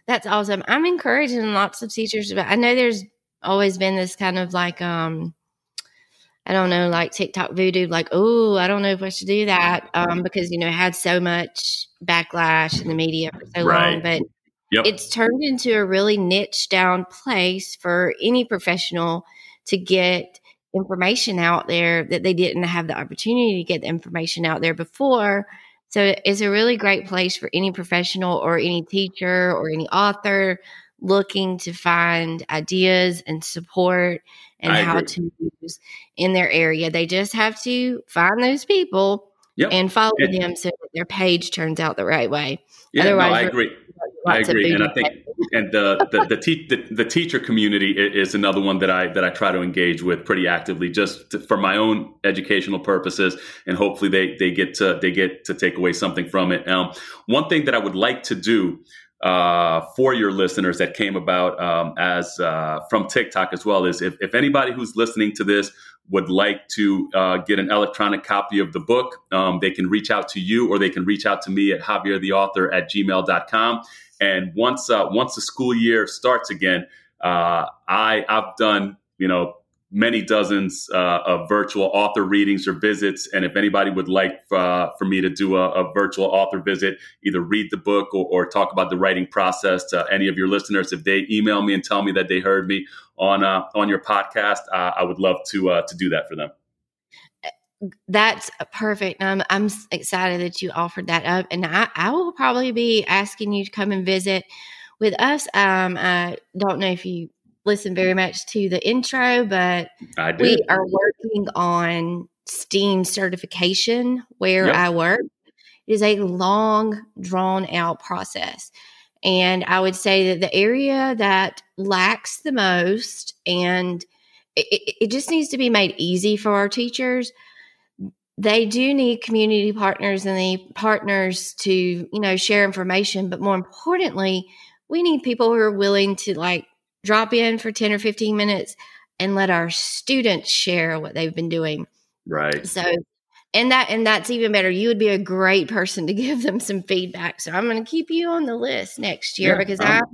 That's 0.07 0.27
awesome. 0.27 0.63
I'm 0.69 0.87
encouraging 0.87 1.53
lots 1.53 1.83
of 1.83 1.93
teachers. 1.93 2.33
But 2.33 2.47
I 2.47 2.55
know 2.55 2.75
there's 2.75 3.05
always 3.43 3.79
been 3.79 3.97
this 3.97 4.17
kind 4.17 4.39
of 4.39 4.53
like 4.53 4.81
um 4.83 5.35
I 6.47 6.53
don't 6.53 6.71
know, 6.71 6.89
like 6.89 7.11
TikTok 7.11 7.53
voodoo, 7.53 7.89
like, 7.89 8.09
oh, 8.13 8.57
I 8.57 8.69
don't 8.69 8.83
know 8.83 8.93
if 8.93 9.03
I 9.03 9.09
should 9.09 9.27
do 9.27 9.47
that. 9.47 9.91
Um, 9.95 10.23
because, 10.23 10.53
you 10.53 10.59
know, 10.59 10.69
it 10.69 10.73
had 10.73 10.95
so 10.95 11.19
much 11.19 11.89
backlash 12.05 12.81
in 12.81 12.87
the 12.87 12.95
media 12.95 13.33
for 13.33 13.45
so 13.47 13.67
right. 13.67 13.95
long. 13.95 14.03
But 14.03 14.23
yep. 14.71 14.87
it's 14.87 15.09
turned 15.09 15.43
into 15.43 15.75
a 15.75 15.85
really 15.85 16.17
niche 16.17 16.69
down 16.69 17.05
place 17.07 17.75
for 17.75 18.15
any 18.23 18.45
professional 18.45 19.25
to 19.67 19.77
get 19.77 20.39
information 20.73 21.41
out 21.41 21.67
there 21.67 22.05
that 22.05 22.23
they 22.23 22.35
didn't 22.35 22.63
have 22.63 22.87
the 22.87 22.97
opportunity 22.97 23.57
to 23.57 23.67
get 23.67 23.81
the 23.81 23.89
information 23.89 24.47
out 24.47 24.61
there 24.61 24.75
before. 24.75 25.49
So 25.89 26.15
it's 26.25 26.43
a 26.43 26.51
really 26.51 26.77
great 26.77 27.09
place 27.09 27.37
for 27.37 27.51
any 27.53 27.73
professional 27.73 28.39
or 28.39 28.57
any 28.57 28.83
teacher 28.83 29.53
or 29.53 29.69
any 29.69 29.89
author 29.89 30.61
looking 31.01 31.59
to 31.59 31.73
find 31.73 32.45
ideas 32.51 33.23
and 33.27 33.45
support 33.45 34.23
and 34.61 34.73
I 34.73 34.83
how 34.83 34.99
agree. 34.99 35.07
to 35.07 35.33
use 35.61 35.81
in 36.17 36.33
their 36.33 36.51
area. 36.51 36.91
They 36.91 37.07
just 37.07 37.33
have 37.35 37.61
to 37.63 38.03
find 38.07 38.43
those 38.43 38.65
people 38.65 39.31
yep. 39.57 39.71
and 39.73 39.93
follow 39.93 40.13
and, 40.19 40.35
them 40.35 40.57
so 40.57 40.71
that 40.71 40.89
their 40.95 41.05
page 41.05 41.51
turns 41.51 41.81
out 41.81 41.97
the 41.97 42.05
right 42.05 42.31
way. 42.31 42.65
Yeah, 42.93 43.05
Otherwise, 43.05 43.31
no, 43.31 43.35
I 43.35 43.41
agree. 43.43 43.71
I 44.27 44.39
agree, 44.39 44.73
and 44.73 44.83
I 44.83 44.93
think 44.93 45.09
and 45.53 45.71
the 45.73 46.07
the 46.11 46.27
the, 46.29 46.37
te- 46.37 46.67
the 46.69 46.95
the, 46.95 47.05
teacher 47.05 47.39
community 47.39 47.93
is 47.93 48.35
another 48.35 48.61
one 48.61 48.79
that 48.81 48.91
I 48.91 49.07
that 49.09 49.25
I 49.25 49.31
try 49.31 49.53
to 49.53 49.63
engage 49.63 50.03
with 50.03 50.25
pretty 50.25 50.49
actively, 50.49 50.91
just 50.91 51.31
to, 51.31 51.41
for 51.41 51.57
my 51.57 51.77
own 51.77 52.13
educational 52.25 52.81
purposes, 52.81 53.37
and 53.67 53.77
hopefully 53.77 54.11
they 54.11 54.37
they 54.37 54.51
get 54.51 54.75
to 54.75 54.99
they 55.01 55.13
get 55.13 55.45
to 55.45 55.55
take 55.55 55.79
away 55.79 55.93
something 55.93 56.29
from 56.29 56.51
it. 56.53 56.69
Um, 56.69 56.93
one 57.27 57.49
thing 57.49 57.67
that 57.67 57.75
I 57.75 57.79
would 57.79 57.95
like 57.95 58.25
to 58.25 58.35
do 58.35 58.81
uh, 59.27 59.85
for 59.97 60.15
your 60.15 60.31
listeners 60.31 60.79
that 60.79 60.95
came 60.95 61.17
about 61.17 61.61
um, 61.61 61.95
as 61.99 62.39
uh, 62.39 62.79
from 62.89 63.09
TikTok 63.09 63.53
as 63.53 63.65
well 63.65 63.85
is 63.85 64.01
if, 64.01 64.15
if, 64.21 64.37
anybody 64.37 64.71
who's 64.71 64.95
listening 64.95 65.33
to 65.33 65.43
this 65.43 65.73
would 66.11 66.29
like 66.29 66.69
to 66.69 67.11
uh, 67.13 67.39
get 67.39 67.59
an 67.59 67.69
electronic 67.69 68.23
copy 68.23 68.61
of 68.61 68.73
the 68.73 68.79
book, 68.79 69.17
um, 69.33 69.59
they 69.61 69.73
can 69.73 69.89
reach 69.89 70.13
out 70.13 70.29
to 70.29 70.39
you 70.39 70.71
or 70.71 70.79
they 70.79 70.89
can 70.89 71.05
reach 71.05 71.27
out 71.27 71.43
to 71.43 71.51
me 71.51 71.73
at 71.73 71.81
javiertheauthor 71.81 72.73
at 72.73 72.89
gmail.com. 72.89 73.81
And 74.21 74.53
once 74.55 74.89
uh, 74.89 75.07
once 75.11 75.35
the 75.35 75.41
school 75.41 75.75
year 75.75 76.07
starts 76.07 76.49
again, 76.49 76.87
uh, 77.21 77.67
I 77.89 78.25
I've 78.29 78.55
done 78.57 78.97
you 79.19 79.27
know 79.27 79.55
many 79.97 80.21
dozens 80.21 80.91
uh, 80.93 81.21
of 81.25 81.49
virtual 81.49 81.91
author 81.95 82.23
readings 82.23 82.69
or 82.69 82.75
visits. 82.75 83.27
And 83.33 83.47
if 83.47 83.57
anybody 83.57 83.91
would 83.91 84.11
like 84.11 84.43
uh, 84.53 84.91
for 84.99 85.07
me 85.07 85.23
to 85.23 85.31
do 85.31 85.57
a, 85.57 85.71
a, 85.71 85.91
virtual 85.95 86.27
author 86.27 86.61
visit, 86.61 86.99
either 87.25 87.41
read 87.41 87.69
the 87.71 87.79
book 87.79 88.13
or, 88.13 88.27
or, 88.27 88.47
talk 88.47 88.73
about 88.73 88.91
the 88.91 88.99
writing 88.99 89.27
process 89.27 89.85
to 89.87 90.05
any 90.13 90.29
of 90.29 90.37
your 90.37 90.49
listeners, 90.49 90.93
if 90.93 91.05
they 91.05 91.27
email 91.31 91.63
me 91.63 91.73
and 91.73 91.83
tell 91.83 92.03
me 92.03 92.13
that 92.13 92.29
they 92.29 92.41
heard 92.41 92.69
me 92.69 92.87
on 93.17 93.43
uh, 93.43 93.63
on 93.75 93.89
your 93.89 93.99
podcast, 93.99 94.59
I 94.71 95.03
would 95.03 95.19
love 95.19 95.39
to 95.49 95.71
uh, 95.71 95.83
to 95.89 95.97
do 95.97 96.11
that 96.11 96.29
for 96.29 96.37
them. 96.37 96.51
That's 98.07 98.51
perfect. 98.73 99.23
I'm 99.23 99.43
I'm 99.49 99.71
excited 99.91 100.43
that 100.43 100.61
you 100.61 100.73
offered 100.73 101.07
that 101.07 101.25
up, 101.25 101.47
and 101.51 101.65
I, 101.65 101.89
I 101.95 102.11
will 102.11 102.33
probably 102.33 102.71
be 102.71 103.05
asking 103.07 103.55
you 103.55 103.65
to 103.65 103.71
come 103.71 103.93
and 103.93 104.05
visit 104.05 104.45
with 105.01 105.15
us. 105.19 105.47
Um, 105.55 105.97
I 105.97 106.37
don't 106.59 106.79
know 106.79 106.89
if 106.89 107.07
you 107.07 107.31
listen 107.67 107.95
very 107.95 108.15
much 108.15 108.47
to 108.47 108.69
the 108.69 108.89
intro, 108.89 109.45
but 109.45 109.91
we 110.39 110.59
are 110.69 110.87
working 110.87 111.49
on 111.55 112.29
STEAM 112.47 113.05
certification 113.05 114.23
where 114.39 114.67
yep. 114.67 114.75
I 114.75 114.91
work. 114.91 115.21
It 115.87 115.93
is 115.93 116.03
a 116.03 116.17
long, 116.17 117.03
drawn 117.21 117.69
out 117.75 118.03
process. 118.03 118.71
And 119.23 119.65
I 119.65 119.81
would 119.81 119.97
say 119.97 120.29
that 120.29 120.41
the 120.41 120.55
area 120.55 121.15
that 121.17 121.63
lacks 121.77 122.43
the 122.43 122.53
most, 122.53 123.35
and 123.47 124.05
it, 124.55 124.95
it 125.01 125.11
just 125.11 125.31
needs 125.31 125.49
to 125.49 125.59
be 125.59 125.71
made 125.71 125.95
easy 125.97 126.37
for 126.37 126.53
our 126.53 126.69
teachers. 126.69 127.33
They 128.39 128.67
do 128.67 128.95
need 128.95 129.23
community 129.23 129.73
partners 129.73 130.27
and 130.27 130.37
the 130.37 130.73
partners 130.75 131.55
to, 131.61 131.73
you 131.73 132.21
know, 132.21 132.37
share 132.37 132.65
information. 132.65 133.31
But 133.31 133.41
more 133.41 133.55
importantly, 133.55 134.47
we 134.89 135.03
need 135.03 135.23
people 135.23 135.49
who 135.49 135.55
are 135.55 135.77
willing 135.77 136.17
to 136.17 136.39
like 136.39 136.67
drop 137.07 137.33
in 137.33 137.59
for 137.59 137.73
10 137.73 137.93
or 137.93 137.99
15 137.99 138.37
minutes 138.37 138.77
and 139.19 139.35
let 139.35 139.51
our 139.51 139.71
students 139.71 140.51
share 140.51 141.01
what 141.01 141.15
they've 141.15 141.35
been 141.35 141.49
doing. 141.49 141.87
Right. 142.27 142.67
So, 142.67 142.83
and 143.55 143.71
that, 143.71 143.89
and 143.89 144.07
that's 144.07 144.31
even 144.31 144.53
better. 144.53 144.69
You 144.69 144.89
would 144.89 144.99
be 144.99 145.09
a 145.09 145.19
great 145.19 145.69
person 145.69 146.07
to 146.09 146.15
give 146.15 146.43
them 146.43 146.61
some 146.61 146.83
feedback. 146.83 147.41
So 147.41 147.53
I'm 147.53 147.65
going 147.65 147.83
to 147.83 147.91
keep 147.91 148.11
you 148.11 148.29
on 148.31 148.45
the 148.45 148.57
list 148.57 148.99
next 148.99 149.39
year 149.39 149.53
yeah, 149.53 149.59
because 149.59 149.81
I'm 149.81 150.05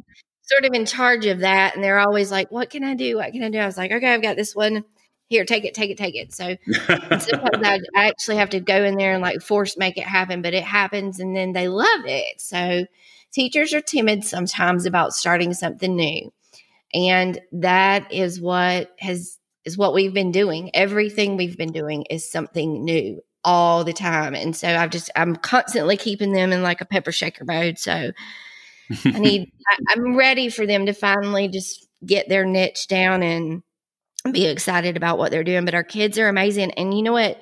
sort 0.43 0.65
of 0.65 0.75
in 0.75 0.87
charge 0.87 1.27
of 1.27 1.41
that. 1.41 1.75
And 1.75 1.83
they're 1.83 1.99
always 1.99 2.31
like, 2.31 2.51
what 2.51 2.71
can 2.71 2.85
I 2.85 2.95
do? 2.95 3.17
What 3.17 3.33
can 3.33 3.43
I 3.43 3.51
do? 3.51 3.59
I 3.59 3.67
was 3.67 3.77
like, 3.77 3.91
okay, 3.91 4.13
I've 4.13 4.23
got 4.23 4.37
this 4.37 4.55
one 4.55 4.85
here, 5.29 5.45
take 5.45 5.65
it, 5.65 5.75
take 5.75 5.91
it, 5.91 5.97
take 5.97 6.15
it. 6.15 6.33
So 6.33 6.57
sometimes 7.19 7.65
I, 7.65 7.81
I 7.97 8.09
actually 8.09 8.37
have 8.37 8.51
to 8.51 8.61
go 8.61 8.85
in 8.85 8.97
there 8.97 9.15
and 9.15 9.23
like 9.23 9.41
force 9.41 9.77
make 9.77 9.97
it 9.97 10.05
happen, 10.05 10.43
but 10.43 10.55
it 10.55 10.63
happens 10.63 11.19
and 11.19 11.35
then 11.35 11.53
they 11.53 11.69
love 11.69 12.05
it. 12.05 12.41
So 12.41 12.85
teachers 13.33 13.73
are 13.73 13.81
timid 13.81 14.25
sometimes 14.25 14.85
about 14.85 15.15
starting 15.15 15.55
something 15.55 15.97
new. 15.97 16.31
And 16.95 17.41
that 17.53 18.13
is 18.13 18.41
what 18.41 18.91
has 18.99 19.39
is 19.65 19.79
what 19.79 19.95
we've 19.95 20.15
been 20.15 20.33
doing. 20.33 20.71
Everything 20.75 21.37
we've 21.37 21.57
been 21.57 21.73
doing 21.73 22.05
is 22.11 22.31
something 22.31 22.85
new 22.85 23.21
all 23.45 23.85
the 23.85 23.93
time. 23.93 24.35
And 24.35 24.55
so 24.55 24.69
I've 24.69 24.91
just 24.91 25.11
I'm 25.17 25.37
constantly 25.37 25.97
keeping 25.97 26.33
them 26.33 26.53
in 26.53 26.63
like 26.63 26.81
a 26.81 26.87
pepper 26.87 27.13
shaker 27.13 27.45
mode. 27.45 27.79
So 27.79 28.13
I 29.05 29.19
need 29.19 29.53
I, 29.69 29.77
I'm 29.93 30.17
ready 30.17 30.49
for 30.49 30.67
them 30.67 30.87
to 30.87 30.93
finally 30.93 31.49
just 31.49 31.87
get 32.05 32.29
their 32.29 32.45
niche 32.45 32.89
down 32.89 33.23
and 33.23 33.63
be 34.31 34.47
excited 34.47 34.97
about 34.97 35.19
what 35.19 35.31
they're 35.31 35.45
doing. 35.45 35.65
But 35.65 35.75
our 35.75 35.85
kids 35.85 36.19
are 36.19 36.29
amazing. 36.29 36.73
And 36.73 36.95
you 36.95 37.03
know 37.03 37.13
what? 37.13 37.41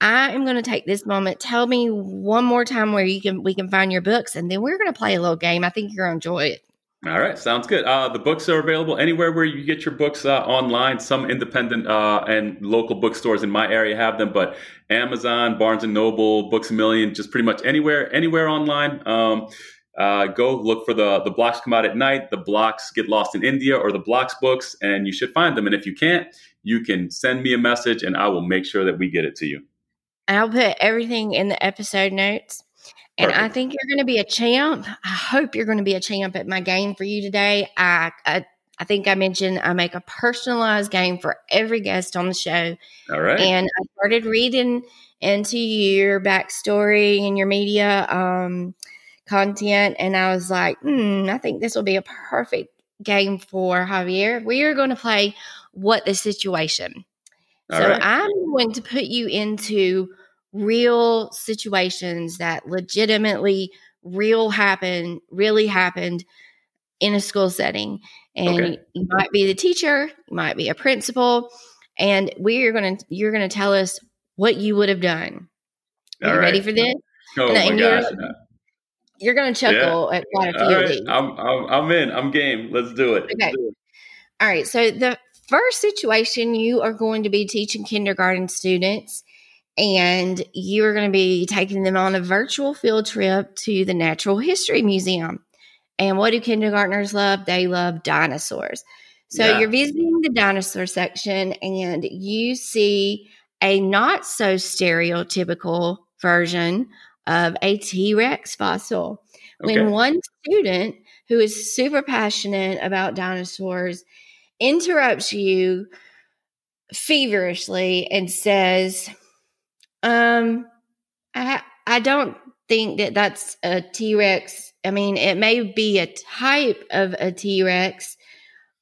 I 0.00 0.30
am 0.30 0.44
going 0.44 0.56
to 0.56 0.62
take 0.62 0.86
this 0.86 1.04
moment. 1.04 1.40
Tell 1.40 1.66
me 1.66 1.88
one 1.88 2.44
more 2.44 2.64
time 2.64 2.92
where 2.92 3.04
you 3.04 3.20
can 3.20 3.42
we 3.42 3.54
can 3.54 3.68
find 3.68 3.92
your 3.92 4.00
books, 4.00 4.34
and 4.34 4.50
then 4.50 4.62
we're 4.62 4.78
going 4.78 4.92
to 4.92 4.98
play 4.98 5.14
a 5.14 5.20
little 5.20 5.36
game. 5.36 5.62
I 5.62 5.68
think 5.68 5.92
you're 5.92 6.06
going 6.06 6.18
to 6.18 6.28
enjoy 6.28 6.44
it. 6.46 6.62
All 7.06 7.18
right, 7.18 7.38
sounds 7.38 7.66
good. 7.66 7.84
Uh, 7.86 8.10
the 8.10 8.18
books 8.18 8.46
are 8.50 8.60
available 8.60 8.98
anywhere 8.98 9.32
where 9.32 9.46
you 9.46 9.64
get 9.64 9.86
your 9.86 9.94
books 9.94 10.26
uh, 10.26 10.40
online. 10.40 11.00
Some 11.00 11.30
independent 11.30 11.86
uh, 11.86 12.24
and 12.28 12.60
local 12.60 12.94
bookstores 12.94 13.42
in 13.42 13.48
my 13.48 13.66
area 13.70 13.96
have 13.96 14.18
them, 14.18 14.34
but 14.34 14.56
Amazon, 14.90 15.58
Barnes 15.58 15.82
and 15.82 15.94
Noble, 15.94 16.50
Books 16.50 16.70
a 16.70 16.74
Million, 16.74 17.14
just 17.14 17.30
pretty 17.30 17.46
much 17.46 17.64
anywhere, 17.64 18.14
anywhere 18.14 18.48
online. 18.48 19.00
Um, 19.08 19.48
uh, 19.98 20.26
go 20.26 20.54
look 20.54 20.84
for 20.84 20.92
the 20.92 21.20
the 21.24 21.30
blocks 21.30 21.60
come 21.60 21.72
out 21.72 21.86
at 21.86 21.96
night. 21.96 22.30
The 22.30 22.36
blocks 22.36 22.90
get 22.90 23.08
lost 23.08 23.34
in 23.34 23.42
India 23.42 23.76
or 23.76 23.92
the 23.92 23.98
blocks 23.98 24.34
books, 24.40 24.76
and 24.82 25.06
you 25.06 25.12
should 25.12 25.32
find 25.32 25.56
them. 25.56 25.66
And 25.66 25.74
if 25.74 25.86
you 25.86 25.94
can't, 25.94 26.28
you 26.62 26.80
can 26.80 27.10
send 27.10 27.42
me 27.42 27.54
a 27.54 27.58
message, 27.58 28.02
and 28.02 28.14
I 28.14 28.28
will 28.28 28.46
make 28.46 28.66
sure 28.66 28.84
that 28.84 28.98
we 28.98 29.10
get 29.10 29.24
it 29.24 29.36
to 29.36 29.46
you. 29.46 29.62
I'll 30.28 30.50
put 30.50 30.76
everything 30.80 31.32
in 31.32 31.48
the 31.48 31.62
episode 31.64 32.12
notes. 32.12 32.62
And 33.22 33.32
I 33.32 33.48
think 33.48 33.72
you're 33.72 33.96
going 33.96 34.04
to 34.04 34.10
be 34.10 34.18
a 34.18 34.24
champ. 34.24 34.86
I 34.88 35.08
hope 35.08 35.54
you're 35.54 35.66
going 35.66 35.78
to 35.78 35.84
be 35.84 35.94
a 35.94 36.00
champ 36.00 36.36
at 36.36 36.46
my 36.46 36.60
game 36.60 36.94
for 36.94 37.04
you 37.04 37.22
today. 37.22 37.68
I, 37.76 38.12
I, 38.24 38.44
I 38.78 38.84
think 38.84 39.06
I 39.08 39.14
mentioned 39.14 39.60
I 39.62 39.72
make 39.74 39.94
a 39.94 40.00
personalized 40.00 40.90
game 40.90 41.18
for 41.18 41.36
every 41.50 41.80
guest 41.80 42.16
on 42.16 42.28
the 42.28 42.34
show. 42.34 42.76
All 43.10 43.20
right. 43.20 43.38
And 43.38 43.66
I 43.66 43.84
started 43.94 44.24
reading 44.24 44.82
into 45.20 45.58
your 45.58 46.20
backstory 46.20 47.26
and 47.26 47.36
your 47.36 47.46
media 47.46 48.06
um, 48.08 48.74
content, 49.26 49.96
and 49.98 50.16
I 50.16 50.34
was 50.34 50.50
like, 50.50 50.78
hmm, 50.80 51.26
I 51.28 51.36
think 51.36 51.60
this 51.60 51.74
will 51.74 51.82
be 51.82 51.96
a 51.96 52.02
perfect 52.02 52.72
game 53.02 53.38
for 53.38 53.84
Javier. 53.84 54.42
We 54.42 54.62
are 54.62 54.74
going 54.74 54.90
to 54.90 54.96
play 54.96 55.36
What 55.72 56.06
the 56.06 56.14
Situation. 56.14 57.04
All 57.70 57.78
so 57.78 57.88
right. 57.90 58.00
I'm 58.02 58.50
going 58.50 58.72
to 58.72 58.82
put 58.82 59.04
you 59.04 59.26
into 59.26 60.08
real 60.52 61.30
situations 61.32 62.38
that 62.38 62.66
legitimately 62.68 63.70
real 64.02 64.50
happen 64.50 65.20
really 65.30 65.66
happened 65.66 66.24
in 67.00 67.14
a 67.14 67.20
school 67.20 67.50
setting 67.50 68.00
and 68.34 68.48
Okay. 68.60 68.78
you, 68.94 69.06
might 69.10 69.30
be 69.30 69.46
the 69.46 69.54
teacher 69.54 70.06
you 70.28 70.36
might 70.36 70.56
be 70.56 70.68
a 70.68 70.74
principal 70.74 71.50
and 71.98 72.32
we're 72.38 72.72
going 72.72 72.96
to 72.96 73.04
you're 73.08 73.30
going 73.32 73.48
to 73.48 73.54
tell 73.54 73.72
us 73.74 73.98
what 74.36 74.56
you 74.56 74.74
would 74.76 74.88
have 74.88 75.00
done 75.00 75.48
are 76.22 76.28
All 76.30 76.34
you 76.34 76.40
ready 76.40 76.60
for 76.60 76.72
this 76.72 76.94
Oh 77.38 77.46
and- 77.46 77.54
my 77.54 77.60
and 77.62 77.78
you're- 77.78 78.02
gosh. 78.02 78.12
you're 79.20 79.34
going 79.34 79.54
to 79.54 79.60
chuckle 79.60 80.12
at 80.12 80.24
quite 80.34 80.54
a 80.54 80.58
few 80.58 80.66
All 80.76 80.82
of 80.82 80.88
these 80.88 81.00
I'm, 81.08 81.30
I'm, 81.38 81.66
I'm 81.66 81.90
in. 81.92 82.10
I'm 82.10 82.30
game. 82.30 82.70
Let's 82.72 82.92
do 82.94 83.14
it. 83.16 83.24
Let's 83.24 83.34
Okay. 83.34 83.52
do 83.52 83.68
it. 83.68 83.74
All 84.40 84.48
right. 84.48 84.66
So 84.66 84.90
the 84.90 85.18
first 85.48 85.80
situation, 85.80 86.54
you 86.54 86.80
are 86.80 86.92
going 86.94 87.22
to 87.24 87.30
be 87.30 87.46
teaching 87.46 87.84
kindergarten 87.84 88.48
students, 88.48 89.22
and 89.78 90.42
you 90.52 90.84
are 90.84 90.92
going 90.92 91.08
to 91.08 91.12
be 91.12 91.46
taking 91.46 91.82
them 91.82 91.96
on 91.96 92.14
a 92.14 92.20
virtual 92.20 92.74
field 92.74 93.06
trip 93.06 93.54
to 93.56 93.84
the 93.84 93.94
Natural 93.94 94.38
History 94.38 94.82
Museum. 94.82 95.44
And 95.98 96.18
what 96.18 96.30
do 96.30 96.40
kindergartners 96.40 97.14
love? 97.14 97.44
They 97.44 97.66
love 97.66 98.02
dinosaurs. 98.02 98.84
So 99.28 99.46
Yeah. 99.46 99.60
you're 99.60 99.68
visiting 99.70 100.20
the 100.22 100.30
dinosaur 100.30 100.86
section, 100.86 101.52
and 101.54 102.04
you 102.04 102.56
see 102.56 103.28
a 103.62 103.80
not 103.80 104.26
so 104.26 104.54
stereotypical 104.56 105.98
version 106.20 106.88
of 107.26 107.56
a 107.62 107.78
T 107.78 108.14
Rex 108.14 108.54
fossil. 108.56 109.22
Okay. 109.62 109.78
When 109.78 109.90
one 109.90 110.20
student 110.44 110.96
who 111.28 111.38
is 111.38 111.74
super 111.74 112.02
passionate 112.02 112.78
about 112.82 113.14
dinosaurs 113.14 114.04
interrupts 114.58 115.32
you 115.32 115.86
feverishly 116.92 118.10
and 118.10 118.30
says, 118.30 119.10
um, 120.02 120.66
I, 121.34 121.62
I 121.86 122.00
don't 122.00 122.36
think 122.68 122.98
that 122.98 123.14
that's 123.14 123.56
a 123.62 123.82
T 123.82 124.14
Rex. 124.14 124.72
I 124.84 124.90
mean, 124.90 125.16
it 125.16 125.36
may 125.36 125.62
be 125.62 125.98
a 125.98 126.06
type 126.06 126.84
of 126.90 127.14
a 127.18 127.32
T 127.32 127.62
Rex, 127.62 128.16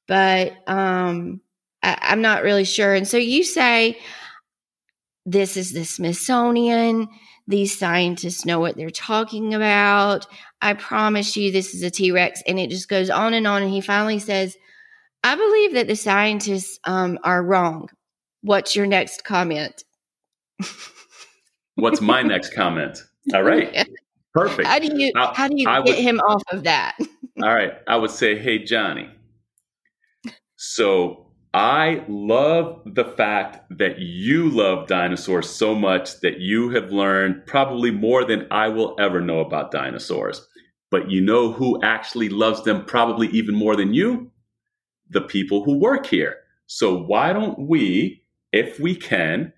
but 0.07 0.53
um, 0.67 1.41
I, 1.83 1.97
I'm 2.01 2.21
not 2.21 2.43
really 2.43 2.65
sure. 2.65 2.93
And 2.93 3.07
so 3.07 3.17
you 3.17 3.43
say, 3.43 3.97
this 5.25 5.57
is 5.57 5.73
the 5.73 5.83
Smithsonian. 5.83 7.07
These 7.47 7.77
scientists 7.77 8.45
know 8.45 8.59
what 8.59 8.77
they're 8.77 8.89
talking 8.91 9.53
about. 9.53 10.27
I 10.61 10.73
promise 10.73 11.35
you, 11.35 11.51
this 11.51 11.73
is 11.73 11.81
a 11.83 11.89
T 11.89 12.11
Rex. 12.11 12.41
And 12.47 12.59
it 12.59 12.69
just 12.69 12.89
goes 12.89 13.09
on 13.09 13.33
and 13.33 13.47
on. 13.47 13.63
And 13.63 13.71
he 13.71 13.81
finally 13.81 14.19
says, 14.19 14.55
I 15.23 15.35
believe 15.35 15.73
that 15.73 15.87
the 15.87 15.95
scientists 15.95 16.79
um, 16.85 17.19
are 17.23 17.43
wrong. 17.43 17.89
What's 18.41 18.75
your 18.75 18.87
next 18.87 19.23
comment? 19.23 19.83
What's 21.81 22.01
my 22.01 22.21
next 22.21 22.53
comment? 22.53 23.03
All 23.33 23.43
right. 23.43 23.87
Perfect. 24.33 24.67
How 24.67 24.79
do 24.79 24.87
you 24.95 25.11
I- 25.15 25.33
how 25.35 25.47
do 25.47 25.55
you 25.57 25.67
I 25.67 25.81
get 25.81 25.95
would- 25.95 26.03
him 26.03 26.19
off 26.19 26.43
of 26.51 26.63
that? 26.63 26.97
All 27.41 27.53
right. 27.53 27.73
I 27.87 27.95
would 27.95 28.11
say, 28.11 28.37
hey, 28.37 28.59
Johnny. 28.63 29.09
So 30.57 31.27
I 31.53 32.03
love 32.07 32.81
the 32.85 33.05
fact 33.05 33.65
that 33.77 33.99
you 33.99 34.49
love 34.49 34.87
dinosaurs 34.87 35.49
so 35.49 35.73
much 35.73 36.19
that 36.19 36.39
you 36.39 36.69
have 36.71 36.91
learned 36.91 37.45
probably 37.45 37.91
more 37.91 38.25
than 38.25 38.45
I 38.51 38.67
will 38.67 38.95
ever 38.99 39.21
know 39.21 39.39
about 39.39 39.71
dinosaurs. 39.71 40.45
But 40.91 41.09
you 41.09 41.21
know 41.21 41.51
who 41.51 41.81
actually 41.81 42.29
loves 42.29 42.63
them 42.63 42.83
probably 42.85 43.27
even 43.29 43.55
more 43.55 43.75
than 43.75 43.93
you? 43.93 44.31
The 45.09 45.21
people 45.21 45.63
who 45.63 45.77
work 45.77 46.05
here. 46.05 46.37
So 46.67 46.95
why 47.03 47.31
don't 47.33 47.67
we, 47.67 48.23
if 48.51 48.79
we 48.79 48.95
can, 48.95 49.53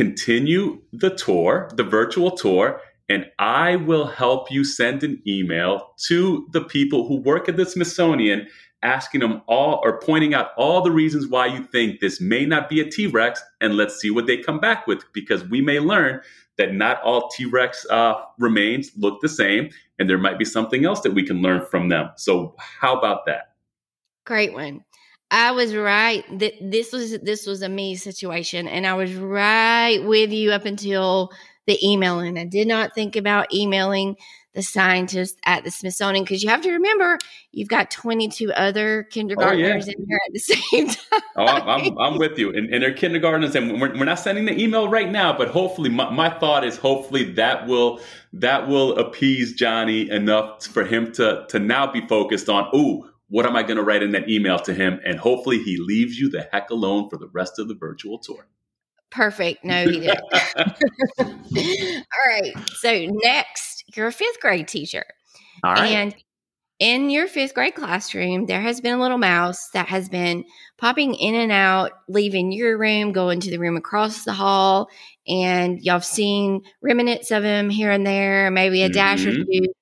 continue 0.00 0.80
the 0.94 1.14
tour, 1.14 1.68
the 1.74 1.84
virtual 1.84 2.30
tour, 2.30 2.80
and 3.10 3.26
I 3.38 3.76
will 3.76 4.06
help 4.06 4.50
you 4.50 4.64
send 4.64 5.04
an 5.04 5.22
email 5.26 5.92
to 6.06 6.48
the 6.52 6.62
people 6.62 7.06
who 7.06 7.20
work 7.20 7.50
at 7.50 7.58
the 7.58 7.66
Smithsonian 7.66 8.46
asking 8.82 9.20
them 9.20 9.42
all 9.46 9.78
or 9.84 10.00
pointing 10.00 10.32
out 10.32 10.52
all 10.56 10.80
the 10.80 10.90
reasons 10.90 11.26
why 11.26 11.44
you 11.44 11.64
think 11.64 12.00
this 12.00 12.18
may 12.18 12.46
not 12.46 12.70
be 12.70 12.80
a 12.80 12.90
T 12.90 13.08
Rex, 13.08 13.42
and 13.60 13.76
let's 13.76 14.00
see 14.00 14.10
what 14.10 14.26
they 14.26 14.38
come 14.38 14.58
back 14.58 14.86
with 14.86 15.04
because 15.12 15.44
we 15.44 15.60
may 15.60 15.78
learn 15.78 16.22
that 16.56 16.72
not 16.72 17.02
all 17.02 17.28
T 17.28 17.44
Rex 17.44 17.84
uh, 17.90 18.14
remains 18.38 18.92
look 18.96 19.20
the 19.20 19.28
same, 19.28 19.68
and 19.98 20.08
there 20.08 20.16
might 20.16 20.38
be 20.38 20.46
something 20.46 20.86
else 20.86 21.02
that 21.02 21.12
we 21.12 21.26
can 21.26 21.42
learn 21.42 21.66
from 21.66 21.90
them. 21.90 22.08
So, 22.16 22.54
how 22.58 22.96
about 22.96 23.26
that? 23.26 23.52
Great 24.24 24.54
one. 24.54 24.82
I 25.30 25.52
was 25.52 25.74
right. 25.74 26.24
Th- 26.38 26.58
This 26.60 26.92
was 26.92 27.18
this 27.20 27.46
was 27.46 27.62
a 27.62 27.68
me 27.68 27.96
situation, 27.96 28.66
and 28.66 28.86
I 28.86 28.94
was 28.94 29.14
right 29.14 30.04
with 30.04 30.30
you 30.30 30.52
up 30.52 30.64
until 30.64 31.30
the 31.66 31.78
emailing. 31.86 32.38
I 32.38 32.44
did 32.44 32.66
not 32.66 32.94
think 32.94 33.16
about 33.16 33.52
emailing 33.54 34.16
the 34.54 34.62
scientists 34.62 35.38
at 35.44 35.62
the 35.62 35.70
Smithsonian 35.70 36.24
because 36.24 36.42
you 36.42 36.48
have 36.48 36.62
to 36.62 36.72
remember 36.72 37.18
you've 37.52 37.68
got 37.68 37.88
22 37.90 38.52
other 38.52 39.04
kindergartners 39.04 39.88
oh, 39.88 39.92
in 39.92 40.06
here 40.08 40.18
at 40.26 40.32
the 40.32 40.38
same 40.40 40.88
time. 40.88 41.20
Oh, 41.36 41.44
I'm, 41.44 41.68
I'm, 41.68 41.98
I'm 41.98 42.18
with 42.18 42.36
you. 42.36 42.52
And, 42.52 42.72
and 42.74 42.82
they're 42.82 42.92
kindergartners, 42.92 43.54
and 43.54 43.80
we're, 43.80 43.96
we're 43.96 44.04
not 44.04 44.18
sending 44.18 44.46
the 44.46 44.60
email 44.60 44.88
right 44.88 45.08
now, 45.08 45.36
but 45.36 45.48
hopefully, 45.48 45.90
my, 45.90 46.10
my 46.10 46.30
thought 46.30 46.64
is 46.64 46.76
hopefully 46.76 47.32
that 47.34 47.68
will 47.68 48.00
that 48.32 48.68
will 48.68 48.98
appease 48.98 49.52
Johnny 49.54 50.10
enough 50.10 50.64
for 50.66 50.84
him 50.84 51.12
to 51.12 51.46
to 51.48 51.58
now 51.58 51.90
be 51.90 52.06
focused 52.06 52.48
on, 52.48 52.68
ooh, 52.74 53.08
what 53.30 53.46
am 53.46 53.56
I 53.56 53.62
going 53.62 53.76
to 53.78 53.82
write 53.82 54.02
in 54.02 54.10
that 54.12 54.28
email 54.28 54.58
to 54.60 54.74
him? 54.74 55.00
And 55.04 55.18
hopefully, 55.18 55.62
he 55.62 55.78
leaves 55.78 56.18
you 56.18 56.28
the 56.28 56.48
heck 56.52 56.70
alone 56.70 57.08
for 57.08 57.16
the 57.16 57.28
rest 57.28 57.58
of 57.58 57.68
the 57.68 57.74
virtual 57.74 58.18
tour. 58.18 58.46
Perfect. 59.10 59.64
No, 59.64 59.88
he 59.88 60.00
didn't. 60.00 60.20
All 62.06 62.26
right. 62.26 62.54
So 62.74 63.06
next, 63.08 63.84
you're 63.96 64.08
a 64.08 64.12
fifth 64.12 64.40
grade 64.40 64.68
teacher. 64.68 65.04
All 65.64 65.72
right. 65.74 65.90
And 65.92 66.14
in 66.78 67.10
your 67.10 67.28
fifth 67.28 67.54
grade 67.54 67.74
classroom, 67.74 68.46
there 68.46 68.60
has 68.60 68.80
been 68.80 68.94
a 68.94 69.00
little 69.00 69.18
mouse 69.18 69.68
that 69.70 69.88
has 69.88 70.08
been 70.08 70.44
popping 70.78 71.14
in 71.14 71.34
and 71.34 71.52
out, 71.52 71.92
leaving 72.08 72.52
your 72.52 72.78
room, 72.78 73.12
going 73.12 73.40
to 73.40 73.50
the 73.50 73.58
room 73.58 73.76
across 73.76 74.24
the 74.24 74.32
hall. 74.32 74.88
And 75.28 75.80
y'all 75.82 75.96
have 75.96 76.04
seen 76.04 76.62
remnants 76.80 77.30
of 77.30 77.44
him 77.44 77.68
here 77.68 77.90
and 77.90 78.06
there, 78.06 78.50
maybe 78.50 78.82
a 78.82 78.88
dash 78.88 79.26
or 79.26 79.32
Mhm. 79.32 79.44
two. 79.44 79.72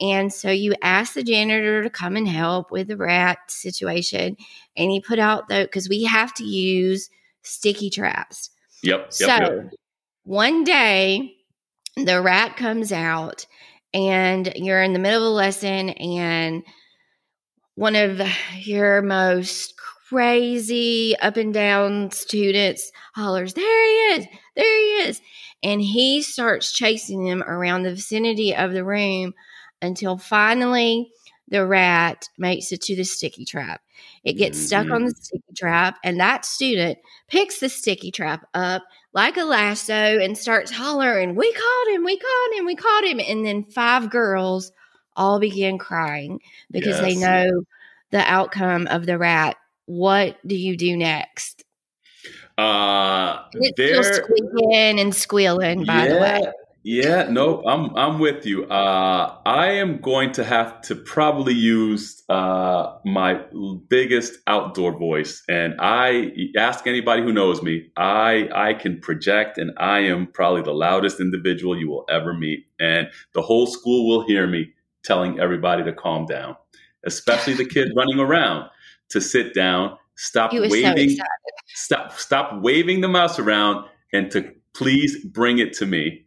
And 0.00 0.32
so 0.32 0.50
you 0.50 0.74
asked 0.82 1.14
the 1.14 1.22
janitor 1.22 1.82
to 1.82 1.90
come 1.90 2.16
and 2.16 2.26
help 2.26 2.70
with 2.70 2.88
the 2.88 2.96
rat 2.96 3.38
situation. 3.48 4.36
And 4.76 4.90
he 4.90 5.00
put 5.00 5.18
out 5.18 5.48
the, 5.48 5.64
because 5.64 5.88
we 5.88 6.04
have 6.04 6.32
to 6.34 6.44
use 6.44 7.10
sticky 7.42 7.90
traps. 7.90 8.50
yep. 8.82 9.00
Yep. 9.00 9.12
So 9.12 9.26
yep. 9.26 9.74
one 10.24 10.64
day 10.64 11.34
the 11.96 12.22
rat 12.22 12.56
comes 12.56 12.92
out 12.92 13.46
and 13.92 14.52
you're 14.56 14.82
in 14.82 14.92
the 14.92 14.98
middle 14.98 15.26
of 15.26 15.32
a 15.32 15.34
lesson 15.34 15.90
and 15.90 16.62
one 17.74 17.96
of 17.96 18.20
your 18.56 19.02
most 19.02 19.74
crazy 20.08 21.16
up 21.18 21.36
and 21.36 21.54
down 21.54 22.10
students 22.10 22.90
hollers, 23.14 23.54
There 23.54 23.84
he 23.84 24.20
is, 24.20 24.26
there 24.56 24.78
he 24.78 25.08
is. 25.08 25.20
And 25.62 25.80
he 25.80 26.22
starts 26.22 26.72
chasing 26.72 27.24
them 27.24 27.42
around 27.42 27.82
the 27.82 27.94
vicinity 27.94 28.54
of 28.54 28.72
the 28.72 28.84
room 28.84 29.34
until 29.82 30.18
finally 30.18 31.10
the 31.48 31.66
rat 31.66 32.28
makes 32.38 32.72
it 32.72 32.80
to 32.82 32.96
the 32.96 33.04
sticky 33.04 33.44
trap. 33.44 33.80
It 34.24 34.34
gets 34.34 34.58
stuck 34.58 34.90
on 34.90 35.04
the 35.04 35.10
sticky 35.10 35.52
trap, 35.56 35.98
and 36.04 36.20
that 36.20 36.44
student 36.44 36.98
picks 37.28 37.58
the 37.58 37.68
sticky 37.68 38.12
trap 38.12 38.46
up 38.54 38.84
like 39.12 39.36
a 39.36 39.44
lasso 39.44 39.92
and 39.92 40.38
starts 40.38 40.70
hollering, 40.70 41.34
We 41.34 41.52
caught 41.52 41.88
him, 41.88 42.04
we 42.04 42.16
caught 42.16 42.52
him, 42.58 42.66
we 42.66 42.76
caught 42.76 43.04
him. 43.04 43.20
And 43.20 43.44
then 43.44 43.64
five 43.64 44.10
girls 44.10 44.72
all 45.16 45.40
begin 45.40 45.78
crying 45.78 46.40
because 46.70 47.00
they 47.00 47.16
know 47.16 47.64
the 48.10 48.20
outcome 48.20 48.86
of 48.86 49.06
the 49.06 49.18
rat. 49.18 49.56
What 49.86 50.38
do 50.46 50.56
you 50.56 50.76
do 50.76 50.96
next? 50.96 51.64
Uh, 52.56 53.42
it's 53.54 53.70
still 53.70 54.02
there, 54.02 54.14
squeaking 54.14 55.00
and 55.00 55.14
squealing, 55.14 55.84
by 55.84 56.08
the 56.08 56.16
way. 56.16 56.52
Yeah, 56.82 57.28
no, 57.28 57.62
I'm 57.66 57.94
I'm 57.94 58.18
with 58.18 58.46
you. 58.46 58.64
Uh, 58.64 59.36
I 59.44 59.72
am 59.72 59.98
going 59.98 60.32
to 60.32 60.44
have 60.44 60.80
to 60.82 60.94
probably 60.94 61.52
use 61.52 62.22
uh, 62.30 62.96
my 63.04 63.42
biggest 63.88 64.38
outdoor 64.46 64.98
voice, 64.98 65.42
and 65.46 65.74
I 65.78 66.32
ask 66.56 66.86
anybody 66.86 67.22
who 67.22 67.32
knows 67.32 67.62
me. 67.62 67.90
I 67.98 68.48
I 68.54 68.74
can 68.74 68.98
project, 68.98 69.58
and 69.58 69.72
I 69.76 70.00
am 70.00 70.26
probably 70.28 70.62
the 70.62 70.72
loudest 70.72 71.20
individual 71.20 71.78
you 71.78 71.90
will 71.90 72.06
ever 72.08 72.32
meet, 72.32 72.66
and 72.78 73.08
the 73.34 73.42
whole 73.42 73.66
school 73.66 74.08
will 74.08 74.26
hear 74.26 74.46
me 74.46 74.72
telling 75.04 75.38
everybody 75.38 75.84
to 75.84 75.92
calm 75.92 76.24
down, 76.24 76.56
especially 77.04 77.54
the 77.54 77.66
kid 77.66 77.92
running 77.94 78.20
around 78.20 78.70
to 79.10 79.20
sit 79.20 79.52
down, 79.52 79.98
stop 80.14 80.52
was 80.52 80.70
so 80.70 80.72
waving 80.72 81.16
stop 81.66 82.18
stop 82.18 82.62
waving 82.62 83.00
the 83.00 83.08
mouse 83.08 83.38
around 83.38 83.86
and 84.12 84.30
to 84.30 84.52
please 84.74 85.24
bring 85.24 85.58
it 85.58 85.72
to 85.72 85.86
me 85.86 86.24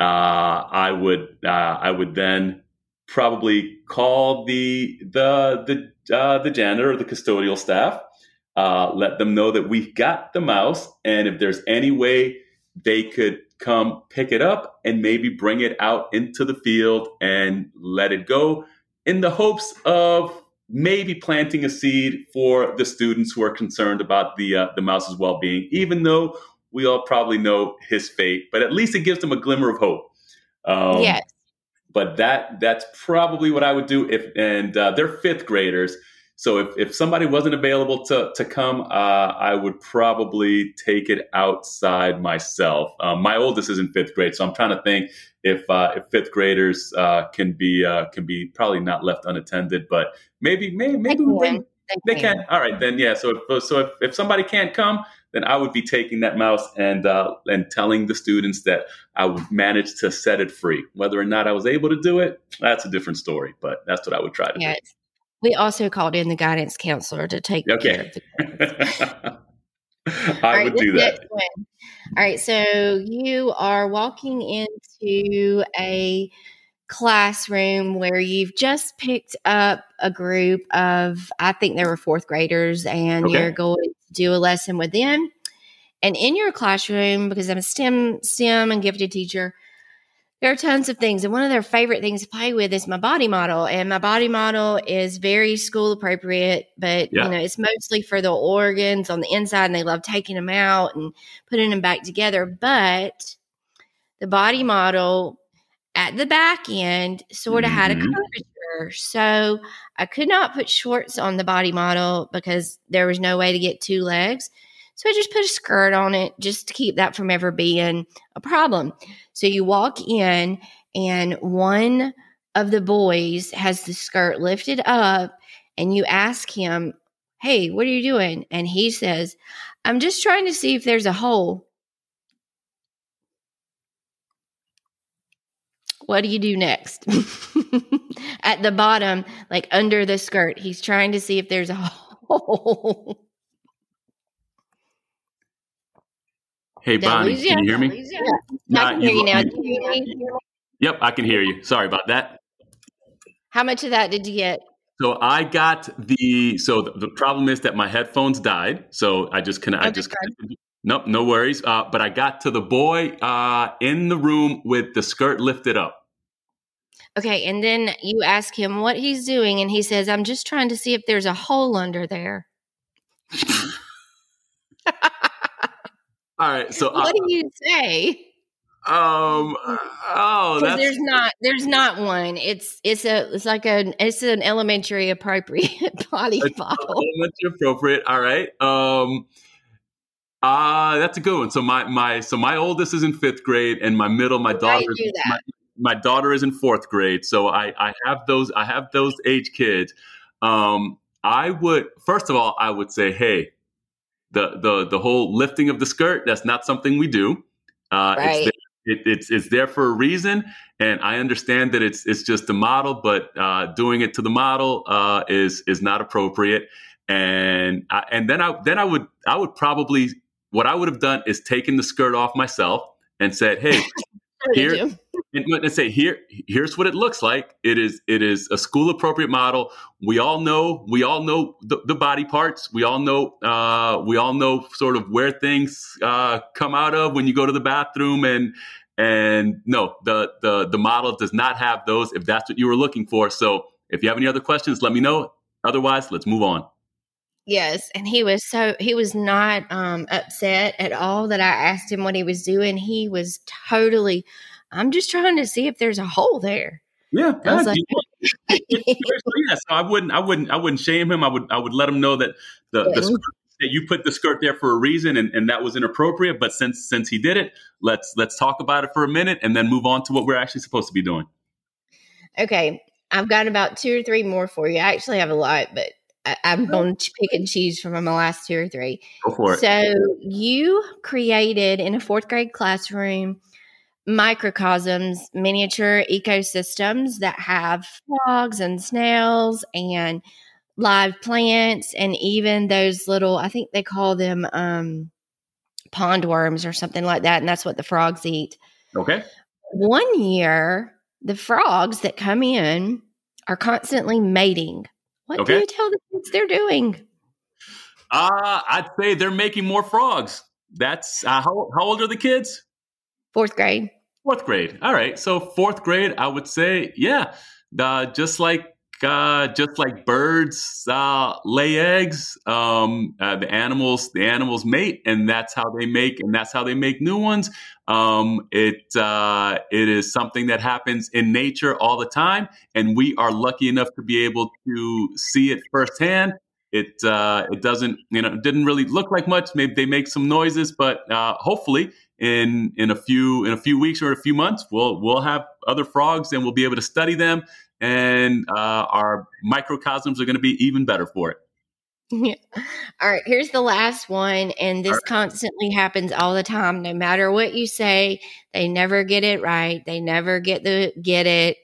uh, 0.00 0.66
i 0.70 0.90
would 0.92 1.36
uh, 1.44 1.78
i 1.80 1.90
would 1.90 2.14
then 2.14 2.62
probably 3.06 3.78
call 3.88 4.44
the 4.44 4.98
the 5.02 5.64
the 5.66 6.16
uh, 6.16 6.38
the 6.42 6.50
janitor 6.50 6.92
or 6.92 6.96
the 6.96 7.04
custodial 7.04 7.56
staff 7.56 8.00
uh, 8.56 8.90
let 8.94 9.18
them 9.18 9.34
know 9.34 9.50
that 9.50 9.68
we 9.68 9.92
got 9.92 10.32
the 10.32 10.40
mouse 10.40 10.88
and 11.04 11.28
if 11.28 11.38
there's 11.38 11.60
any 11.66 11.90
way 11.90 12.36
they 12.84 13.02
could 13.02 13.38
come 13.58 14.02
pick 14.10 14.32
it 14.32 14.42
up 14.42 14.80
and 14.84 15.00
maybe 15.00 15.28
bring 15.28 15.60
it 15.60 15.76
out 15.80 16.08
into 16.12 16.44
the 16.44 16.54
field 16.54 17.08
and 17.20 17.70
let 17.74 18.12
it 18.12 18.26
go 18.26 18.64
in 19.06 19.20
the 19.20 19.30
hopes 19.30 19.74
of 19.84 20.42
maybe 20.68 21.14
planting 21.14 21.64
a 21.64 21.70
seed 21.70 22.24
for 22.32 22.74
the 22.76 22.84
students 22.84 23.32
who 23.32 23.42
are 23.42 23.50
concerned 23.50 24.00
about 24.00 24.36
the 24.36 24.54
uh, 24.56 24.68
the 24.74 24.82
mouse's 24.82 25.16
well-being 25.16 25.68
even 25.70 26.02
though 26.02 26.36
we 26.76 26.86
all 26.86 27.02
probably 27.02 27.38
know 27.38 27.76
his 27.88 28.08
fate 28.08 28.44
but 28.52 28.62
at 28.62 28.72
least 28.72 28.94
it 28.94 29.00
gives 29.00 29.20
them 29.20 29.32
a 29.32 29.40
glimmer 29.40 29.70
of 29.70 29.78
hope 29.78 30.04
um, 30.66 31.00
yes. 31.00 31.22
but 31.92 32.16
that 32.16 32.60
that's 32.60 32.84
probably 32.94 33.50
what 33.50 33.62
I 33.62 33.72
would 33.72 33.86
do 33.86 34.08
if 34.10 34.26
and 34.36 34.76
uh, 34.76 34.90
they're 34.90 35.16
fifth 35.18 35.46
graders. 35.46 35.96
So 36.38 36.58
if, 36.58 36.68
if 36.76 36.94
somebody 36.94 37.24
wasn't 37.24 37.54
available 37.54 38.04
to 38.06 38.30
to 38.34 38.44
come, 38.44 38.82
uh, 38.82 39.32
I 39.50 39.54
would 39.54 39.80
probably 39.80 40.74
take 40.84 41.08
it 41.08 41.28
outside 41.32 42.20
myself. 42.20 42.90
Um, 43.00 43.22
my 43.22 43.36
oldest 43.36 43.70
is 43.70 43.78
in 43.78 43.90
fifth 43.92 44.14
grade, 44.14 44.34
so 44.34 44.46
I'm 44.46 44.54
trying 44.54 44.76
to 44.76 44.82
think 44.82 45.10
if 45.44 45.62
uh, 45.70 45.92
if 45.96 46.04
fifth 46.10 46.32
graders 46.32 46.92
uh, 46.98 47.28
can 47.32 47.52
be 47.52 47.84
uh, 47.86 48.06
can 48.10 48.26
be 48.26 48.46
probably 48.54 48.80
not 48.80 49.04
left 49.04 49.24
unattended, 49.24 49.86
but 49.88 50.08
maybe 50.40 50.76
maybe 50.76 50.92
They 50.94 50.98
maybe 50.98 51.24
bring- 51.24 51.64
can. 51.88 51.98
they 52.06 52.16
can. 52.16 52.44
All 52.50 52.60
right, 52.60 52.78
then 52.78 52.98
yeah. 52.98 53.14
So 53.14 53.40
if 53.48 53.62
so 53.62 53.78
if, 53.80 53.90
if 54.00 54.14
somebody 54.14 54.42
can't 54.42 54.74
come, 54.74 55.04
then 55.36 55.44
I 55.44 55.56
would 55.58 55.72
be 55.72 55.82
taking 55.82 56.20
that 56.20 56.38
mouse 56.38 56.66
and 56.76 57.04
uh, 57.04 57.34
and 57.46 57.70
telling 57.70 58.06
the 58.06 58.14
students 58.14 58.62
that 58.62 58.86
I 59.14 59.26
would 59.26 59.50
manage 59.50 59.96
to 60.00 60.10
set 60.10 60.40
it 60.40 60.50
free. 60.50 60.82
Whether 60.94 61.20
or 61.20 61.26
not 61.26 61.46
I 61.46 61.52
was 61.52 61.66
able 61.66 61.90
to 61.90 62.00
do 62.00 62.20
it, 62.20 62.40
that's 62.58 62.86
a 62.86 62.90
different 62.90 63.18
story. 63.18 63.54
But 63.60 63.84
that's 63.86 64.06
what 64.06 64.16
I 64.16 64.22
would 64.22 64.32
try 64.32 64.50
to 64.50 64.58
Yes. 64.58 64.80
We 65.42 65.54
also 65.54 65.90
called 65.90 66.16
in 66.16 66.30
the 66.30 66.36
guidance 66.36 66.78
counselor 66.78 67.28
to 67.28 67.40
take. 67.42 67.70
Okay. 67.70 67.96
care 67.96 68.06
of 68.06 68.12
the 68.14 69.38
I 70.42 70.52
right, 70.54 70.64
would 70.64 70.76
do 70.76 70.92
that. 70.92 71.20
All 71.30 71.38
right, 72.16 72.40
so 72.40 73.02
you 73.04 73.52
are 73.52 73.88
walking 73.88 74.40
into 74.40 75.64
a 75.78 76.30
classroom 76.88 77.94
where 77.94 78.18
you've 78.20 78.56
just 78.56 78.96
picked 78.96 79.36
up 79.44 79.84
a 79.98 80.10
group 80.10 80.62
of, 80.72 81.30
I 81.38 81.52
think 81.52 81.76
there 81.76 81.88
were 81.88 81.96
fourth 81.96 82.26
graders, 82.26 82.86
and 82.86 83.26
Okay. 83.26 83.38
you're 83.38 83.50
going 83.50 83.92
do 84.16 84.32
a 84.32 84.36
lesson 84.36 84.78
with 84.78 84.92
them. 84.92 85.30
And 86.02 86.16
in 86.16 86.36
your 86.36 86.52
classroom, 86.52 87.28
because 87.28 87.48
I'm 87.48 87.58
a 87.58 87.62
STEM, 87.62 88.20
STEM 88.22 88.70
and 88.72 88.82
gifted 88.82 89.10
teacher, 89.12 89.54
there 90.42 90.52
are 90.52 90.56
tons 90.56 90.90
of 90.90 90.98
things. 90.98 91.24
And 91.24 91.32
one 91.32 91.42
of 91.42 91.48
their 91.48 91.62
favorite 91.62 92.02
things 92.02 92.22
to 92.22 92.28
play 92.28 92.52
with 92.52 92.72
is 92.72 92.86
my 92.86 92.98
body 92.98 93.26
model. 93.26 93.66
And 93.66 93.88
my 93.88 93.98
body 93.98 94.28
model 94.28 94.78
is 94.86 95.16
very 95.16 95.56
school 95.56 95.92
appropriate, 95.92 96.68
but 96.76 97.08
Yeah. 97.12 97.24
you 97.24 97.30
know, 97.30 97.38
it's 97.38 97.56
mostly 97.58 98.02
for 98.02 98.20
the 98.20 98.32
organs 98.34 99.08
on 99.08 99.20
the 99.20 99.32
inside 99.32 99.64
and 99.64 99.74
they 99.74 99.82
love 99.82 100.02
taking 100.02 100.36
them 100.36 100.50
out 100.50 100.94
and 100.94 101.14
putting 101.48 101.70
them 101.70 101.80
back 101.80 102.02
together. 102.02 102.44
But 102.44 103.34
the 104.20 104.26
body 104.26 104.62
model 104.62 105.40
at 105.94 106.16
the 106.18 106.26
back 106.26 106.66
end 106.68 107.22
sort 107.32 107.64
of 107.64 107.70
had 107.70 107.90
a 107.90 107.94
Mhm. 107.94 108.12
So 108.92 109.60
I 109.96 110.06
could 110.06 110.28
not 110.28 110.54
put 110.54 110.68
shorts 110.68 111.18
on 111.18 111.36
the 111.36 111.44
body 111.44 111.72
model 111.72 112.28
because 112.32 112.78
there 112.88 113.06
was 113.06 113.20
no 113.20 113.38
way 113.38 113.52
to 113.52 113.58
get 113.58 113.80
two 113.80 114.02
legs. 114.02 114.50
So 114.94 115.08
I 115.10 115.12
just 115.12 115.32
put 115.32 115.44
a 115.44 115.48
skirt 115.48 115.92
on 115.92 116.14
it 116.14 116.32
just 116.40 116.68
to 116.68 116.74
keep 116.74 116.96
that 116.96 117.14
from 117.14 117.30
ever 117.30 117.50
being 117.50 118.06
a 118.34 118.40
problem. 118.40 118.92
So 119.34 119.46
you 119.46 119.62
walk 119.64 120.00
in, 120.00 120.58
and 120.94 121.34
one 121.34 122.14
of 122.54 122.70
the 122.70 122.80
boys 122.80 123.50
has 123.50 123.82
the 123.82 123.92
skirt 123.92 124.40
lifted 124.40 124.80
up, 124.86 125.38
and 125.76 125.94
you 125.94 126.04
ask 126.06 126.50
him, 126.50 126.94
Hey, 127.42 127.68
what 127.68 127.84
are 127.86 127.90
you 127.90 128.02
doing? 128.02 128.46
And 128.50 128.66
he 128.66 128.90
says, 128.90 129.36
I'm 129.84 130.00
just 130.00 130.22
trying 130.22 130.46
to 130.46 130.54
see 130.54 130.74
if 130.74 130.84
there's 130.84 131.06
a 131.06 131.12
hole. 131.12 131.65
What 136.06 136.22
do 136.22 136.28
you 136.28 136.38
do 136.38 136.56
next? 136.56 137.04
At 138.42 138.62
the 138.62 138.72
bottom, 138.72 139.24
like 139.50 139.68
under 139.72 140.06
the 140.06 140.18
skirt, 140.18 140.58
he's 140.58 140.80
trying 140.80 141.12
to 141.12 141.20
see 141.20 141.38
if 141.38 141.48
there's 141.48 141.70
a 141.70 141.74
hole. 141.74 143.22
Hey, 146.82 146.98
Bonnie, 146.98 147.36
can 147.42 147.64
you 147.64 147.70
hear 147.70 147.78
me? 147.78 148.06
Yeah. 148.08 148.20
Nah, 148.68 148.86
I 148.86 148.92
can 148.92 149.00
hear 149.00 149.10
you- 149.10 149.18
you 149.18 149.24
now. 149.24 149.40
you- 149.40 149.80
hear 149.80 149.90
me? 149.90 150.16
Yep, 150.78 150.98
I 151.00 151.10
can 151.10 151.24
hear 151.24 151.42
you. 151.42 151.62
Sorry 151.64 151.86
about 151.86 152.06
that. 152.06 152.40
How 153.50 153.64
much 153.64 153.82
of 153.82 153.90
that 153.90 154.10
did 154.10 154.26
you 154.26 154.34
get? 154.36 154.60
So 155.00 155.18
I 155.20 155.42
got 155.44 155.88
the 155.98 156.56
so 156.58 156.82
the, 156.82 156.92
the 156.92 157.08
problem 157.08 157.48
is 157.48 157.60
that 157.62 157.74
my 157.74 157.88
headphones 157.88 158.40
died. 158.40 158.84
So 158.90 159.28
I 159.32 159.40
just 159.40 159.62
couldn't. 159.62 159.80
I 159.80 159.88
oh, 159.88 159.90
just 159.90 160.10
fine. 160.10 160.56
Nope, 160.86 161.06
no 161.06 161.24
worries. 161.24 161.62
Uh, 161.62 161.84
but 161.92 162.00
I 162.00 162.08
got 162.08 162.40
to 162.42 162.50
the 162.50 162.62
boy 162.62 163.08
uh, 163.20 163.74
in 163.82 164.08
the 164.08 164.16
room 164.16 164.62
with 164.64 164.94
the 164.94 165.02
skirt 165.02 165.38
lifted 165.40 165.76
up. 165.76 166.00
Okay, 167.18 167.44
and 167.44 167.62
then 167.62 167.90
you 168.02 168.22
ask 168.22 168.58
him 168.58 168.80
what 168.80 168.96
he's 168.96 169.24
doing, 169.26 169.60
and 169.60 169.70
he 169.70 169.82
says, 169.82 170.08
"I'm 170.08 170.24
just 170.24 170.46
trying 170.46 170.68
to 170.70 170.76
see 170.76 170.94
if 170.94 171.02
there's 171.06 171.26
a 171.26 171.34
hole 171.34 171.76
under 171.76 172.06
there." 172.06 172.46
All 176.38 176.50
right. 176.50 176.72
So 176.74 176.88
uh, 176.88 176.92
what 177.02 177.14
do 177.14 177.24
you 177.34 177.50
say? 177.54 178.22
um 178.88 179.56
oh 180.14 180.60
there's 180.62 180.96
not 181.00 181.32
there's 181.40 181.66
not 181.66 181.98
one. 181.98 182.36
It's 182.36 182.78
it's 182.84 183.04
a 183.04 183.34
it's 183.34 183.44
like 183.44 183.66
an 183.66 183.94
it's 183.98 184.22
an 184.22 184.42
elementary 184.42 185.10
appropriate 185.10 186.08
body 186.10 186.38
It's 186.38 186.56
model. 186.56 186.86
elementary 186.94 187.50
appropriate. 187.56 188.04
All 188.06 188.20
right. 188.20 188.48
Um 188.60 189.26
uh 190.42 190.98
that's 190.98 191.16
a 191.16 191.20
good 191.20 191.38
one. 191.38 191.50
So 191.50 191.62
my 191.62 191.84
my 191.84 192.20
so 192.20 192.36
my 192.36 192.56
oldest 192.56 192.94
is 192.94 193.02
in 193.02 193.12
fifth 193.12 193.42
grade 193.42 193.78
and 193.78 193.96
my 193.96 194.08
middle, 194.08 194.38
my 194.38 194.52
daughter 194.52 194.84
you 194.96 195.06
do 195.06 195.12
that? 195.14 195.40
my, 195.76 195.94
my 195.94 196.00
daughter 196.00 196.32
is 196.32 196.42
in 196.42 196.52
fourth 196.52 196.88
grade. 196.88 197.24
So 197.24 197.48
I, 197.48 197.72
I 197.78 197.92
have 198.04 198.26
those 198.26 198.50
I 198.54 198.64
have 198.64 198.88
those 198.92 199.14
age 199.26 199.52
kids. 199.52 199.92
Um 200.42 200.98
I 201.24 201.50
would 201.50 201.86
first 202.04 202.30
of 202.30 202.36
all 202.36 202.54
I 202.58 202.70
would 202.70 202.90
say, 202.90 203.12
hey, 203.12 203.50
the 204.32 204.58
the 204.60 204.86
the 204.86 204.98
whole 204.98 205.34
lifting 205.34 205.70
of 205.70 205.80
the 205.80 205.86
skirt, 205.86 206.22
that's 206.26 206.44
not 206.44 206.64
something 206.64 206.98
we 206.98 207.08
do. 207.08 207.42
Uh 207.90 208.14
Right. 208.18 208.26
it's 208.28 208.44
there, 208.44 208.52
it, 208.86 208.98
it's 209.06 209.30
it's 209.30 209.48
there 209.48 209.66
for 209.66 209.86
a 209.86 209.90
reason, 209.90 210.44
and 210.78 211.00
I 211.00 211.18
understand 211.18 211.72
that 211.72 211.82
it's 211.82 212.06
it's 212.06 212.22
just 212.22 212.48
a 212.48 212.52
model, 212.52 212.94
but 212.94 213.36
uh, 213.36 213.66
doing 213.74 214.00
it 214.00 214.14
to 214.14 214.22
the 214.22 214.30
model 214.30 214.84
uh, 214.86 215.24
is 215.28 215.62
is 215.66 215.82
not 215.82 216.00
appropriate. 216.00 216.68
And 217.08 217.84
I, 217.90 218.04
and 218.10 218.30
then 218.30 218.40
I 218.40 218.54
then 218.64 218.78
I 218.78 218.84
would 218.84 219.06
I 219.26 219.36
would 219.36 219.54
probably 219.54 220.10
what 220.50 220.66
I 220.66 220.74
would 220.74 220.88
have 220.88 221.00
done 221.00 221.22
is 221.26 221.40
taken 221.40 221.76
the 221.76 221.82
skirt 221.82 222.14
off 222.14 222.32
myself 222.34 222.82
and 223.20 223.34
said, 223.34 223.58
hey, 223.58 223.80
here- 224.54 224.90
and, 225.34 225.72
say 225.72 225.90
here 225.90 226.18
here's 226.46 226.78
what 226.78 226.86
it 226.86 226.94
looks 226.94 227.22
like. 227.22 227.54
It 227.62 227.78
is 227.78 228.00
it 228.06 228.22
is 228.22 228.48
a 228.50 228.58
school 228.58 228.90
appropriate 228.90 229.28
model. 229.28 229.70
We 230.00 230.18
all 230.18 230.40
know 230.40 230.86
we 230.88 231.02
all 231.02 231.22
know 231.22 231.56
the, 231.62 231.78
the 231.86 231.94
body 231.94 232.24
parts. 232.24 232.72
We 232.72 232.84
all 232.84 232.98
know 232.98 233.34
uh, 233.42 234.02
we 234.06 234.16
all 234.16 234.34
know 234.34 234.66
sort 234.72 234.96
of 234.96 235.10
where 235.10 235.32
things 235.32 235.96
uh, 236.02 236.40
come 236.54 236.74
out 236.74 236.94
of 236.94 237.14
when 237.14 237.26
you 237.26 237.34
go 237.34 237.44
to 237.46 237.52
the 237.52 237.60
bathroom 237.60 238.24
and 238.24 238.54
and 238.98 239.60
no 239.66 239.96
the 240.04 240.32
the 240.42 240.68
the 240.68 240.78
model 240.78 241.16
does 241.16 241.32
not 241.32 241.58
have 241.58 241.82
those 241.86 242.12
if 242.12 242.24
that's 242.24 242.48
what 242.48 242.58
you 242.58 242.66
were 242.66 242.76
looking 242.76 243.06
for. 243.06 243.28
So 243.30 243.66
if 243.90 244.02
you 244.02 244.08
have 244.08 244.16
any 244.18 244.26
other 244.26 244.40
questions 244.40 244.82
let 244.82 244.92
me 244.92 245.00
know. 245.00 245.32
Otherwise 245.64 246.10
let's 246.12 246.26
move 246.26 246.42
on 246.42 246.66
Yes, 247.46 247.90
and 247.94 248.08
he 248.08 248.24
was 248.24 248.44
so 248.44 248.74
he 248.80 248.94
was 248.94 249.14
not 249.14 249.64
um 249.70 250.06
upset 250.10 250.74
at 250.78 250.92
all 250.92 251.28
that 251.28 251.40
I 251.40 251.44
asked 251.46 251.92
him 251.92 252.02
what 252.02 252.16
he 252.16 252.24
was 252.24 252.42
doing. 252.42 252.76
He 252.76 253.08
was 253.08 253.38
totally 253.68 254.24
I'm 254.72 254.90
just 254.90 255.10
trying 255.10 255.36
to 255.36 255.46
see 255.46 255.66
if 255.66 255.78
there's 255.78 255.98
a 255.98 256.06
hole 256.06 256.40
there. 256.40 256.82
yeah 257.12 257.32
I 257.44 257.54
was 257.54 257.66
like, 257.66 257.78
yeah, 258.68 259.54
so 259.54 259.58
I 259.70 259.82
wouldn't, 259.82 260.12
I 260.12 260.18
wouldn't, 260.18 260.50
I 260.50 260.56
wouldn't 260.56 260.80
shame 260.80 261.10
him. 261.10 261.22
I 261.22 261.28
would, 261.28 261.46
I 261.50 261.58
would 261.58 261.72
let 261.72 261.88
him 261.88 262.00
know 262.00 262.16
that 262.16 262.34
the, 262.72 262.84
the 262.84 263.02
skirt, 263.02 263.20
that 263.60 263.68
you 263.70 263.86
put 263.86 264.04
the 264.04 264.12
skirt 264.12 264.38
there 264.40 264.54
for 264.54 264.72
a 264.72 264.76
reason, 264.76 265.16
and, 265.16 265.30
and 265.34 265.48
that 265.48 265.62
was 265.62 265.76
inappropriate. 265.76 266.38
But 266.38 266.52
since 266.52 266.88
since 266.88 267.08
he 267.08 267.18
did 267.18 267.36
it, 267.36 267.52
let's 267.80 268.12
let's 268.16 268.38
talk 268.38 268.56
about 268.60 268.84
it 268.84 268.90
for 268.92 269.04
a 269.04 269.08
minute, 269.08 269.38
and 269.42 269.56
then 269.56 269.68
move 269.68 269.86
on 269.86 270.02
to 270.04 270.12
what 270.12 270.26
we're 270.26 270.36
actually 270.36 270.62
supposed 270.62 270.88
to 270.88 270.94
be 270.94 271.02
doing. 271.02 271.26
Okay, 272.38 272.82
I've 273.10 273.28
got 273.28 273.46
about 273.46 273.76
two 273.76 274.00
or 274.00 274.02
three 274.02 274.22
more 274.22 274.48
for 274.48 274.68
you. 274.68 274.78
I 274.78 274.92
actually 274.94 275.20
have 275.20 275.30
a 275.30 275.34
lot, 275.34 275.68
but 275.74 275.92
I, 276.26 276.36
am 276.44 276.66
going 276.66 276.96
to 276.96 277.10
pick 277.20 277.32
and 277.32 277.46
choose 277.46 277.80
from 277.80 277.92
my 277.92 278.12
last 278.12 278.46
two 278.46 278.58
or 278.58 278.68
three. 278.68 279.00
Go 279.24 279.34
for 279.34 279.54
it. 279.54 279.60
So 279.60 279.82
you 280.20 280.82
created 281.02 281.80
in 281.80 281.94
a 281.94 282.00
fourth 282.00 282.28
grade 282.28 282.52
classroom 282.52 283.40
microcosms, 284.06 285.30
miniature 285.34 286.04
ecosystems 286.10 287.18
that 287.20 287.38
have 287.38 287.86
frogs 288.06 288.60
and 288.60 288.82
snails 288.82 289.64
and 289.74 290.22
live 290.76 291.14
plants 291.22 291.94
and 291.94 292.14
even 292.16 292.68
those 292.68 293.08
little, 293.08 293.36
I 293.36 293.48
think 293.48 293.70
they 293.72 293.82
call 293.82 294.14
them 294.14 294.46
um, 294.52 295.10
pond 295.90 296.24
worms 296.24 296.66
or 296.66 296.72
something 296.72 297.04
like 297.04 297.22
that. 297.22 297.40
And 297.40 297.48
that's 297.48 297.64
what 297.64 297.76
the 297.76 297.82
frogs 297.82 298.26
eat. 298.26 298.56
Okay. 298.94 299.24
One 299.72 300.20
year, 300.20 300.94
the 301.22 301.36
frogs 301.36 302.00
that 302.00 302.16
come 302.16 302.42
in 302.42 303.02
are 303.48 303.56
constantly 303.56 304.20
mating. 304.20 304.86
What 305.26 305.40
okay. 305.40 305.54
do 305.54 305.58
you 305.60 305.66
tell 305.66 305.90
the 305.90 305.98
kids 306.12 306.30
they're 306.30 306.46
doing? 306.46 307.06
Uh, 308.10 308.60
I'd 308.68 308.88
say 308.98 309.14
they're 309.14 309.30
making 309.30 309.64
more 309.64 309.82
frogs. 309.82 310.42
That's 310.72 311.24
uh, 311.24 311.40
how, 311.40 311.70
how 311.76 311.84
old 311.84 312.02
are 312.02 312.06
the 312.06 312.16
kids? 312.16 312.64
Fourth 313.34 313.56
grade. 313.56 313.90
Fourth 314.22 314.44
grade. 314.44 314.78
All 314.82 314.92
right. 314.92 315.18
So 315.18 315.40
fourth 315.40 315.82
grade, 315.82 316.14
I 316.16 316.28
would 316.28 316.46
say, 316.46 316.92
yeah, 316.96 317.34
uh, 317.78 318.06
just 318.06 318.40
like 318.40 318.75
uh, 319.02 319.48
just 319.48 319.78
like 319.78 320.06
birds 320.06 320.86
uh, 320.90 321.34
lay 321.44 321.78
eggs, 321.78 322.38
um, 322.46 323.14
uh, 323.20 323.36
the 323.36 323.52
animals 323.52 324.12
the 324.12 324.26
animals 324.26 324.64
mate, 324.64 325.02
and 325.06 325.28
that's 325.28 325.54
how 325.54 325.70
they 325.70 325.86
make 325.86 326.20
and 326.20 326.34
that's 326.34 326.52
how 326.52 326.64
they 326.64 326.74
make 326.74 327.00
new 327.00 327.18
ones. 327.18 327.50
Um, 327.88 328.48
it 328.50 328.94
uh, 328.96 329.58
it 329.70 329.88
is 329.88 330.12
something 330.12 330.46
that 330.48 330.60
happens 330.60 331.08
in 331.12 331.32
nature 331.32 331.76
all 331.76 331.98
the 331.98 332.06
time, 332.06 332.48
and 332.74 332.96
we 332.96 333.14
are 333.16 333.32
lucky 333.32 333.68
enough 333.68 333.88
to 333.96 334.02
be 334.02 334.24
able 334.24 334.50
to 334.66 335.08
see 335.16 335.52
it 335.52 335.60
firsthand. 335.70 336.34
It 336.72 337.02
uh, 337.04 337.46
it 337.50 337.62
doesn't 337.62 337.98
you 338.10 338.22
know 338.22 338.36
didn't 338.36 338.64
really 338.64 338.84
look 338.84 339.10
like 339.10 339.28
much. 339.28 339.50
Maybe 339.54 339.74
they 339.74 339.86
make 339.86 340.08
some 340.08 340.28
noises, 340.28 340.72
but 340.72 341.00
hopefully 341.10 341.92
in 342.18 342.72
in 342.76 342.90
a 342.90 342.96
few 342.96 343.44
in 343.44 343.52
a 343.52 343.56
few 343.56 343.78
weeks 343.78 344.00
or 344.00 344.12
a 344.12 344.16
few 344.16 344.34
months, 344.34 344.66
we'll 344.70 345.00
we'll 345.00 345.20
have 345.20 345.44
other 345.66 345.84
frogs 345.84 346.32
and 346.32 346.42
we'll 346.42 346.52
be 346.52 346.64
able 346.64 346.76
to 346.76 346.82
study 346.82 347.14
them, 347.14 347.42
and 347.80 348.44
uh, 348.50 348.86
our 348.90 349.26
microcosms 349.42 350.20
are 350.20 350.24
going 350.24 350.36
to 350.36 350.40
be 350.40 350.56
even 350.64 350.84
better 350.84 351.06
for 351.06 351.30
it. 351.30 351.38
Yeah. 352.10 352.34
All 353.00 353.10
right. 353.10 353.22
Here's 353.26 353.50
the 353.50 353.60
last 353.60 354.08
one, 354.08 354.52
and 354.52 354.84
this 354.84 354.92
right. 354.92 355.02
constantly 355.06 355.70
happens 355.70 356.12
all 356.12 356.34
the 356.34 356.42
time. 356.42 356.82
No 356.82 356.94
matter 356.94 357.32
what 357.32 357.54
you 357.54 357.66
say, 357.66 358.20
they 358.54 358.68
never 358.68 359.02
get 359.02 359.24
it 359.24 359.42
right. 359.42 359.84
They 359.84 360.00
never 360.00 360.40
get 360.40 360.62
the 360.62 360.92
get 361.02 361.26
it 361.26 361.58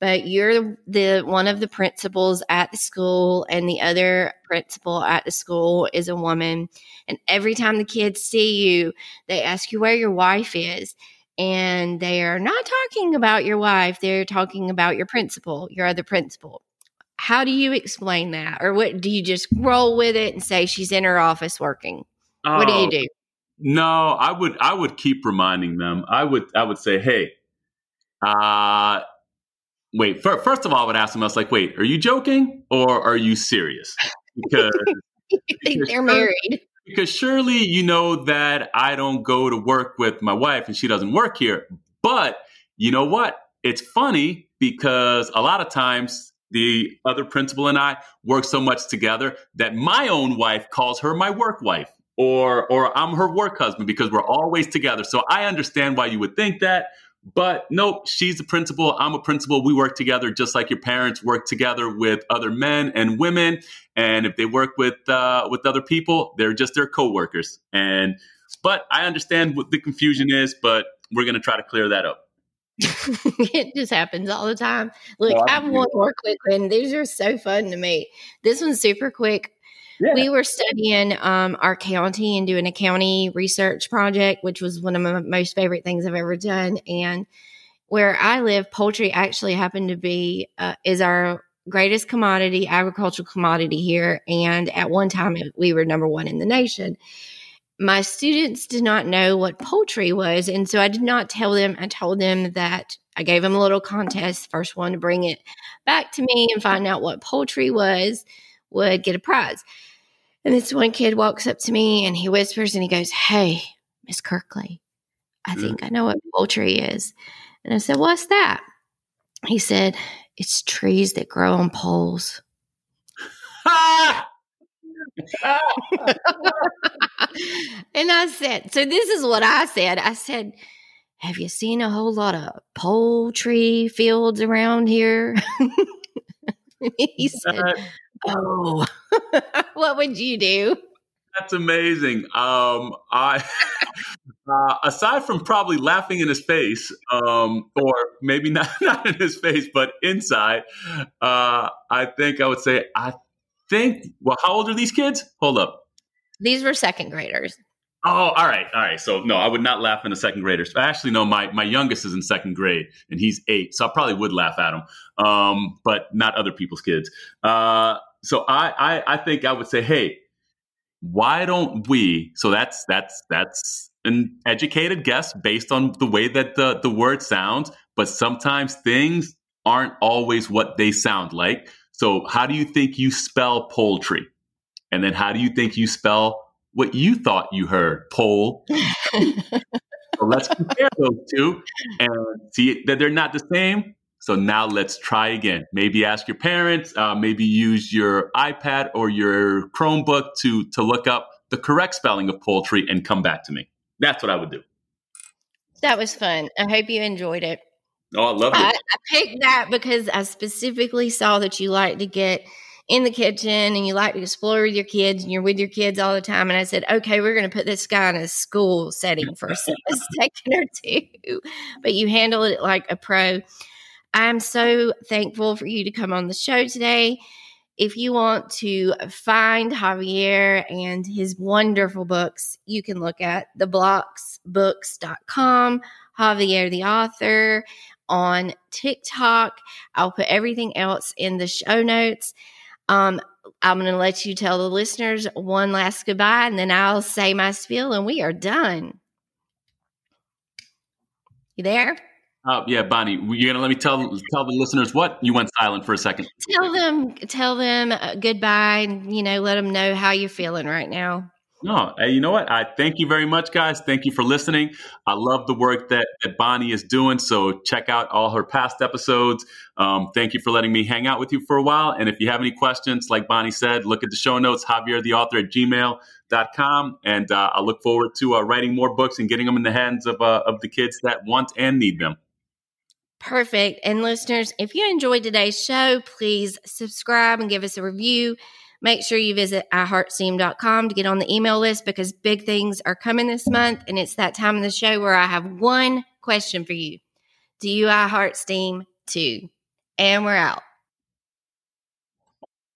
but 0.00 0.26
you're 0.26 0.76
the 0.86 1.22
one 1.24 1.46
of 1.46 1.60
the 1.60 1.68
principals 1.68 2.42
at 2.48 2.70
the 2.70 2.76
school 2.76 3.46
and 3.48 3.68
the 3.68 3.80
other 3.80 4.32
principal 4.44 5.02
at 5.02 5.24
the 5.24 5.30
school 5.30 5.88
is 5.92 6.08
a 6.08 6.16
woman 6.16 6.68
and 7.08 7.18
every 7.28 7.54
time 7.54 7.78
the 7.78 7.84
kids 7.84 8.20
see 8.22 8.66
you 8.66 8.92
they 9.28 9.42
ask 9.42 9.72
you 9.72 9.80
where 9.80 9.94
your 9.94 10.10
wife 10.10 10.54
is 10.54 10.94
and 11.38 12.00
they 12.00 12.22
are 12.22 12.38
not 12.38 12.64
talking 12.64 13.14
about 13.14 13.44
your 13.44 13.58
wife 13.58 14.00
they're 14.00 14.24
talking 14.24 14.70
about 14.70 14.96
your 14.96 15.06
principal 15.06 15.68
your 15.70 15.86
other 15.86 16.02
principal. 16.02 16.62
How 17.18 17.44
do 17.44 17.50
you 17.50 17.72
explain 17.72 18.32
that? 18.32 18.58
Or 18.60 18.74
what 18.74 19.00
do 19.00 19.10
you 19.10 19.22
just 19.22 19.48
roll 19.56 19.96
with 19.96 20.16
it 20.16 20.34
and 20.34 20.42
say 20.42 20.66
she's 20.66 20.92
in 20.92 21.04
her 21.04 21.18
office 21.18 21.58
working? 21.58 22.04
Oh, 22.44 22.56
what 22.56 22.68
do 22.68 22.74
you 22.74 22.86
oh, 22.86 22.90
do? 22.90 23.06
no 23.58 24.10
i 24.20 24.30
would 24.32 24.54
i 24.60 24.74
would 24.74 24.96
keep 24.98 25.24
reminding 25.24 25.78
them. 25.78 26.04
I 26.08 26.24
would 26.24 26.44
i 26.54 26.62
would 26.62 26.78
say 26.78 26.98
hey 26.98 27.32
uh 28.24 29.00
wait, 29.96 30.22
for, 30.22 30.38
first 30.38 30.64
of 30.64 30.72
all, 30.72 30.84
I 30.84 30.86
would 30.86 30.96
ask 30.96 31.12
them, 31.12 31.22
I 31.22 31.26
was 31.26 31.36
like, 31.36 31.50
wait, 31.50 31.78
are 31.78 31.84
you 31.84 31.98
joking 31.98 32.62
or 32.70 33.02
are 33.02 33.16
you 33.16 33.36
serious? 33.36 33.96
Because 34.38 34.70
they're 35.88 36.02
married. 36.02 36.60
Because 36.86 37.10
surely 37.10 37.58
you 37.58 37.82
know 37.82 38.24
that 38.24 38.70
I 38.74 38.94
don't 38.94 39.22
go 39.22 39.50
to 39.50 39.56
work 39.56 39.96
with 39.98 40.22
my 40.22 40.32
wife 40.32 40.68
and 40.68 40.76
she 40.76 40.86
doesn't 40.86 41.12
work 41.12 41.36
here. 41.36 41.66
But 42.02 42.38
you 42.76 42.90
know 42.92 43.04
what? 43.04 43.36
It's 43.62 43.80
funny 43.80 44.48
because 44.60 45.30
a 45.34 45.42
lot 45.42 45.60
of 45.60 45.68
times 45.68 46.32
the 46.50 46.96
other 47.04 47.24
principal 47.24 47.68
and 47.68 47.76
I 47.76 47.96
work 48.24 48.44
so 48.44 48.60
much 48.60 48.88
together 48.88 49.36
that 49.56 49.74
my 49.74 50.08
own 50.08 50.36
wife 50.38 50.70
calls 50.70 51.00
her 51.00 51.14
my 51.14 51.30
work 51.30 51.60
wife 51.60 51.90
or 52.16 52.70
or 52.70 52.96
I'm 52.96 53.14
her 53.14 53.30
work 53.30 53.58
husband 53.58 53.86
because 53.86 54.10
we're 54.10 54.24
always 54.24 54.66
together. 54.66 55.04
So 55.04 55.22
I 55.28 55.44
understand 55.44 55.96
why 55.96 56.06
you 56.06 56.18
would 56.18 56.36
think 56.36 56.60
that, 56.60 56.86
but 57.34 57.66
nope, 57.70 58.06
she's 58.06 58.38
a 58.38 58.44
principal. 58.44 58.96
I'm 58.98 59.14
a 59.14 59.20
principal. 59.20 59.64
We 59.64 59.74
work 59.74 59.96
together 59.96 60.30
just 60.30 60.54
like 60.54 60.70
your 60.70 60.80
parents 60.80 61.24
work 61.24 61.46
together 61.46 61.94
with 61.94 62.20
other 62.30 62.50
men 62.50 62.92
and 62.94 63.18
women. 63.18 63.60
And 63.96 64.26
if 64.26 64.36
they 64.36 64.46
work 64.46 64.70
with 64.78 65.08
uh, 65.08 65.48
with 65.50 65.66
other 65.66 65.82
people, 65.82 66.34
they're 66.38 66.54
just 66.54 66.74
their 66.74 66.86
coworkers. 66.86 67.58
And 67.72 68.16
but 68.62 68.86
I 68.92 69.06
understand 69.06 69.56
what 69.56 69.70
the 69.70 69.80
confusion 69.80 70.28
is, 70.30 70.54
but 70.54 70.86
we're 71.12 71.24
going 71.24 71.34
to 71.34 71.40
try 71.40 71.56
to 71.56 71.62
clear 71.64 71.88
that 71.88 72.06
up. 72.06 72.22
it 72.78 73.74
just 73.74 73.92
happens 73.92 74.28
all 74.28 74.46
the 74.46 74.54
time. 74.54 74.92
Look, 75.18 75.34
I 75.48 75.52
have 75.52 75.64
one 75.64 75.88
more 75.94 76.14
quick 76.18 76.36
one. 76.46 76.68
These 76.68 76.92
are 76.92 77.06
so 77.06 77.38
fun 77.38 77.70
to 77.70 77.76
me. 77.76 78.08
This 78.44 78.60
one's 78.60 78.80
super 78.80 79.10
quick. 79.10 79.52
Yeah. 80.00 80.14
We 80.14 80.28
were 80.28 80.44
studying 80.44 81.16
um, 81.20 81.56
our 81.60 81.76
county 81.76 82.36
and 82.36 82.46
doing 82.46 82.66
a 82.66 82.72
county 82.72 83.30
research 83.34 83.88
project, 83.88 84.44
which 84.44 84.60
was 84.60 84.80
one 84.80 84.96
of 84.96 85.02
my 85.02 85.20
most 85.20 85.54
favorite 85.54 85.84
things 85.84 86.06
I've 86.06 86.14
ever 86.14 86.36
done. 86.36 86.78
And 86.86 87.26
where 87.88 88.16
I 88.16 88.40
live, 88.40 88.70
poultry 88.70 89.12
actually 89.12 89.54
happened 89.54 89.88
to 89.88 89.96
be 89.96 90.48
uh, 90.58 90.74
is 90.84 91.00
our 91.00 91.44
greatest 91.68 92.08
commodity, 92.08 92.66
agricultural 92.66 93.26
commodity 93.26 93.82
here. 93.82 94.22
And 94.28 94.68
at 94.70 94.90
one 94.90 95.08
time, 95.08 95.36
we 95.56 95.72
were 95.72 95.84
number 95.84 96.06
one 96.06 96.28
in 96.28 96.38
the 96.38 96.46
nation. 96.46 96.96
My 97.78 98.00
students 98.00 98.66
did 98.66 98.82
not 98.82 99.06
know 99.06 99.36
what 99.36 99.58
poultry 99.58 100.12
was, 100.12 100.48
and 100.48 100.68
so 100.68 100.80
I 100.80 100.88
did 100.88 101.02
not 101.02 101.28
tell 101.28 101.52
them. 101.52 101.76
I 101.78 101.88
told 101.88 102.18
them 102.18 102.52
that 102.52 102.96
I 103.16 103.22
gave 103.22 103.42
them 103.42 103.54
a 103.54 103.60
little 103.60 103.82
contest. 103.82 104.50
First 104.50 104.76
one 104.76 104.92
to 104.92 104.98
bring 104.98 105.24
it 105.24 105.40
back 105.84 106.12
to 106.12 106.22
me 106.22 106.48
and 106.54 106.62
find 106.62 106.86
out 106.86 107.02
what 107.02 107.20
poultry 107.20 107.70
was 107.70 108.24
would 108.70 109.02
get 109.02 109.16
a 109.16 109.20
prize. 109.20 109.62
And 110.44 110.54
this 110.54 110.72
one 110.72 110.92
kid 110.92 111.14
walks 111.14 111.46
up 111.46 111.58
to 111.60 111.72
me 111.72 112.06
and 112.06 112.16
he 112.16 112.28
whispers 112.28 112.74
and 112.74 112.82
he 112.82 112.88
goes, 112.88 113.10
Hey, 113.10 113.62
Miss 114.06 114.20
Kirkley, 114.20 114.80
I 115.44 115.56
think 115.56 115.82
I 115.82 115.88
know 115.88 116.04
what 116.04 116.18
poultry 116.34 116.74
is. 116.78 117.14
And 117.64 117.74
I 117.74 117.78
said, 117.78 117.96
What's 117.96 118.26
that? 118.26 118.62
He 119.46 119.58
said, 119.58 119.96
It's 120.36 120.62
trees 120.62 121.14
that 121.14 121.28
grow 121.28 121.54
on 121.54 121.70
poles. 121.70 122.42
and 127.94 128.12
I 128.12 128.26
said, 128.28 128.72
So 128.72 128.84
this 128.84 129.08
is 129.08 129.24
what 129.24 129.42
I 129.42 129.66
said. 129.66 129.98
I 129.98 130.12
said, 130.14 130.52
Have 131.18 131.38
you 131.38 131.48
seen 131.48 131.80
a 131.80 131.90
whole 131.90 132.14
lot 132.14 132.34
of 132.34 132.60
poultry 132.74 133.88
fields 133.88 134.40
around 134.40 134.88
here? 134.88 135.34
he 136.98 137.28
said, 137.28 137.62
Oh, 138.26 138.86
what 139.74 139.96
would 139.96 140.18
you 140.18 140.38
do? 140.38 140.76
That's 141.38 141.52
amazing. 141.52 142.24
Um, 142.34 142.94
I, 143.12 143.44
uh, 144.48 144.74
aside 144.84 145.24
from 145.24 145.40
probably 145.40 145.76
laughing 145.76 146.20
in 146.20 146.28
his 146.28 146.40
face, 146.40 146.90
um, 147.12 147.70
or 147.76 147.94
maybe 148.22 148.50
not, 148.50 148.70
not 148.80 149.06
in 149.06 149.14
his 149.14 149.36
face, 149.36 149.66
but 149.72 149.92
inside, 150.02 150.62
uh, 151.20 151.68
I 151.90 152.06
think 152.16 152.40
I 152.40 152.46
would 152.46 152.60
say, 152.60 152.86
I 152.94 153.12
think, 153.68 154.06
well, 154.20 154.36
how 154.42 154.52
old 154.52 154.70
are 154.70 154.74
these 154.74 154.92
kids? 154.92 155.24
Hold 155.40 155.58
up. 155.58 155.82
These 156.40 156.62
were 156.62 156.74
second 156.74 157.10
graders. 157.10 157.54
Oh, 158.04 158.28
all 158.36 158.46
right, 158.46 158.66
all 158.72 158.82
right. 158.82 159.00
So 159.00 159.22
no, 159.24 159.34
I 159.34 159.48
would 159.48 159.62
not 159.62 159.80
laugh 159.80 160.04
in 160.04 160.10
the 160.10 160.16
second 160.16 160.42
graders. 160.42 160.72
Actually, 160.76 161.10
no, 161.10 161.24
my 161.24 161.50
my 161.50 161.64
youngest 161.64 162.04
is 162.04 162.14
in 162.14 162.22
second 162.22 162.54
grade 162.54 162.86
and 163.10 163.18
he's 163.18 163.40
eight, 163.48 163.74
so 163.74 163.86
I 163.86 163.90
probably 163.92 164.14
would 164.14 164.32
laugh 164.32 164.60
at 164.60 164.74
him, 164.74 164.82
um, 165.26 165.80
but 165.84 166.06
not 166.14 166.36
other 166.36 166.52
people's 166.52 166.82
kids. 166.82 167.10
Uh, 167.42 167.96
so 168.26 168.44
I, 168.48 168.96
I 168.96 169.14
I 169.14 169.16
think 169.18 169.44
I 169.44 169.52
would 169.52 169.68
say, 169.68 169.82
hey, 169.82 170.18
why 171.00 171.44
don't 171.46 171.86
we? 171.88 172.32
So 172.36 172.50
that's 172.50 172.84
that's 172.88 173.22
that's 173.30 173.90
an 174.04 174.38
educated 174.46 175.04
guess 175.04 175.32
based 175.32 175.72
on 175.72 175.92
the 175.98 176.06
way 176.06 176.28
that 176.28 176.54
the 176.56 176.80
the 176.80 176.90
word 176.90 177.22
sounds, 177.22 177.70
but 177.96 178.08
sometimes 178.08 178.74
things 178.76 179.34
aren't 179.64 179.94
always 180.00 180.48
what 180.48 180.76
they 180.76 180.92
sound 180.92 181.32
like. 181.32 181.68
So 181.92 182.26
how 182.26 182.46
do 182.46 182.54
you 182.54 182.64
think 182.64 182.98
you 182.98 183.10
spell 183.10 183.68
poultry? 183.68 184.26
And 184.92 185.02
then 185.02 185.12
how 185.12 185.32
do 185.32 185.40
you 185.40 185.50
think 185.50 185.76
you 185.76 185.86
spell 185.86 186.46
what 186.76 186.94
you 186.94 187.14
thought 187.14 187.48
you 187.52 187.66
heard, 187.66 188.04
pole. 188.12 188.66
so 189.14 189.60
let's 190.20 190.46
compare 190.46 190.90
those 190.98 191.18
two 191.34 191.62
and 191.98 192.10
see 192.52 192.84
that 192.86 192.98
they're 192.98 193.08
not 193.08 193.32
the 193.32 193.40
same. 193.50 193.94
So 194.26 194.34
now 194.34 194.66
let's 194.66 194.98
try 194.98 195.28
again. 195.28 195.68
Maybe 195.72 196.04
ask 196.04 196.26
your 196.26 196.36
parents, 196.36 196.92
uh, 196.96 197.14
maybe 197.14 197.44
use 197.44 197.92
your 197.92 198.32
iPad 198.34 198.90
or 198.92 199.08
your 199.08 199.68
Chromebook 199.68 200.30
to, 200.40 200.64
to 200.70 200.82
look 200.82 201.06
up 201.06 201.30
the 201.50 201.56
correct 201.56 201.94
spelling 201.94 202.28
of 202.28 202.40
poultry 202.40 202.84
and 202.88 203.04
come 203.04 203.22
back 203.22 203.44
to 203.44 203.52
me. 203.52 203.68
That's 204.00 204.24
what 204.24 204.30
I 204.30 204.34
would 204.34 204.50
do. 204.50 204.64
That 205.82 205.96
was 205.96 206.12
fun. 206.12 206.48
I 206.58 206.68
hope 206.68 206.90
you 206.90 207.02
enjoyed 207.02 207.44
it. 207.44 207.60
Oh, 208.16 208.24
I 208.24 208.30
love 208.32 208.52
it. 208.52 208.58
I, 208.58 208.70
I 208.70 208.96
picked 209.08 209.42
that 209.42 209.68
because 209.70 210.08
I 210.08 210.24
specifically 210.24 211.08
saw 211.08 211.38
that 211.38 211.60
you 211.60 211.70
like 211.70 212.00
to 212.00 212.06
get 212.06 212.44
in 212.88 213.04
the 213.04 213.12
kitchen 213.12 213.48
and 213.48 213.86
you 213.86 213.94
like 213.94 214.14
to 214.14 214.22
explore 214.22 214.62
with 214.62 214.74
your 214.74 214.84
kids 214.84 215.22
and 215.22 215.30
you're 215.30 215.40
with 215.40 215.60
your 215.60 215.68
kids 215.68 216.00
all 216.00 216.14
the 216.14 216.20
time. 216.20 216.50
And 216.50 216.58
I 216.58 216.64
said, 216.64 216.84
okay, 216.90 217.20
we're 217.20 217.34
going 217.36 217.48
to 217.48 217.56
put 217.56 217.64
this 217.64 217.86
guy 217.86 218.08
in 218.08 218.16
a 218.16 218.26
school 218.26 218.90
setting 218.90 219.36
for 219.36 219.50
a 219.50 219.54
second 219.54 220.52
or 220.52 220.64
two, 220.82 221.40
but 221.80 221.94
you 221.94 222.08
handle 222.08 222.42
it 222.42 222.60
like 222.60 222.86
a 222.90 222.96
pro. 222.96 223.42
I'm 224.16 224.40
so 224.40 224.92
thankful 225.10 225.54
for 225.56 225.66
you 225.66 225.84
to 225.84 225.90
come 225.90 226.10
on 226.10 226.26
the 226.26 226.32
show 226.32 226.66
today. 226.66 227.18
If 227.76 227.98
you 227.98 228.14
want 228.14 228.48
to 228.52 228.94
find 229.10 229.70
Javier 229.70 230.64
and 230.70 231.06
his 231.06 231.38
wonderful 231.38 232.06
books, 232.06 232.56
you 232.64 232.82
can 232.82 232.98
look 232.98 233.20
at 233.20 233.48
theblocksbooks.com, 233.58 235.82
Javier 236.18 236.70
the 236.70 236.84
author 236.84 237.62
on 238.08 238.54
TikTok. 238.70 239.58
I'll 239.94 240.12
put 240.12 240.24
everything 240.28 240.74
else 240.78 241.12
in 241.18 241.36
the 241.36 241.46
show 241.46 241.82
notes. 241.82 242.32
Um, 242.88 243.20
I'm 243.60 243.78
going 243.78 243.92
to 243.92 243.98
let 243.98 244.24
you 244.24 244.34
tell 244.34 244.56
the 244.56 244.70
listeners 244.70 245.26
one 245.34 245.72
last 245.72 246.06
goodbye 246.06 246.46
and 246.46 246.58
then 246.58 246.70
I'll 246.70 247.02
say 247.02 247.34
my 247.34 247.50
spiel 247.50 247.92
and 247.92 248.06
we 248.06 248.22
are 248.22 248.32
done. 248.32 248.98
You 251.56 251.64
there? 251.64 251.98
Uh, 252.46 252.62
yeah, 252.68 252.82
Bonnie, 252.82 253.18
you're 253.20 253.52
gonna 253.52 253.60
let 253.60 253.68
me 253.68 253.74
tell 253.74 253.98
tell 254.32 254.44
the 254.44 254.52
listeners 254.52 254.94
what 254.94 255.18
you 255.20 255.34
went 255.34 255.50
silent 255.58 255.84
for 255.84 255.92
a 255.92 255.98
second. 255.98 256.28
Tell 256.50 256.72
them, 256.72 257.14
tell 257.14 257.56
them 257.56 257.90
uh, 257.90 258.14
goodbye, 258.14 258.86
and 258.88 259.14
you 259.14 259.24
know, 259.24 259.40
let 259.40 259.56
them 259.56 259.70
know 259.70 259.96
how 259.96 260.12
you're 260.12 260.28
feeling 260.28 260.66
right 260.66 260.88
now. 260.88 261.32
No, 261.62 261.94
hey, 261.98 262.10
you 262.10 262.20
know 262.20 262.30
what? 262.30 262.50
I 262.50 262.64
thank 262.76 262.98
you 262.98 263.08
very 263.08 263.24
much, 263.24 263.50
guys. 263.50 263.80
Thank 263.80 264.04
you 264.04 264.12
for 264.12 264.22
listening. 264.22 264.70
I 265.06 265.14
love 265.14 265.46
the 265.46 265.54
work 265.54 265.88
that, 265.88 266.06
that 266.22 266.36
Bonnie 266.36 266.70
is 266.70 266.84
doing. 266.84 267.18
So 267.18 267.60
check 267.64 267.88
out 267.88 268.08
all 268.10 268.30
her 268.30 268.44
past 268.44 268.82
episodes. 268.82 269.44
Um, 269.78 270.10
thank 270.14 270.34
you 270.34 270.40
for 270.40 270.50
letting 270.50 270.70
me 270.70 270.84
hang 270.84 271.06
out 271.06 271.18
with 271.18 271.32
you 271.32 271.40
for 271.46 271.56
a 271.56 271.62
while. 271.62 271.92
And 271.92 272.10
if 272.10 272.20
you 272.20 272.30
have 272.30 272.40
any 272.40 272.52
questions, 272.52 273.08
like 273.08 273.26
Bonnie 273.26 273.50
said, 273.50 273.86
look 273.86 274.04
at 274.04 274.10
the 274.10 274.16
show 274.16 274.38
notes, 274.38 274.66
Javier 274.66 275.02
the 275.02 275.14
author 275.14 275.38
at 275.38 275.46
gmail.com. 275.46 276.98
And 277.04 277.32
uh, 277.32 277.50
I 277.54 277.60
look 277.62 277.82
forward 277.82 278.10
to 278.18 278.34
uh, 278.34 278.42
writing 278.42 278.74
more 278.74 278.94
books 278.94 279.18
and 279.18 279.26
getting 279.26 279.46
them 279.46 279.56
in 279.56 279.62
the 279.62 279.72
hands 279.72 280.04
of, 280.06 280.20
uh, 280.20 280.42
of 280.44 280.60
the 280.60 280.68
kids 280.68 280.98
that 281.04 281.20
want 281.24 281.52
and 281.56 281.78
need 281.78 281.98
them. 281.98 282.16
Perfect. 283.18 283.80
And 283.82 284.02
listeners, 284.02 284.52
if 284.58 284.74
you 284.74 284.88
enjoyed 284.90 285.22
today's 285.22 285.62
show, 285.62 286.00
please 286.18 286.58
subscribe 286.66 287.40
and 287.40 287.50
give 287.50 287.64
us 287.64 287.76
a 287.76 287.82
review. 287.82 288.36
Make 288.82 289.02
sure 289.02 289.18
you 289.18 289.34
visit 289.34 289.66
iheartsteam.com 289.72 290.88
to 290.88 290.94
get 290.94 291.06
on 291.06 291.18
the 291.18 291.32
email 291.32 291.58
list 291.58 291.84
because 291.84 292.12
big 292.12 292.44
things 292.44 292.80
are 292.84 292.94
coming 292.94 293.26
this 293.26 293.48
month. 293.48 293.80
And 293.88 293.98
it's 293.98 294.16
that 294.16 294.34
time 294.34 294.56
of 294.56 294.62
the 294.62 294.70
show 294.70 295.00
where 295.00 295.14
I 295.14 295.26
have 295.26 295.60
one 295.60 296.04
question 296.20 296.64
for 296.64 296.74
you 296.74 296.98
Do 297.60 297.70
you 297.70 297.86
iHeartSteam 297.86 298.84
too? 299.06 299.48
And 299.98 300.24
we're 300.24 300.36
out. 300.36 300.62